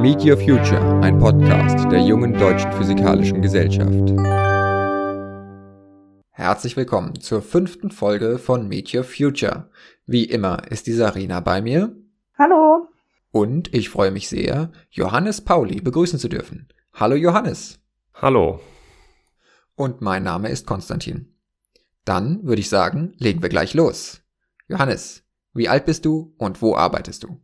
Meet 0.00 0.24
Your 0.26 0.36
Future, 0.36 1.00
ein 1.02 1.18
Podcast 1.18 1.90
der 1.90 2.02
jungen 2.02 2.34
deutschen 2.34 2.70
physikalischen 2.72 3.40
Gesellschaft. 3.40 4.10
Herzlich 6.28 6.76
willkommen 6.76 7.18
zur 7.18 7.40
fünften 7.40 7.90
Folge 7.90 8.38
von 8.38 8.68
Meet 8.68 8.94
Your 8.94 9.04
Future. 9.04 9.70
Wie 10.04 10.24
immer 10.24 10.70
ist 10.70 10.86
die 10.86 10.92
Sarina 10.92 11.40
bei 11.40 11.62
mir. 11.62 11.96
Hallo. 12.38 12.88
Und 13.30 13.72
ich 13.72 13.88
freue 13.88 14.10
mich 14.10 14.28
sehr, 14.28 14.70
Johannes 14.90 15.40
Pauli 15.40 15.80
begrüßen 15.80 16.18
zu 16.18 16.28
dürfen. 16.28 16.68
Hallo 16.92 17.14
Johannes. 17.14 17.80
Hallo. 18.12 18.60
Und 19.76 20.02
mein 20.02 20.22
Name 20.22 20.50
ist 20.50 20.66
Konstantin. 20.66 21.34
Dann 22.04 22.44
würde 22.44 22.60
ich 22.60 22.68
sagen, 22.68 23.14
legen 23.16 23.40
wir 23.40 23.48
gleich 23.48 23.72
los. 23.72 24.20
Johannes, 24.68 25.24
wie 25.54 25.70
alt 25.70 25.86
bist 25.86 26.04
du 26.04 26.34
und 26.36 26.60
wo 26.60 26.76
arbeitest 26.76 27.22
du? 27.22 27.40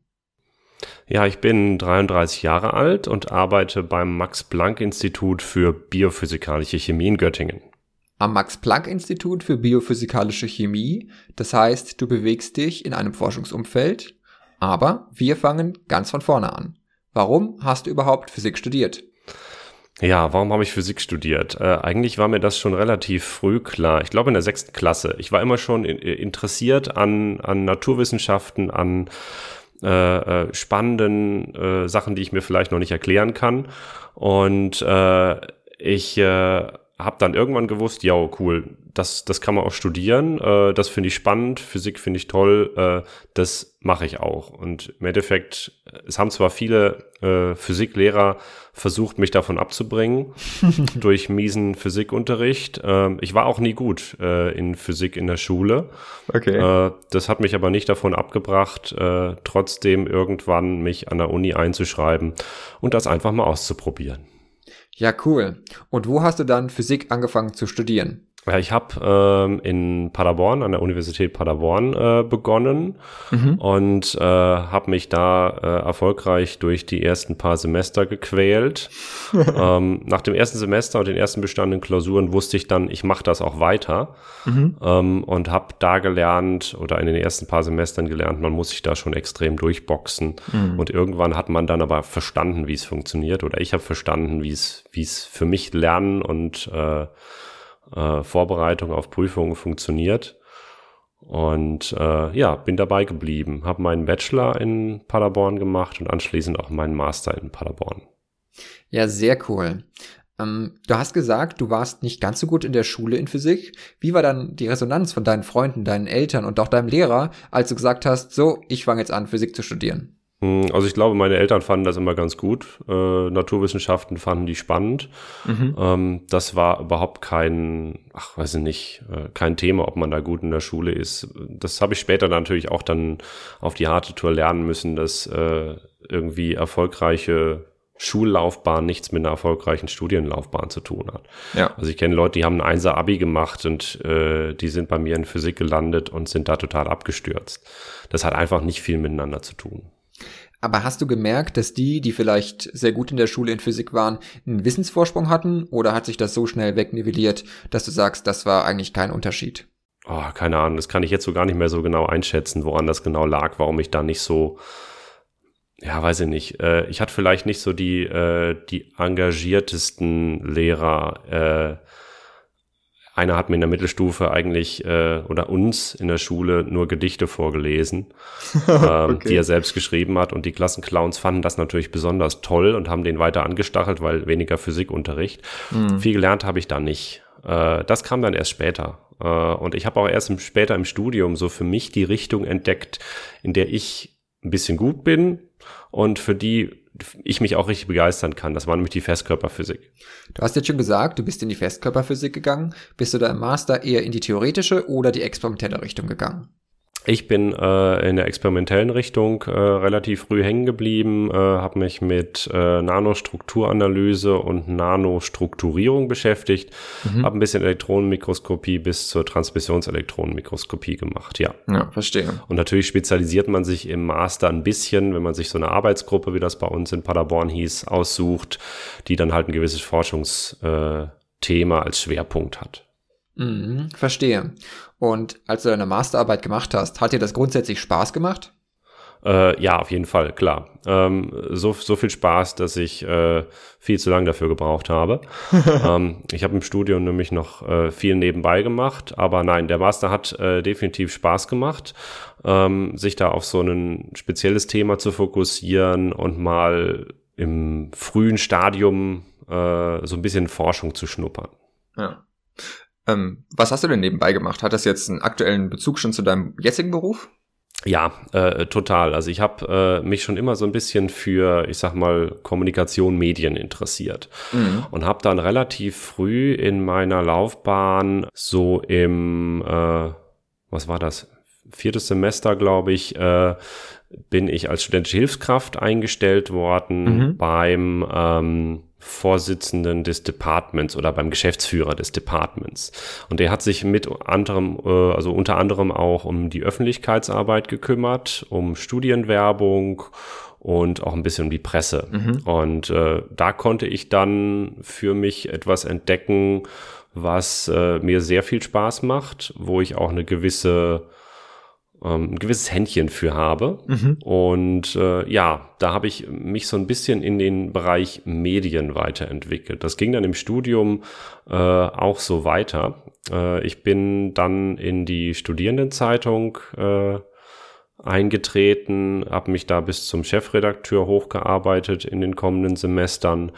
Ja, 1.06 1.26
ich 1.26 1.38
bin 1.38 1.78
33 1.78 2.42
Jahre 2.42 2.74
alt 2.74 3.08
und 3.08 3.32
arbeite 3.32 3.82
beim 3.82 4.16
Max-Planck-Institut 4.16 5.42
für 5.42 5.72
biophysikalische 5.72 6.78
Chemie 6.78 7.08
in 7.08 7.16
Göttingen. 7.16 7.60
Am 8.18 8.32
Max-Planck-Institut 8.34 9.42
für 9.42 9.56
biophysikalische 9.56 10.46
Chemie, 10.46 11.10
das 11.36 11.52
heißt, 11.52 12.00
du 12.00 12.06
bewegst 12.06 12.56
dich 12.56 12.84
in 12.84 12.94
einem 12.94 13.14
Forschungsumfeld, 13.14 14.14
aber 14.60 15.08
wir 15.12 15.36
fangen 15.36 15.78
ganz 15.88 16.10
von 16.10 16.20
vorne 16.20 16.56
an. 16.56 16.78
Warum 17.12 17.58
hast 17.62 17.86
du 17.86 17.90
überhaupt 17.90 18.30
Physik 18.30 18.56
studiert? 18.56 19.02
Ja, 20.00 20.32
warum 20.32 20.52
habe 20.52 20.62
ich 20.62 20.72
Physik 20.72 21.00
studiert? 21.00 21.60
Äh, 21.60 21.78
eigentlich 21.82 22.16
war 22.16 22.28
mir 22.28 22.40
das 22.40 22.58
schon 22.58 22.74
relativ 22.74 23.24
früh 23.24 23.60
klar. 23.60 24.02
Ich 24.02 24.10
glaube 24.10 24.30
in 24.30 24.34
der 24.34 24.42
sechsten 24.42 24.72
Klasse. 24.72 25.16
Ich 25.18 25.32
war 25.32 25.42
immer 25.42 25.58
schon 25.58 25.84
in, 25.84 25.98
interessiert 25.98 26.96
an, 26.96 27.40
an 27.40 27.64
Naturwissenschaften, 27.64 28.70
an 28.70 29.10
äh, 29.82 30.42
äh, 30.44 30.54
spannenden 30.54 31.54
äh, 31.54 31.88
Sachen, 31.88 32.14
die 32.14 32.22
ich 32.22 32.32
mir 32.32 32.42
vielleicht 32.42 32.72
noch 32.72 32.78
nicht 32.78 32.92
erklären 32.92 33.34
kann. 33.34 33.68
Und 34.14 34.82
äh, 34.82 35.36
ich 35.78 36.18
äh, 36.18 36.66
habe 36.98 37.16
dann 37.18 37.34
irgendwann 37.34 37.66
gewusst, 37.66 38.02
ja, 38.02 38.14
cool, 38.38 38.76
das, 38.94 39.24
das 39.24 39.40
kann 39.40 39.54
man 39.54 39.64
auch 39.64 39.72
studieren, 39.72 40.38
äh, 40.38 40.72
das 40.74 40.88
finde 40.88 41.08
ich 41.08 41.14
spannend, 41.14 41.60
Physik 41.60 41.98
finde 41.98 42.18
ich 42.18 42.28
toll, 42.28 42.72
äh, 42.76 43.08
das 43.34 43.76
mache 43.80 44.06
ich 44.06 44.20
auch. 44.20 44.50
Und 44.50 44.94
im 45.00 45.06
Endeffekt, 45.06 45.72
es 46.06 46.18
haben 46.18 46.30
zwar 46.30 46.50
viele 46.50 47.04
äh, 47.20 47.54
Physiklehrer 47.54 48.36
versucht, 48.72 49.18
mich 49.18 49.30
davon 49.30 49.58
abzubringen, 49.58 50.32
durch 50.94 51.28
miesen 51.28 51.74
Physikunterricht. 51.74 52.78
Äh, 52.78 53.16
ich 53.20 53.34
war 53.34 53.46
auch 53.46 53.58
nie 53.58 53.74
gut 53.74 54.16
äh, 54.20 54.56
in 54.56 54.74
Physik 54.74 55.16
in 55.16 55.26
der 55.26 55.36
Schule. 55.36 55.90
Okay. 56.32 56.56
Äh, 56.56 56.92
das 57.10 57.28
hat 57.28 57.40
mich 57.40 57.54
aber 57.54 57.70
nicht 57.70 57.88
davon 57.88 58.14
abgebracht, 58.14 58.92
äh, 58.92 59.36
trotzdem 59.44 60.06
irgendwann 60.06 60.82
mich 60.82 61.12
an 61.12 61.18
der 61.18 61.30
Uni 61.30 61.52
einzuschreiben 61.54 62.34
und 62.80 62.94
das 62.94 63.06
einfach 63.06 63.32
mal 63.32 63.44
auszuprobieren. 63.44 64.24
Ja, 64.94 65.12
cool. 65.24 65.62
Und 65.90 66.06
wo 66.06 66.22
hast 66.22 66.38
du 66.38 66.44
dann 66.44 66.70
Physik 66.70 67.10
angefangen 67.10 67.54
zu 67.54 67.66
studieren? 67.66 68.26
Ja, 68.44 68.58
ich 68.58 68.72
habe 68.72 68.96
ähm, 69.00 69.60
in 69.62 70.10
Paderborn, 70.12 70.64
an 70.64 70.72
der 70.72 70.82
Universität 70.82 71.32
Paderborn 71.32 71.94
äh, 71.94 72.24
begonnen 72.24 72.96
mhm. 73.30 73.54
und 73.54 74.16
äh, 74.16 74.20
habe 74.20 74.90
mich 74.90 75.08
da 75.08 75.48
äh, 75.48 75.86
erfolgreich 75.86 76.58
durch 76.58 76.84
die 76.84 77.04
ersten 77.04 77.38
paar 77.38 77.56
Semester 77.56 78.04
gequält. 78.04 78.90
ähm, 79.32 80.00
nach 80.06 80.22
dem 80.22 80.34
ersten 80.34 80.58
Semester 80.58 80.98
und 80.98 81.06
den 81.06 81.16
ersten 81.16 81.40
bestandenen 81.40 81.80
Klausuren 81.80 82.32
wusste 82.32 82.56
ich 82.56 82.66
dann, 82.66 82.90
ich 82.90 83.04
mache 83.04 83.22
das 83.22 83.40
auch 83.40 83.60
weiter 83.60 84.16
mhm. 84.44 84.76
ähm, 84.82 85.22
und 85.22 85.48
habe 85.48 85.74
da 85.78 86.00
gelernt 86.00 86.76
oder 86.80 86.98
in 86.98 87.06
den 87.06 87.14
ersten 87.14 87.46
paar 87.46 87.62
Semestern 87.62 88.08
gelernt, 88.08 88.40
man 88.40 88.52
muss 88.52 88.70
sich 88.70 88.82
da 88.82 88.96
schon 88.96 89.12
extrem 89.12 89.56
durchboxen. 89.56 90.34
Mhm. 90.52 90.80
Und 90.80 90.90
irgendwann 90.90 91.36
hat 91.36 91.48
man 91.48 91.68
dann 91.68 91.80
aber 91.80 92.02
verstanden, 92.02 92.66
wie 92.66 92.74
es 92.74 92.84
funktioniert 92.84 93.44
oder 93.44 93.60
ich 93.60 93.72
habe 93.72 93.84
verstanden, 93.84 94.42
wie 94.42 94.50
es 94.50 94.82
wie 94.90 95.02
es 95.02 95.24
für 95.24 95.44
mich 95.44 95.72
lernen 95.72 96.22
und 96.22 96.68
äh, 96.74 97.06
äh, 97.94 98.22
Vorbereitung 98.22 98.92
auf 98.92 99.10
Prüfungen 99.10 99.54
funktioniert. 99.54 100.38
Und 101.18 101.92
äh, 101.98 102.36
ja, 102.36 102.56
bin 102.56 102.76
dabei 102.76 103.04
geblieben, 103.04 103.62
habe 103.64 103.82
meinen 103.82 104.06
Bachelor 104.06 104.60
in 104.60 105.02
Paderborn 105.06 105.58
gemacht 105.58 106.00
und 106.00 106.10
anschließend 106.10 106.58
auch 106.58 106.68
meinen 106.68 106.94
Master 106.94 107.40
in 107.40 107.50
Paderborn. 107.50 108.02
Ja, 108.90 109.06
sehr 109.06 109.38
cool. 109.48 109.84
Ähm, 110.40 110.74
du 110.86 110.94
hast 110.96 111.14
gesagt, 111.14 111.60
du 111.60 111.70
warst 111.70 112.02
nicht 112.02 112.20
ganz 112.20 112.40
so 112.40 112.46
gut 112.46 112.64
in 112.64 112.72
der 112.72 112.82
Schule 112.82 113.16
in 113.16 113.28
Physik. 113.28 113.76
Wie 114.00 114.14
war 114.14 114.22
dann 114.22 114.56
die 114.56 114.66
Resonanz 114.66 115.12
von 115.12 115.24
deinen 115.24 115.44
Freunden, 115.44 115.84
deinen 115.84 116.06
Eltern 116.06 116.44
und 116.44 116.58
auch 116.58 116.68
deinem 116.68 116.88
Lehrer, 116.88 117.30
als 117.50 117.68
du 117.68 117.76
gesagt 117.76 118.04
hast, 118.04 118.32
so, 118.32 118.60
ich 118.68 118.84
fange 118.84 119.00
jetzt 119.00 119.12
an, 119.12 119.28
Physik 119.28 119.54
zu 119.54 119.62
studieren? 119.62 120.16
Hm, 120.42 120.66
also 120.72 120.88
ich 120.88 120.94
glaube, 120.94 121.14
meine 121.14 121.36
Eltern 121.36 121.62
fanden 121.62 121.84
das 121.84 121.96
immer 121.96 122.14
ganz 122.14 122.36
gut. 122.36 122.80
Äh, 122.88 123.30
Naturwissenschaften 123.30 124.16
fanden 124.16 124.46
die 124.46 124.56
spannend. 124.56 125.08
Mhm. 125.44 125.76
Ähm, 125.78 126.20
das 126.28 126.56
war 126.56 126.80
überhaupt 126.80 127.22
kein, 127.22 128.00
ach 128.12 128.36
weiß 128.36 128.56
ich 128.56 128.62
nicht, 128.62 129.04
äh, 129.10 129.28
kein 129.32 129.56
Thema, 129.56 129.86
ob 129.86 129.96
man 129.96 130.10
da 130.10 130.18
gut 130.18 130.42
in 130.42 130.50
der 130.50 130.60
Schule 130.60 130.90
ist. 130.90 131.28
Das 131.48 131.80
habe 131.80 131.94
ich 131.94 132.00
später 132.00 132.26
natürlich 132.26 132.70
auch 132.72 132.82
dann 132.82 133.18
auf 133.60 133.74
die 133.74 133.86
harte 133.86 134.14
Tour 134.14 134.32
lernen 134.32 134.66
müssen, 134.66 134.96
dass 134.96 135.26
äh, 135.28 135.76
irgendwie 136.08 136.54
erfolgreiche 136.54 137.64
Schullaufbahn 137.96 138.84
nichts 138.84 139.12
mit 139.12 139.20
einer 139.20 139.30
erfolgreichen 139.30 139.86
Studienlaufbahn 139.86 140.70
zu 140.70 140.80
tun 140.80 141.08
hat. 141.12 141.22
Ja. 141.54 141.72
Also 141.76 141.88
ich 141.88 141.96
kenne 141.96 142.16
Leute, 142.16 142.40
die 142.40 142.44
haben 142.44 142.60
ein 142.60 142.66
Einser 142.66 142.96
Abi 142.96 143.16
gemacht 143.16 143.64
und 143.64 144.04
äh, 144.04 144.54
die 144.54 144.68
sind 144.68 144.88
bei 144.88 144.98
mir 144.98 145.14
in 145.14 145.24
Physik 145.24 145.54
gelandet 145.54 146.10
und 146.10 146.28
sind 146.28 146.48
da 146.48 146.56
total 146.56 146.88
abgestürzt. 146.88 147.64
Das 148.10 148.24
hat 148.24 148.34
einfach 148.34 148.60
nicht 148.60 148.82
viel 148.82 148.98
miteinander 148.98 149.40
zu 149.40 149.54
tun. 149.54 149.82
Aber 150.62 150.84
hast 150.84 151.02
du 151.02 151.08
gemerkt, 151.08 151.56
dass 151.56 151.74
die, 151.74 152.00
die 152.00 152.12
vielleicht 152.12 152.70
sehr 152.72 152.92
gut 152.92 153.10
in 153.10 153.16
der 153.16 153.26
Schule 153.26 153.50
in 153.50 153.58
Physik 153.58 153.92
waren, 153.92 154.18
einen 154.46 154.64
Wissensvorsprung 154.64 155.28
hatten? 155.28 155.64
Oder 155.64 155.92
hat 155.92 156.06
sich 156.06 156.16
das 156.16 156.34
so 156.34 156.46
schnell 156.46 156.76
wegnivelliert, 156.76 157.42
dass 157.70 157.84
du 157.84 157.90
sagst, 157.90 158.28
das 158.28 158.46
war 158.46 158.64
eigentlich 158.64 158.92
kein 158.92 159.10
Unterschied? 159.10 159.66
Oh, 160.06 160.22
keine 160.32 160.58
Ahnung, 160.58 160.76
das 160.76 160.88
kann 160.88 161.02
ich 161.02 161.10
jetzt 161.10 161.24
so 161.24 161.32
gar 161.32 161.46
nicht 161.46 161.58
mehr 161.58 161.68
so 161.68 161.82
genau 161.82 162.06
einschätzen, 162.06 162.64
woran 162.64 162.86
das 162.86 163.02
genau 163.02 163.26
lag, 163.26 163.58
warum 163.58 163.80
ich 163.80 163.90
da 163.90 164.04
nicht 164.04 164.20
so, 164.20 164.58
ja, 165.78 166.00
weiß 166.00 166.20
ich 166.20 166.28
nicht. 166.28 166.60
Äh, 166.60 166.86
ich 166.86 167.00
hatte 167.00 167.12
vielleicht 167.12 167.44
nicht 167.44 167.60
so 167.60 167.72
die, 167.72 168.04
äh, 168.04 168.56
die 168.70 168.92
engagiertesten 168.96 170.44
Lehrer, 170.44 171.80
äh, 171.80 171.86
einer 173.14 173.36
hat 173.36 173.50
mir 173.50 173.56
in 173.56 173.60
der 173.60 173.68
Mittelstufe 173.68 174.30
eigentlich 174.30 174.84
äh, 174.84 175.22
oder 175.28 175.50
uns 175.50 175.94
in 175.94 176.08
der 176.08 176.18
Schule 176.18 176.64
nur 176.64 176.88
Gedichte 176.88 177.26
vorgelesen, 177.26 178.06
ähm, 178.68 179.16
okay. 179.16 179.28
die 179.28 179.36
er 179.36 179.44
selbst 179.44 179.74
geschrieben 179.74 180.18
hat. 180.18 180.32
Und 180.32 180.46
die 180.46 180.52
Klassenclowns 180.52 181.18
fanden 181.18 181.42
das 181.42 181.58
natürlich 181.58 181.90
besonders 181.90 182.40
toll 182.40 182.74
und 182.74 182.88
haben 182.88 183.04
den 183.04 183.18
weiter 183.18 183.44
angestachelt, 183.44 184.00
weil 184.00 184.26
weniger 184.26 184.56
Physikunterricht. 184.56 185.42
Mhm. 185.70 186.00
Viel 186.00 186.14
gelernt 186.14 186.44
habe 186.44 186.58
ich 186.58 186.68
da 186.68 186.80
nicht. 186.80 187.22
Äh, 187.44 187.84
das 187.84 188.02
kam 188.02 188.22
dann 188.22 188.34
erst 188.34 188.50
später. 188.50 188.98
Äh, 189.20 189.26
und 189.26 189.74
ich 189.74 189.84
habe 189.84 190.00
auch 190.00 190.08
erst 190.08 190.30
im, 190.30 190.38
später 190.38 190.74
im 190.74 190.84
Studium 190.84 191.36
so 191.36 191.48
für 191.48 191.64
mich 191.64 191.92
die 191.92 192.04
Richtung 192.04 192.44
entdeckt, 192.44 192.98
in 193.42 193.52
der 193.52 193.68
ich 193.68 194.16
ein 194.44 194.50
bisschen 194.50 194.76
gut 194.76 195.04
bin 195.04 195.38
und 195.90 196.18
für 196.18 196.34
die 196.34 196.81
ich 197.24 197.40
mich 197.40 197.56
auch 197.56 197.68
richtig 197.68 197.88
begeistern 197.88 198.34
kann. 198.34 198.54
Das 198.54 198.66
war 198.66 198.76
nämlich 198.76 198.92
die 198.92 199.00
Festkörperphysik. 199.00 199.92
Du 200.34 200.42
hast 200.42 200.56
jetzt 200.56 200.66
schon 200.66 200.78
gesagt, 200.78 201.18
du 201.18 201.22
bist 201.22 201.42
in 201.42 201.48
die 201.48 201.54
Festkörperphysik 201.54 202.32
gegangen. 202.32 202.74
Bist 202.96 203.14
du 203.14 203.18
da 203.18 203.28
im 203.28 203.38
Master 203.38 203.82
eher 203.82 204.02
in 204.02 204.12
die 204.12 204.20
theoretische 204.20 204.88
oder 204.88 205.12
die 205.12 205.22
experimentelle 205.22 205.80
Richtung 205.82 206.06
gegangen? 206.06 206.48
Ich 207.04 207.26
bin 207.26 207.52
äh, 207.52 208.08
in 208.08 208.16
der 208.16 208.26
experimentellen 208.26 208.90
Richtung 208.90 209.42
äh, 209.42 209.50
relativ 209.50 210.26
früh 210.26 210.44
hängen 210.44 210.66
geblieben, 210.66 211.30
äh, 211.30 211.34
habe 211.34 211.80
mich 211.80 212.00
mit 212.00 212.48
äh, 212.52 212.80
Nanostrukturanalyse 212.80 214.36
und 214.36 214.68
Nanostrukturierung 214.68 216.06
beschäftigt, 216.06 216.72
mhm. 217.04 217.24
habe 217.24 217.36
ein 217.36 217.40
bisschen 217.40 217.62
Elektronenmikroskopie 217.62 218.78
bis 218.78 219.08
zur 219.08 219.26
Transmissionselektronenmikroskopie 219.26 220.96
gemacht, 220.96 221.40
ja. 221.40 221.54
Ja, 221.68 221.90
verstehe. 221.90 222.40
Und 222.48 222.56
natürlich 222.56 222.86
spezialisiert 222.86 223.48
man 223.48 223.64
sich 223.64 223.88
im 223.88 224.06
Master 224.06 224.48
ein 224.48 224.62
bisschen, 224.62 225.12
wenn 225.14 225.22
man 225.22 225.34
sich 225.34 225.48
so 225.48 225.58
eine 225.58 225.68
Arbeitsgruppe, 225.68 226.34
wie 226.34 226.40
das 226.40 226.58
bei 226.58 226.68
uns 226.68 226.92
in 226.92 227.02
Paderborn 227.02 227.48
hieß, 227.48 227.88
aussucht, 227.88 228.60
die 229.08 229.16
dann 229.16 229.32
halt 229.32 229.48
ein 229.48 229.52
gewisses 229.52 229.80
Forschungsthema 229.80 231.10
äh, 231.42 231.82
als 231.82 232.00
Schwerpunkt 232.00 232.60
hat. 232.60 232.84
Mhm, 233.34 233.88
verstehe. 233.94 234.52
Und 234.98 235.40
als 235.46 235.62
du 235.62 235.70
deine 235.70 235.86
Masterarbeit 235.86 236.42
gemacht 236.42 236.74
hast, 236.74 237.00
hat 237.00 237.12
dir 237.12 237.18
das 237.18 237.34
grundsätzlich 237.34 237.80
Spaß 237.80 238.12
gemacht? 238.12 238.52
Äh, 239.24 239.60
ja, 239.62 239.78
auf 239.78 239.90
jeden 239.90 240.04
Fall, 240.04 240.32
klar. 240.32 240.68
Ähm, 240.84 241.30
so, 241.50 241.72
so 241.72 241.94
viel 241.94 242.10
Spaß, 242.10 242.56
dass 242.56 242.76
ich 242.76 243.04
äh, 243.06 243.44
viel 243.78 243.98
zu 243.98 244.10
lange 244.10 244.26
dafür 244.26 244.48
gebraucht 244.48 244.90
habe. 244.90 245.20
ähm, 245.86 246.24
ich 246.32 246.42
habe 246.42 246.56
im 246.56 246.62
Studium 246.62 247.04
nämlich 247.04 247.30
noch 247.30 247.66
äh, 247.66 247.92
viel 247.92 248.16
nebenbei 248.16 248.62
gemacht, 248.62 249.16
aber 249.16 249.44
nein, 249.44 249.68
der 249.68 249.78
Master 249.78 250.10
hat 250.10 250.32
äh, 250.40 250.62
definitiv 250.62 251.12
Spaß 251.12 251.46
gemacht, 251.46 251.94
ähm, 252.44 252.98
sich 252.98 253.14
da 253.14 253.28
auf 253.28 253.44
so 253.44 253.60
ein 253.60 254.10
spezielles 254.14 254.66
Thema 254.66 254.98
zu 254.98 255.12
fokussieren 255.12 256.12
und 256.12 256.38
mal 256.38 257.06
im 257.36 257.92
frühen 257.94 258.38
Stadium 258.38 259.24
äh, 259.48 260.04
so 260.04 260.16
ein 260.16 260.22
bisschen 260.22 260.48
Forschung 260.48 260.96
zu 260.96 261.06
schnuppern. 261.06 261.48
Ja. 261.96 262.24
Ähm, 263.06 263.44
was 263.56 263.72
hast 263.72 263.84
du 263.84 263.88
denn 263.88 264.00
nebenbei 264.00 264.32
gemacht? 264.32 264.62
Hat 264.62 264.72
das 264.72 264.84
jetzt 264.84 265.10
einen 265.10 265.22
aktuellen 265.22 265.70
Bezug 265.70 265.98
schon 265.98 266.12
zu 266.12 266.22
deinem 266.22 266.54
jetzigen 266.60 266.90
Beruf? 266.90 267.28
Ja, 267.84 268.12
äh, 268.32 268.66
total. 268.66 269.12
Also 269.12 269.30
ich 269.30 269.40
habe 269.40 270.00
äh, 270.02 270.06
mich 270.06 270.22
schon 270.22 270.36
immer 270.36 270.54
so 270.54 270.64
ein 270.64 270.72
bisschen 270.72 271.08
für, 271.08 271.68
ich 271.68 271.78
sag 271.78 271.94
mal, 271.94 272.36
Kommunikation, 272.42 273.18
Medien 273.18 273.56
interessiert 273.56 274.28
mhm. 274.52 274.86
und 274.90 275.04
habe 275.04 275.18
dann 275.22 275.38
relativ 275.38 275.96
früh 275.96 276.52
in 276.52 276.84
meiner 276.84 277.22
Laufbahn 277.22 278.26
so 278.34 278.80
im, 278.82 279.62
äh, 279.66 280.10
was 280.70 280.86
war 280.86 280.98
das, 281.00 281.28
viertes 281.72 282.06
Semester, 282.06 282.54
glaube 282.54 282.92
ich, 282.92 283.16
äh, 283.16 283.56
bin 284.30 284.48
ich 284.48 284.68
als 284.70 284.82
studentische 284.82 285.16
Hilfskraft 285.16 285.78
eingestellt 285.78 286.50
worden 286.50 287.04
mhm. 287.04 287.36
beim 287.36 288.06
ähm, 288.12 288.82
Vorsitzenden 289.04 290.04
des 290.04 290.22
Departments 290.22 290.96
oder 290.96 291.12
beim 291.12 291.28
Geschäftsführer 291.28 291.96
des 291.96 292.12
Departments. 292.12 292.92
Und 293.28 293.40
der 293.40 293.50
hat 293.50 293.60
sich 293.60 293.82
mit 293.82 294.08
anderem, 294.24 294.78
äh, 294.84 295.12
also 295.12 295.32
unter 295.32 295.58
anderem 295.58 295.90
auch 295.90 296.24
um 296.24 296.50
die 296.50 296.62
Öffentlichkeitsarbeit 296.62 297.66
gekümmert, 297.66 298.46
um 298.48 298.76
Studienwerbung 298.76 300.04
und 300.60 301.02
auch 301.02 301.14
ein 301.14 301.24
bisschen 301.24 301.46
um 301.46 301.50
die 301.50 301.58
Presse. 301.58 302.06
Mhm. 302.12 302.42
Und 302.44 302.90
äh, 302.90 303.22
da 303.30 303.52
konnte 303.52 303.88
ich 303.88 304.08
dann 304.08 304.76
für 304.82 305.14
mich 305.14 305.48
etwas 305.48 305.84
entdecken, 305.84 306.62
was 307.12 307.66
äh, 307.66 307.98
mir 307.98 308.20
sehr 308.20 308.44
viel 308.44 308.62
Spaß 308.62 309.02
macht, 309.02 309.52
wo 309.58 309.80
ich 309.80 309.96
auch 309.96 310.10
eine 310.10 310.24
gewisse 310.24 311.08
ähm, 312.04 312.32
ein 312.32 312.38
gewisses 312.38 312.72
Händchen 312.72 313.08
für 313.08 313.34
habe. 313.34 313.78
Mhm. 313.86 314.18
Und 314.24 314.96
äh, 314.96 315.28
ja, 315.30 315.70
da 315.78 315.92
habe 315.92 316.06
ich 316.06 316.28
mich 316.28 316.66
so 316.66 316.76
ein 316.76 316.86
bisschen 316.86 317.22
in 317.22 317.38
den 317.38 317.72
Bereich 317.72 318.22
Medien 318.24 318.94
weiterentwickelt. 318.94 319.84
Das 319.84 319.96
ging 319.96 320.12
dann 320.12 320.24
im 320.24 320.34
Studium 320.34 321.02
äh, 321.48 321.54
auch 321.54 322.18
so 322.18 322.44
weiter. 322.44 323.02
Äh, 323.30 323.64
ich 323.66 323.82
bin 323.82 324.34
dann 324.34 324.78
in 324.78 325.06
die 325.06 325.34
Studierendenzeitung 325.34 326.58
äh, 326.76 327.18
eingetreten, 328.02 329.24
habe 329.30 329.52
mich 329.52 329.66
da 329.66 329.80
bis 329.80 330.06
zum 330.06 330.24
Chefredakteur 330.24 331.06
hochgearbeitet 331.06 332.04
in 332.04 332.20
den 332.20 332.34
kommenden 332.36 332.76
Semestern 332.76 333.52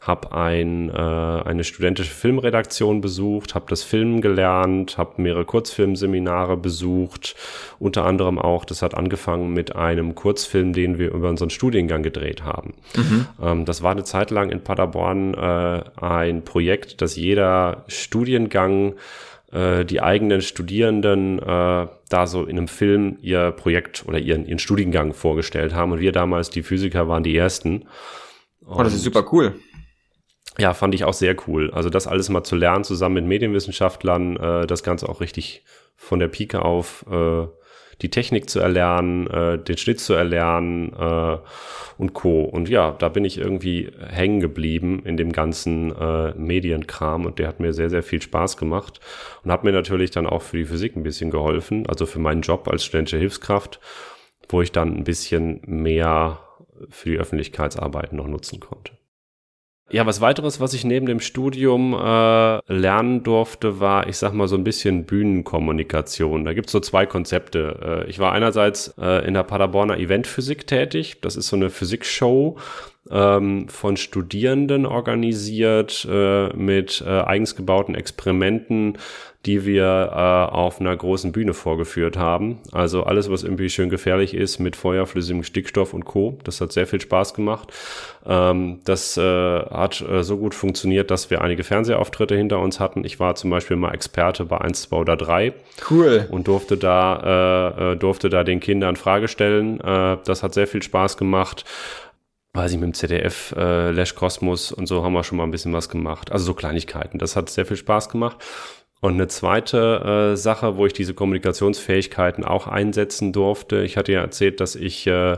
habe 0.00 0.32
ein, 0.32 0.90
äh, 0.90 0.92
eine 0.92 1.64
studentische 1.64 2.12
Filmredaktion 2.12 3.00
besucht, 3.00 3.54
habe 3.54 3.66
das 3.68 3.82
Filmen 3.82 4.20
gelernt, 4.20 4.96
habe 4.96 5.20
mehrere 5.20 5.44
Kurzfilmseminare 5.44 6.56
besucht, 6.56 7.34
unter 7.80 8.04
anderem 8.04 8.38
auch, 8.38 8.64
das 8.64 8.82
hat 8.82 8.94
angefangen 8.94 9.52
mit 9.52 9.74
einem 9.74 10.14
Kurzfilm, 10.14 10.72
den 10.72 10.98
wir 10.98 11.12
über 11.12 11.28
unseren 11.28 11.50
Studiengang 11.50 12.02
gedreht 12.02 12.44
haben. 12.44 12.74
Mhm. 12.96 13.26
Ähm, 13.42 13.64
das 13.64 13.82
war 13.82 13.90
eine 13.90 14.04
Zeit 14.04 14.30
lang 14.30 14.50
in 14.50 14.62
Paderborn 14.62 15.34
äh, 15.34 15.82
ein 16.00 16.44
Projekt, 16.44 17.02
das 17.02 17.16
jeder 17.16 17.84
Studiengang 17.88 18.94
äh, 19.50 19.84
die 19.84 20.00
eigenen 20.00 20.42
Studierenden 20.42 21.40
äh, 21.40 21.86
da 22.08 22.26
so 22.26 22.44
in 22.44 22.56
einem 22.56 22.68
Film 22.68 23.18
ihr 23.20 23.50
Projekt 23.50 24.04
oder 24.06 24.20
ihren, 24.20 24.46
ihren 24.46 24.60
Studiengang 24.60 25.12
vorgestellt 25.12 25.74
haben. 25.74 25.90
Und 25.90 26.00
wir 26.00 26.12
damals, 26.12 26.50
die 26.50 26.62
Physiker, 26.62 27.08
waren 27.08 27.24
die 27.24 27.36
Ersten. 27.36 27.82
Und 28.60 28.80
oh, 28.80 28.82
das 28.82 28.94
ist 28.94 29.02
super 29.02 29.26
cool 29.32 29.54
ja, 30.60 30.74
fand 30.74 30.94
ich 30.94 31.04
auch 31.04 31.14
sehr 31.14 31.36
cool. 31.46 31.70
Also 31.70 31.88
das 31.88 32.06
alles 32.06 32.28
mal 32.28 32.44
zu 32.44 32.56
lernen, 32.56 32.84
zusammen 32.84 33.14
mit 33.14 33.26
Medienwissenschaftlern, 33.26 34.36
äh, 34.36 34.66
das 34.66 34.82
Ganze 34.82 35.08
auch 35.08 35.20
richtig 35.20 35.64
von 35.96 36.18
der 36.18 36.28
Pike 36.28 36.62
auf 36.62 37.04
äh, 37.10 37.46
die 38.02 38.10
Technik 38.10 38.48
zu 38.48 38.60
erlernen, 38.60 39.26
äh, 39.28 39.58
den 39.58 39.76
Schnitt 39.76 40.00
zu 40.00 40.14
erlernen 40.14 40.92
äh, 40.98 41.38
und 41.96 42.14
Co. 42.14 42.42
Und 42.42 42.68
ja, 42.68 42.92
da 42.92 43.08
bin 43.08 43.24
ich 43.24 43.38
irgendwie 43.38 43.90
hängen 44.08 44.40
geblieben 44.40 45.02
in 45.04 45.16
dem 45.16 45.32
ganzen 45.32 45.94
äh, 45.96 46.32
Medienkram 46.34 47.26
und 47.26 47.38
der 47.38 47.48
hat 47.48 47.60
mir 47.60 47.72
sehr, 47.72 47.90
sehr 47.90 48.02
viel 48.02 48.22
Spaß 48.22 48.56
gemacht 48.56 49.00
und 49.44 49.52
hat 49.52 49.64
mir 49.64 49.72
natürlich 49.72 50.10
dann 50.10 50.26
auch 50.26 50.42
für 50.42 50.56
die 50.56 50.64
Physik 50.64 50.96
ein 50.96 51.02
bisschen 51.02 51.30
geholfen, 51.30 51.86
also 51.86 52.06
für 52.06 52.20
meinen 52.20 52.42
Job 52.42 52.68
als 52.68 52.84
studentische 52.84 53.18
Hilfskraft, 53.18 53.80
wo 54.48 54.62
ich 54.62 54.72
dann 54.72 54.96
ein 54.96 55.04
bisschen 55.04 55.60
mehr 55.66 56.40
für 56.88 57.10
die 57.10 57.18
Öffentlichkeitsarbeit 57.18 58.12
noch 58.12 58.28
nutzen 58.28 58.60
konnte. 58.60 58.97
Ja, 59.90 60.04
was 60.04 60.20
weiteres, 60.20 60.60
was 60.60 60.74
ich 60.74 60.84
neben 60.84 61.06
dem 61.06 61.18
Studium 61.18 61.94
äh, 61.94 62.58
lernen 62.70 63.22
durfte, 63.22 63.80
war, 63.80 64.06
ich 64.06 64.18
sag 64.18 64.34
mal, 64.34 64.46
so 64.46 64.54
ein 64.54 64.64
bisschen 64.64 65.04
Bühnenkommunikation. 65.04 66.44
Da 66.44 66.52
gibt's 66.52 66.72
so 66.72 66.80
zwei 66.80 67.06
Konzepte. 67.06 68.04
Äh, 68.06 68.10
ich 68.10 68.18
war 68.18 68.32
einerseits 68.32 68.94
äh, 69.00 69.26
in 69.26 69.32
der 69.32 69.44
Paderborner 69.44 69.96
Eventphysik 69.96 70.66
tätig. 70.66 71.22
Das 71.22 71.36
ist 71.36 71.48
so 71.48 71.56
eine 71.56 71.70
Physikshow, 71.70 72.58
ähm, 73.10 73.68
von 73.68 73.96
Studierenden 73.96 74.86
organisiert 74.86 76.06
äh, 76.10 76.48
mit 76.56 77.02
äh, 77.06 77.20
eigens 77.20 77.56
gebauten 77.56 77.94
Experimenten, 77.94 78.98
die 79.46 79.64
wir 79.64 80.10
äh, 80.12 80.54
auf 80.54 80.80
einer 80.80 80.96
großen 80.96 81.30
Bühne 81.30 81.54
vorgeführt 81.54 82.16
haben. 82.16 82.58
Also 82.72 83.04
alles, 83.04 83.30
was 83.30 83.44
irgendwie 83.44 83.70
schön 83.70 83.88
gefährlich 83.88 84.34
ist 84.34 84.58
mit 84.58 84.74
feuerflüssigem 84.74 85.44
Stickstoff 85.44 85.94
und 85.94 86.04
Co. 86.04 86.38
Das 86.42 86.60
hat 86.60 86.72
sehr 86.72 86.88
viel 86.88 87.00
Spaß 87.00 87.34
gemacht. 87.34 87.72
Ähm, 88.26 88.80
das 88.84 89.16
äh, 89.16 89.22
hat 89.22 90.00
äh, 90.00 90.24
so 90.24 90.38
gut 90.38 90.56
funktioniert, 90.56 91.12
dass 91.12 91.30
wir 91.30 91.40
einige 91.40 91.62
Fernsehauftritte 91.62 92.36
hinter 92.36 92.58
uns 92.58 92.80
hatten. 92.80 93.04
Ich 93.04 93.20
war 93.20 93.36
zum 93.36 93.50
Beispiel 93.50 93.76
mal 93.76 93.94
Experte 93.94 94.44
bei 94.44 94.58
1, 94.58 94.82
2 94.82 94.96
oder 94.96 95.16
3. 95.16 95.54
Cool. 95.88 96.26
Und 96.30 96.48
durfte 96.48 96.76
da, 96.76 97.72
äh, 97.78 97.92
äh, 97.92 97.96
durfte 97.96 98.30
da 98.30 98.42
den 98.42 98.58
Kindern 98.58 98.96
Frage 98.96 99.28
stellen. 99.28 99.80
Äh, 99.80 100.18
das 100.24 100.42
hat 100.42 100.52
sehr 100.52 100.66
viel 100.66 100.82
Spaß 100.82 101.16
gemacht 101.16 101.64
weiß 102.54 102.72
ich, 102.72 102.78
mit 102.78 102.86
dem 102.86 102.94
ZDF, 102.94 103.54
äh, 103.56 103.90
Lash 103.90 104.14
Kosmos 104.14 104.72
und 104.72 104.86
so 104.86 105.04
haben 105.04 105.12
wir 105.12 105.24
schon 105.24 105.38
mal 105.38 105.44
ein 105.44 105.50
bisschen 105.50 105.72
was 105.72 105.88
gemacht. 105.88 106.32
Also 106.32 106.46
so 106.46 106.54
Kleinigkeiten. 106.54 107.18
Das 107.18 107.36
hat 107.36 107.50
sehr 107.50 107.66
viel 107.66 107.76
Spaß 107.76 108.08
gemacht. 108.08 108.38
Und 109.00 109.14
eine 109.14 109.28
zweite 109.28 110.32
äh, 110.32 110.36
Sache, 110.36 110.76
wo 110.76 110.84
ich 110.84 110.92
diese 110.92 111.14
Kommunikationsfähigkeiten 111.14 112.44
auch 112.44 112.66
einsetzen 112.66 113.32
durfte. 113.32 113.82
Ich 113.82 113.96
hatte 113.96 114.12
ja 114.12 114.20
erzählt, 114.20 114.60
dass 114.60 114.74
ich 114.74 115.06
äh, 115.06 115.36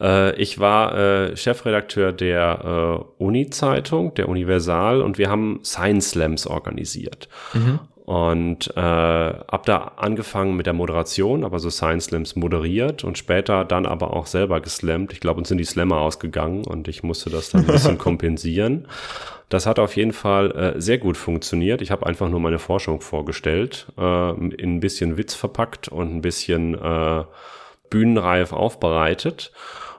äh, 0.00 0.34
ich 0.36 0.58
war 0.58 0.96
äh, 0.96 1.36
Chefredakteur 1.36 2.12
der 2.12 3.04
äh, 3.18 3.22
Uni-Zeitung, 3.22 4.14
der 4.14 4.28
Universal, 4.28 5.00
und 5.00 5.18
wir 5.18 5.30
haben 5.30 5.60
Science 5.64 6.10
Slams 6.10 6.46
organisiert. 6.46 7.28
Mhm. 7.54 7.80
Und 8.06 8.72
äh, 8.76 8.80
ab 8.80 9.66
da 9.66 9.78
angefangen 9.96 10.56
mit 10.56 10.66
der 10.66 10.74
Moderation, 10.74 11.42
aber 11.42 11.58
so 11.58 11.70
Science 11.70 12.04
Slams 12.04 12.36
moderiert 12.36 13.02
und 13.02 13.18
später 13.18 13.64
dann 13.64 13.84
aber 13.84 14.14
auch 14.14 14.26
selber 14.26 14.60
geslammt. 14.60 15.12
Ich 15.12 15.18
glaube, 15.18 15.38
uns 15.38 15.48
sind 15.48 15.58
die 15.58 15.64
Slammer 15.64 15.98
ausgegangen 15.98 16.64
und 16.64 16.86
ich 16.86 17.02
musste 17.02 17.30
das 17.30 17.50
dann 17.50 17.62
ein 17.62 17.66
bisschen 17.66 17.98
kompensieren. 18.06 18.86
Das 19.48 19.66
hat 19.66 19.80
auf 19.80 19.96
jeden 19.96 20.12
Fall 20.12 20.52
äh, 20.52 20.80
sehr 20.80 20.98
gut 20.98 21.16
funktioniert. 21.16 21.82
Ich 21.82 21.90
habe 21.90 22.06
einfach 22.06 22.28
nur 22.28 22.38
meine 22.38 22.60
Forschung 22.60 23.00
vorgestellt, 23.00 23.86
äh, 23.98 24.30
in 24.30 24.76
ein 24.76 24.80
bisschen 24.80 25.16
Witz 25.16 25.34
verpackt 25.34 25.88
und 25.88 26.14
ein 26.14 26.22
bisschen 26.22 26.74
äh, 26.74 27.24
bühnenreif 27.90 28.52
aufbereitet. 28.52 29.50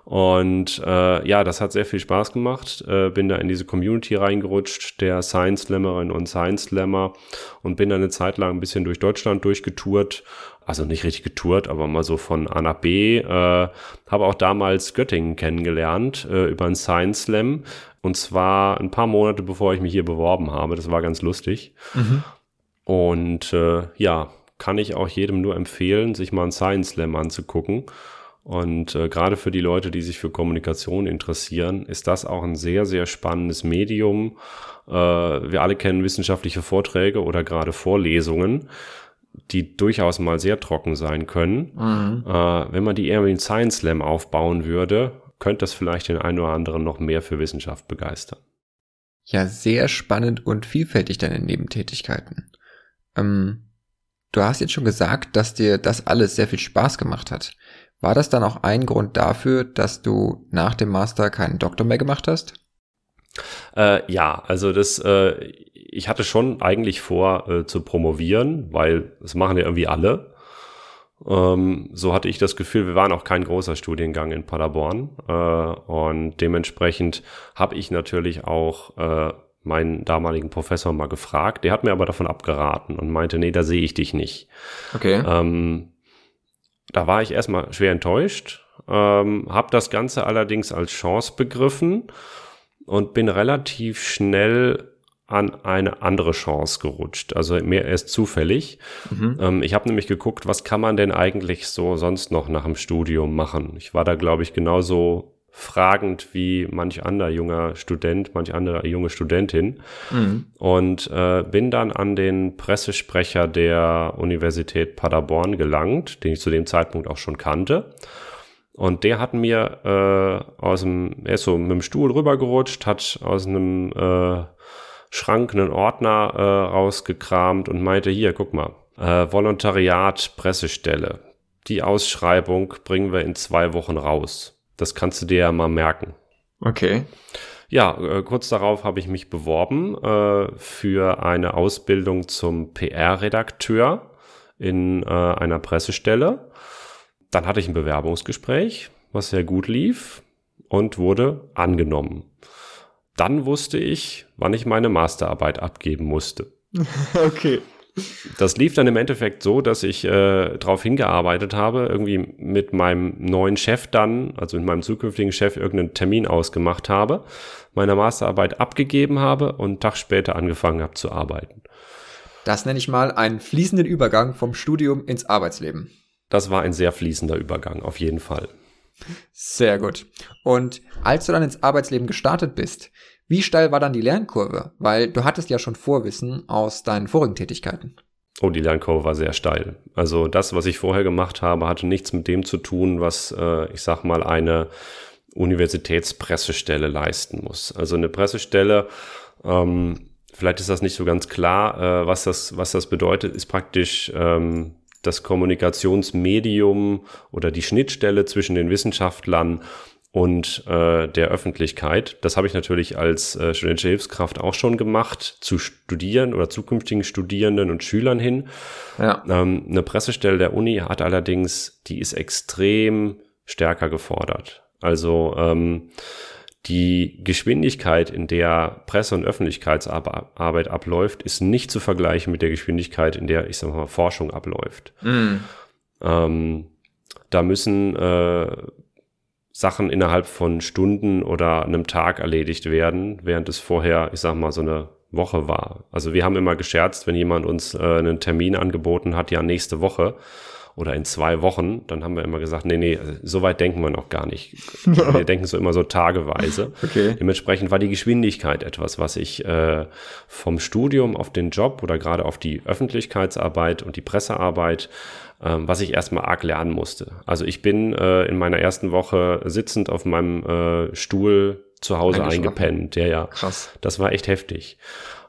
Und 0.08 0.82
äh, 0.86 1.28
ja, 1.28 1.44
das 1.44 1.60
hat 1.60 1.74
sehr 1.74 1.84
viel 1.84 2.00
Spaß 2.00 2.32
gemacht. 2.32 2.82
Äh, 2.88 3.10
bin 3.10 3.28
da 3.28 3.36
in 3.36 3.50
diese 3.50 3.66
Community 3.66 4.16
reingerutscht, 4.16 5.02
der 5.02 5.22
Science 5.22 5.64
Slammerin 5.64 6.12
und 6.12 6.28
Science 6.30 6.64
Slammer 6.64 7.12
und 7.62 7.76
bin 7.76 7.90
dann 7.90 8.00
eine 8.00 8.08
Zeit 8.08 8.38
lang 8.38 8.52
ein 8.52 8.60
bisschen 8.62 8.86
durch 8.86 9.00
Deutschland 9.00 9.44
durchgetourt. 9.44 10.24
Also 10.66 10.86
nicht 10.86 11.04
richtig 11.04 11.24
getourt, 11.24 11.68
aber 11.68 11.88
mal 11.88 12.04
so 12.04 12.16
von 12.16 12.48
A 12.48 12.62
nach 12.62 12.76
B. 12.76 13.18
Äh, 13.18 13.26
habe 13.28 14.26
auch 14.26 14.36
damals 14.36 14.94
Göttingen 14.94 15.36
kennengelernt 15.36 16.26
äh, 16.32 16.46
über 16.46 16.68
einen 16.68 16.76
Science 16.76 17.24
Slam. 17.24 17.66
Und 18.02 18.16
zwar 18.16 18.80
ein 18.80 18.92
paar 18.92 19.08
Monate 19.08 19.44
bevor 19.44 19.74
ich 19.74 19.82
mich 19.82 19.92
hier 19.92 20.06
beworben 20.06 20.52
habe. 20.52 20.78
Das 20.78 20.90
war 20.90 21.02
ganz 21.02 21.22
lustig. 21.22 21.74
Mhm. 21.94 22.24
Und 22.86 23.52
äh, 23.52 23.84
ja, 23.98 24.30
kann 24.58 24.78
ich 24.78 24.96
auch 24.96 25.10
jedem 25.10 25.42
nur 25.42 25.58
empfehlen, 25.58 26.16
sich 26.16 26.32
mal 26.32 26.44
einen 26.44 26.54
Science 26.54 26.92
Slam 26.92 27.18
anzugucken. 27.18 27.84
Und 28.48 28.96
äh, 28.96 29.10
gerade 29.10 29.36
für 29.36 29.52
die 29.52 29.60
Leute, 29.60 29.92
die 29.92 30.02
sich 30.02 30.20
für 30.20 30.30
Kommunikation 30.30 31.06
interessieren, 31.06 31.86
ist 31.86 32.08
das 32.08 32.24
auch 32.24 32.44
ein 32.44 32.56
sehr, 32.56 32.86
sehr 32.86 33.06
spannendes 33.06 33.66
Medium. 33.66 34.38
Äh, 34.88 34.94
wir 34.94 35.62
alle 35.62 35.76
kennen 35.76 36.02
wissenschaftliche 36.02 36.62
Vorträge 36.62 37.22
oder 37.22 37.44
gerade 37.44 37.74
Vorlesungen, 37.74 38.70
die 39.52 39.76
durchaus 39.76 40.20
mal 40.20 40.40
sehr 40.40 40.62
trocken 40.62 40.96
sein 40.96 41.28
können. 41.28 41.74
Mhm. 41.76 42.24
Äh, 42.26 42.72
wenn 42.72 42.86
man 42.86 42.96
die 42.96 43.10
eher 43.10 43.22
ein 43.22 43.38
Science 43.38 43.80
Slam 43.80 44.02
aufbauen 44.02 44.64
würde, 44.64 45.22
könnte 45.40 45.64
das 45.64 45.74
vielleicht 45.74 46.08
den 46.08 46.18
einen 46.18 46.40
oder 46.40 46.54
anderen 46.54 46.86
noch 46.86 47.00
mehr 47.00 47.22
für 47.22 47.40
Wissenschaft 47.40 47.90
begeistern. 47.90 48.40
Ja, 49.26 49.46
sehr 49.46 49.90
spannend 49.90 50.46
und 50.46 50.66
vielfältig 50.66 51.18
deine 51.18 51.40
Nebentätigkeiten. 51.40 52.50
Ähm, 53.18 53.72
du 54.32 54.42
hast 54.42 54.62
jetzt 54.62 54.72
schon 54.72 54.86
gesagt, 54.86 55.36
dass 55.36 55.54
dir 55.54 55.78
das 55.78 56.08
alles 56.08 56.38
sehr 56.38 56.48
viel 56.48 56.60
Spaß 56.60 56.98
gemacht 56.98 57.30
hat. 57.30 57.52
War 58.00 58.14
das 58.14 58.30
dann 58.30 58.44
auch 58.44 58.64
ein 58.64 58.86
Grund 58.86 59.18
dafür, 59.18 59.64
dass 59.64 60.02
du 60.02 60.46
nach 60.52 60.76
dem 60.76 60.90
Master 60.90 61.30
keinen 61.30 61.60
Doktor 61.60 61.84
mehr 61.84 61.98
gemacht 61.98 62.28
hast? 62.28 62.54
Äh, 63.76 64.12
ja, 64.12 64.44
also 64.46 64.72
das, 64.74 65.00
äh, 65.00 65.52
ich 65.74 66.08
hatte 66.08 66.24
schon 66.24 66.62
eigentlich 66.62 67.02
vor 67.02 67.50
äh, 67.50 67.66
zu 67.66 67.82
promovieren, 67.82 68.72
weil 68.72 69.18
das 69.22 69.36
machen 69.36 69.58
ja 69.58 69.64
irgendwie 69.64 69.88
alle. 69.88 70.34
Ähm, 71.26 71.90
so 71.94 72.14
hatte 72.14 72.30
ich 72.30 72.38
das 72.38 72.56
Gefühl, 72.56 72.86
wir 72.86 72.96
waren 72.96 73.12
auch 73.12 73.24
kein 73.24 73.44
großer 73.44 73.76
Studiengang 73.76 74.32
in 74.32 74.46
Paderborn 74.46 75.10
äh, 75.28 75.32
und 75.34 76.40
dementsprechend 76.40 77.24
habe 77.56 77.76
ich 77.76 77.90
natürlich 77.90 78.44
auch 78.44 78.98
äh, 78.98 79.34
meinen 79.64 80.06
damaligen 80.06 80.50
Professor 80.50 80.94
mal 80.94 81.08
gefragt. 81.08 81.64
Der 81.64 81.72
hat 81.72 81.84
mir 81.84 81.92
aber 81.92 82.06
davon 82.06 82.28
abgeraten 82.28 82.98
und 82.98 83.10
meinte, 83.10 83.40
nee, 83.40 83.52
da 83.52 83.64
sehe 83.64 83.82
ich 83.82 83.94
dich 83.96 84.14
nicht. 84.14 84.48
Okay. 84.94 85.24
Ähm, 85.26 85.94
da 86.92 87.08
war 87.08 87.22
ich 87.22 87.32
erstmal 87.32 87.72
schwer 87.74 87.92
enttäuscht, 87.92 88.66
ähm, 88.88 89.48
habe 89.50 89.70
das 89.72 89.90
Ganze 89.90 90.26
allerdings 90.26 90.72
als 90.72 90.92
Chance 90.92 91.34
begriffen 91.36 92.04
und 92.86 93.14
bin 93.14 93.30
relativ 93.30 94.02
schnell 94.02 94.94
an 95.28 95.54
eine 95.66 96.02
andere 96.02 96.32
Chance 96.32 96.80
gerutscht. 96.80 97.36
Also 97.36 97.56
mehr 97.56 97.84
erst 97.84 98.10
zufällig. 98.10 98.80
Mhm. 99.10 99.38
Ähm, 99.42 99.64
ich 99.64 99.74
habe 99.74 99.90
nämlich 99.90 100.08
geguckt, 100.08 100.48
was 100.48 100.64
kann 100.64 100.80
man 100.80 100.96
denn 100.96 101.12
eigentlich 101.12 101.68
so 101.68 101.98
sonst 101.98 102.32
noch 102.32 102.48
nach 102.48 102.64
dem 102.64 102.78
Studium 102.78 103.36
machen. 103.36 103.74
Ich 103.78 103.94
war 103.94 104.06
da, 104.06 104.16
glaube 104.16 104.44
ich, 104.44 104.54
genauso 104.54 105.37
fragend 105.52 106.34
wie 106.34 106.68
manch 106.70 107.04
anderer 107.04 107.30
junger 107.30 107.76
Student, 107.76 108.36
manch 108.36 108.54
andere 108.54 108.86
junge 108.86 109.10
Studentin. 109.10 109.80
Mhm. 110.12 110.46
Und 110.58 111.10
äh, 111.12 111.44
bin 111.44 111.72
dann 111.72 111.92
an 111.92 112.16
den 112.16 112.58
Pressesprecher 112.58 113.48
der 113.48 114.14
Universität 114.18 114.96
Paderborn 114.96 115.58
gelangt, 115.58 116.24
den 116.24 116.34
ich 116.34 116.42
zu 116.42 116.50
dem 116.50 116.66
Zeitpunkt 116.66 117.08
auch 117.08 117.18
schon 117.18 117.38
kannte. 117.38 117.96
Und 118.74 119.04
der 119.04 119.18
hat 119.18 119.34
mir 119.34 119.80
äh, 119.84 120.64
aus 120.64 120.82
dem, 120.82 121.24
er 121.26 121.34
ist 121.34 121.44
so 121.44 121.58
mit 121.58 121.72
dem 121.72 121.82
Stuhl 121.82 122.12
rübergerutscht, 122.12 122.86
hat 122.86 123.20
aus 123.24 123.48
einem 123.48 123.92
äh, 123.94 124.44
Schrank 125.10 125.56
einen 125.56 125.72
Ordner 125.72 126.34
äh, 126.36 126.42
rausgekramt 126.42 127.70
und 127.70 127.82
meinte, 127.82 128.12
hier, 128.12 128.34
guck 128.34 128.54
mal, 128.54 128.76
äh, 128.98 129.32
Volontariat, 129.32 130.34
Pressestelle. 130.38 131.20
Die 131.68 131.82
Ausschreibung 131.82 132.76
bringen 132.84 133.12
wir 133.12 133.22
in 133.22 133.34
zwei 133.34 133.74
Wochen 133.74 133.98
raus. 133.98 134.57
Das 134.78 134.96
kannst 134.96 135.22
du 135.22 135.26
dir 135.26 135.40
ja 135.40 135.52
mal 135.52 135.68
merken. 135.68 136.14
Okay. 136.62 137.04
Ja, 137.70 137.98
äh, 138.00 138.24
kurz 138.24 138.50
darauf 138.50 138.84
habe 138.84 139.00
ich 139.00 139.08
mich 139.08 139.30
beworben 139.30 139.96
äh, 140.02 140.48
für 140.58 141.24
eine 141.24 141.56
Ausbildung 141.56 142.28
zum 142.28 142.74
PR-Redakteur 142.74 144.12
in 144.58 145.04
äh, 145.04 145.08
einer 145.08 145.60
Pressestelle. 145.60 146.52
Dann 147.30 147.46
hatte 147.46 147.60
ich 147.60 147.68
ein 147.68 147.74
Bewerbungsgespräch, 147.74 148.90
was 149.12 149.32
sehr 149.32 149.44
gut 149.44 149.68
lief 149.68 150.24
und 150.70 150.98
wurde 150.98 151.50
angenommen. 151.56 152.24
Dann 153.18 153.46
wusste 153.46 153.78
ich, 153.78 154.28
wann 154.38 154.54
ich 154.54 154.66
meine 154.66 154.90
Masterarbeit 154.90 155.60
abgeben 155.60 156.06
musste. 156.06 156.54
okay. 157.26 157.60
Das 158.38 158.58
lief 158.58 158.74
dann 158.74 158.88
im 158.88 158.98
Endeffekt 158.98 159.44
so, 159.44 159.62
dass 159.62 159.84
ich 159.84 160.06
äh, 160.06 160.58
darauf 160.58 160.84
hingearbeitet 160.84 161.54
habe, 161.54 161.88
irgendwie 161.90 162.18
mit 162.38 162.74
meinem 162.74 163.16
neuen 163.18 163.58
Chef 163.58 163.88
dann, 163.88 164.34
also 164.38 164.58
mit 164.58 164.66
meinem 164.66 164.82
zukünftigen 164.82 165.32
Chef, 165.32 165.58
irgendeinen 165.58 165.94
Termin 165.94 166.28
ausgemacht 166.28 166.90
habe, 166.90 167.24
meine 167.74 167.96
Masterarbeit 167.96 168.60
abgegeben 168.60 169.20
habe 169.20 169.54
und 169.54 169.70
einen 169.70 169.80
Tag 169.80 169.98
später 169.98 170.36
angefangen 170.36 170.82
habe 170.82 170.94
zu 170.94 171.12
arbeiten. 171.12 171.62
Das 172.46 172.66
nenne 172.66 172.80
ich 172.80 172.88
mal 172.88 173.12
einen 173.12 173.40
fließenden 173.40 173.86
Übergang 173.86 174.34
vom 174.34 174.54
Studium 174.54 175.06
ins 175.06 175.26
Arbeitsleben. 175.26 175.92
Das 176.30 176.50
war 176.50 176.62
ein 176.62 176.74
sehr 176.74 176.92
fließender 176.92 177.36
Übergang, 177.36 177.82
auf 177.82 178.00
jeden 178.00 178.20
Fall. 178.20 178.48
Sehr 179.32 179.80
gut. 179.80 180.08
Und 180.44 180.82
als 181.04 181.26
du 181.26 181.32
dann 181.32 181.44
ins 181.44 181.62
Arbeitsleben 181.62 182.08
gestartet 182.08 182.56
bist, 182.56 182.92
wie 183.28 183.42
steil 183.42 183.72
war 183.72 183.80
dann 183.80 183.94
die 183.94 184.02
Lernkurve? 184.02 184.72
Weil 184.80 185.10
du 185.10 185.24
hattest 185.24 185.50
ja 185.50 185.60
schon 185.60 185.76
Vorwissen 185.76 186.48
aus 186.48 186.84
deinen 186.84 187.08
vorigen 187.08 187.36
Tätigkeiten. 187.36 187.96
Oh, 188.42 188.50
die 188.50 188.62
Lernkurve 188.62 189.04
war 189.04 189.16
sehr 189.16 189.34
steil. 189.34 189.76
Also 189.96 190.28
das, 190.28 190.54
was 190.54 190.66
ich 190.68 190.78
vorher 190.78 191.04
gemacht 191.04 191.42
habe, 191.42 191.68
hatte 191.68 191.88
nichts 191.88 192.14
mit 192.14 192.28
dem 192.28 192.46
zu 192.46 192.58
tun, 192.58 193.02
was, 193.02 193.34
äh, 193.38 193.72
ich 193.74 193.82
sag 193.82 194.04
mal, 194.04 194.24
eine 194.24 194.68
Universitätspressestelle 195.34 196.88
leisten 196.88 197.44
muss. 197.44 197.72
Also 197.76 197.96
eine 197.96 198.10
Pressestelle, 198.10 198.88
ähm, 199.44 200.10
vielleicht 200.34 200.60
ist 200.60 200.70
das 200.70 200.82
nicht 200.82 200.96
so 200.96 201.04
ganz 201.04 201.28
klar, 201.30 202.04
äh, 202.04 202.08
was, 202.08 202.26
das, 202.26 202.58
was 202.58 202.72
das 202.72 202.88
bedeutet, 202.88 203.36
ist 203.36 203.48
praktisch 203.48 204.12
ähm, 204.16 204.76
das 205.02 205.24
Kommunikationsmedium 205.24 207.06
oder 207.32 207.50
die 207.50 207.62
Schnittstelle 207.62 208.26
zwischen 208.26 208.56
den 208.56 208.70
Wissenschaftlern 208.70 209.62
und 210.18 210.64
äh, 210.66 211.08
der 211.08 211.28
Öffentlichkeit. 211.28 212.18
Das 212.22 212.38
habe 212.38 212.48
ich 212.48 212.56
natürlich 212.56 212.98
als 212.98 213.36
äh, 213.36 213.54
studentische 213.54 213.90
Hilfskraft 213.90 214.40
auch 214.40 214.56
schon 214.56 214.76
gemacht, 214.76 215.22
zu 215.22 215.60
studieren 215.60 216.34
oder 216.34 216.50
zukünftigen 216.50 217.04
Studierenden 217.04 217.70
und 217.70 217.84
Schülern 217.84 218.18
hin. 218.18 218.48
Ja. 218.98 219.24
Ähm, 219.30 219.68
eine 219.70 219.84
Pressestelle 219.84 220.40
der 220.40 220.56
Uni 220.56 220.78
hat 220.78 221.04
allerdings, 221.04 221.84
die 221.86 222.00
ist 222.00 222.14
extrem 222.14 223.18
stärker 223.46 223.90
gefordert. 223.90 224.64
Also 224.82 225.36
ähm, 225.38 225.92
die 226.66 227.22
Geschwindigkeit, 227.24 228.10
in 228.10 228.26
der 228.26 228.82
Presse- 228.88 229.14
und 229.14 229.24
Öffentlichkeitsarbeit 229.24 230.68
abläuft, 230.68 231.22
ist 231.22 231.42
nicht 231.42 231.70
zu 231.70 231.80
vergleichen 231.80 232.32
mit 232.32 232.42
der 232.42 232.50
Geschwindigkeit, 232.50 233.16
in 233.16 233.28
der, 233.28 233.52
ich 233.52 233.60
sag 233.60 233.72
mal, 233.72 233.86
Forschung 233.86 234.32
abläuft. 234.32 234.94
Mhm. 235.04 235.42
Ähm, 236.02 236.66
da 237.30 237.44
müssen 237.44 237.96
äh, 237.96 238.48
Sachen 239.58 239.90
innerhalb 239.90 240.28
von 240.28 240.62
Stunden 240.62 241.24
oder 241.24 241.66
einem 241.66 241.88
Tag 241.88 242.20
erledigt 242.20 242.70
werden, 242.70 243.18
während 243.24 243.50
es 243.50 243.58
vorher, 243.58 244.12
ich 244.14 244.20
sag 244.20 244.36
mal, 244.36 244.52
so 244.52 244.62
eine 244.62 244.90
Woche 245.10 245.48
war. 245.48 245.86
Also 245.92 246.14
wir 246.14 246.24
haben 246.24 246.36
immer 246.36 246.56
gescherzt, 246.56 247.08
wenn 247.08 247.16
jemand 247.16 247.44
uns 247.44 247.74
äh, 247.74 247.80
einen 247.80 248.20
Termin 248.20 248.56
angeboten 248.56 249.16
hat, 249.16 249.32
ja 249.32 249.42
nächste 249.42 249.82
Woche, 249.82 250.14
oder 250.78 250.94
in 250.94 251.06
zwei 251.06 251.42
Wochen, 251.42 251.82
dann 251.88 252.04
haben 252.04 252.16
wir 252.16 252.24
immer 252.24 252.40
gesagt, 252.40 252.64
nee, 252.64 252.78
nee, 252.78 253.00
so 253.24 253.42
weit 253.42 253.60
denken 253.60 253.82
wir 253.82 253.90
noch 253.90 254.10
gar 254.10 254.28
nicht. 254.28 254.54
wir 254.86 255.26
denken 255.26 255.46
so 255.46 255.58
immer 255.58 255.74
so 255.74 255.82
tageweise. 255.82 256.72
Okay. 256.84 257.16
Dementsprechend 257.20 257.72
war 257.72 257.80
die 257.80 257.90
Geschwindigkeit 257.90 258.62
etwas, 258.62 259.00
was 259.00 259.16
ich 259.16 259.44
äh, 259.44 259.88
vom 260.28 260.60
Studium 260.60 261.18
auf 261.18 261.34
den 261.34 261.50
Job 261.50 261.82
oder 261.82 261.98
gerade 261.98 262.24
auf 262.24 262.38
die 262.38 262.62
Öffentlichkeitsarbeit 262.64 263.82
und 263.82 263.96
die 263.96 264.02
Pressearbeit 264.02 264.90
ähm, 265.44 265.68
was 265.68 265.82
ich 265.82 265.94
erstmal 265.94 266.26
arg 266.26 266.42
lernen 266.42 266.72
musste. 266.72 267.12
Also 267.28 267.46
ich 267.46 267.62
bin 267.62 267.94
äh, 267.94 268.24
in 268.24 268.38
meiner 268.40 268.58
ersten 268.58 268.92
Woche 268.92 269.42
sitzend 269.46 269.90
auf 269.90 270.04
meinem 270.04 270.44
äh, 270.44 270.96
Stuhl 270.96 271.64
zu 271.80 272.00
Hause 272.00 272.24
eingepennt. 272.24 272.96
Ja, 272.96 273.06
ja. 273.06 273.28
Krass. 273.28 273.72
Das 273.82 274.00
war 274.00 274.12
echt 274.12 274.28
heftig. 274.28 274.78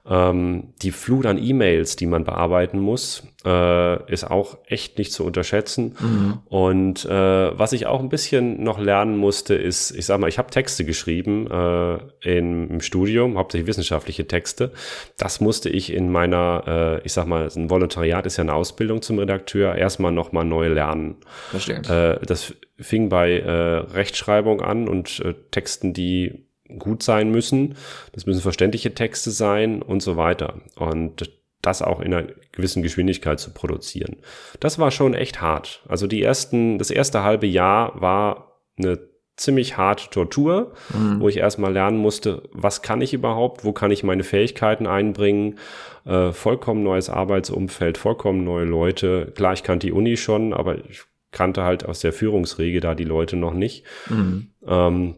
Ähm, 0.08 0.72
die 0.80 0.90
Flut 0.90 1.26
an 1.26 1.42
E-Mails, 1.42 1.96
die 1.96 2.06
man 2.06 2.24
bearbeiten 2.24 2.78
muss, 2.78 3.24
äh, 3.44 4.12
ist 4.12 4.24
auch 4.24 4.58
echt 4.66 4.96
nicht 4.96 5.12
zu 5.12 5.24
unterschätzen. 5.24 5.96
Mhm. 6.00 6.38
Und 6.46 7.04
äh, 7.04 7.58
was 7.58 7.72
ich 7.72 7.86
auch 7.86 8.00
ein 8.00 8.08
bisschen 8.08 8.62
noch 8.62 8.78
lernen 8.78 9.16
musste, 9.16 9.54
ist, 9.54 9.90
ich 9.90 10.06
sag 10.06 10.18
mal, 10.18 10.28
ich 10.28 10.38
habe 10.38 10.50
Texte 10.50 10.84
geschrieben 10.84 11.46
äh, 11.50 11.98
in, 12.20 12.68
im 12.68 12.80
Studium, 12.80 13.36
hauptsächlich 13.36 13.68
wissenschaftliche 13.68 14.26
Texte. 14.26 14.72
Das 15.18 15.40
musste 15.40 15.68
ich 15.68 15.92
in 15.92 16.10
meiner, 16.10 16.64
äh, 16.66 17.06
ich 17.06 17.12
sag 17.12 17.26
mal, 17.26 17.48
ein 17.54 17.68
Volontariat 17.68 18.24
ist 18.24 18.38
ja 18.38 18.42
eine 18.42 18.54
Ausbildung 18.54 19.02
zum 19.02 19.18
Redakteur, 19.18 19.74
erstmal 19.74 20.12
nochmal 20.12 20.44
neu 20.44 20.68
lernen. 20.68 21.16
Verstehe. 21.50 21.82
Äh, 21.88 22.24
das 22.24 22.54
fing 22.80 23.08
bei 23.08 23.40
äh, 23.40 23.50
Rechtschreibung 23.50 24.62
an 24.62 24.88
und 24.88 25.22
Texten, 25.50 25.92
die 25.92 26.47
gut 26.78 27.02
sein 27.02 27.30
müssen. 27.30 27.76
Das 28.12 28.26
müssen 28.26 28.40
verständliche 28.40 28.94
Texte 28.94 29.30
sein 29.30 29.82
und 29.82 30.02
so 30.02 30.16
weiter. 30.16 30.60
Und 30.76 31.30
das 31.62 31.82
auch 31.82 32.00
in 32.00 32.14
einer 32.14 32.28
gewissen 32.52 32.82
Geschwindigkeit 32.82 33.40
zu 33.40 33.52
produzieren. 33.52 34.16
Das 34.60 34.78
war 34.78 34.90
schon 34.90 35.14
echt 35.14 35.40
hart. 35.40 35.82
Also 35.88 36.06
die 36.06 36.22
ersten, 36.22 36.78
das 36.78 36.90
erste 36.90 37.22
halbe 37.22 37.46
Jahr 37.46 38.00
war 38.00 38.60
eine 38.78 38.98
ziemlich 39.37 39.76
harte 39.76 40.10
Tortur, 40.10 40.72
mhm. 40.92 41.20
wo 41.20 41.28
ich 41.28 41.37
erstmal 41.37 41.72
lernen 41.72 41.98
musste, 41.98 42.42
was 42.52 42.82
kann 42.82 43.00
ich 43.00 43.14
überhaupt, 43.14 43.64
wo 43.64 43.72
kann 43.72 43.90
ich 43.90 44.02
meine 44.02 44.25
Fähigkeiten 44.25 44.87
einbringen, 44.87 45.58
äh, 46.04 46.32
vollkommen 46.32 46.82
neues 46.82 47.08
Arbeitsumfeld, 47.08 47.98
vollkommen 47.98 48.44
neue 48.44 48.64
Leute. 48.64 49.32
Klar, 49.34 49.52
ich 49.52 49.62
kannte 49.62 49.87
die 49.87 49.92
Uni 49.92 50.16
schon, 50.16 50.52
aber 50.52 50.84
ich 50.88 51.02
kannte 51.30 51.62
halt 51.62 51.84
aus 51.84 52.00
der 52.00 52.12
Führungsriege 52.12 52.80
da 52.80 52.94
die 52.94 53.04
Leute 53.04 53.37
noch 53.37 53.54
nicht. 53.54 53.84
Mhm. 54.10 54.48
Ähm, 54.66 55.14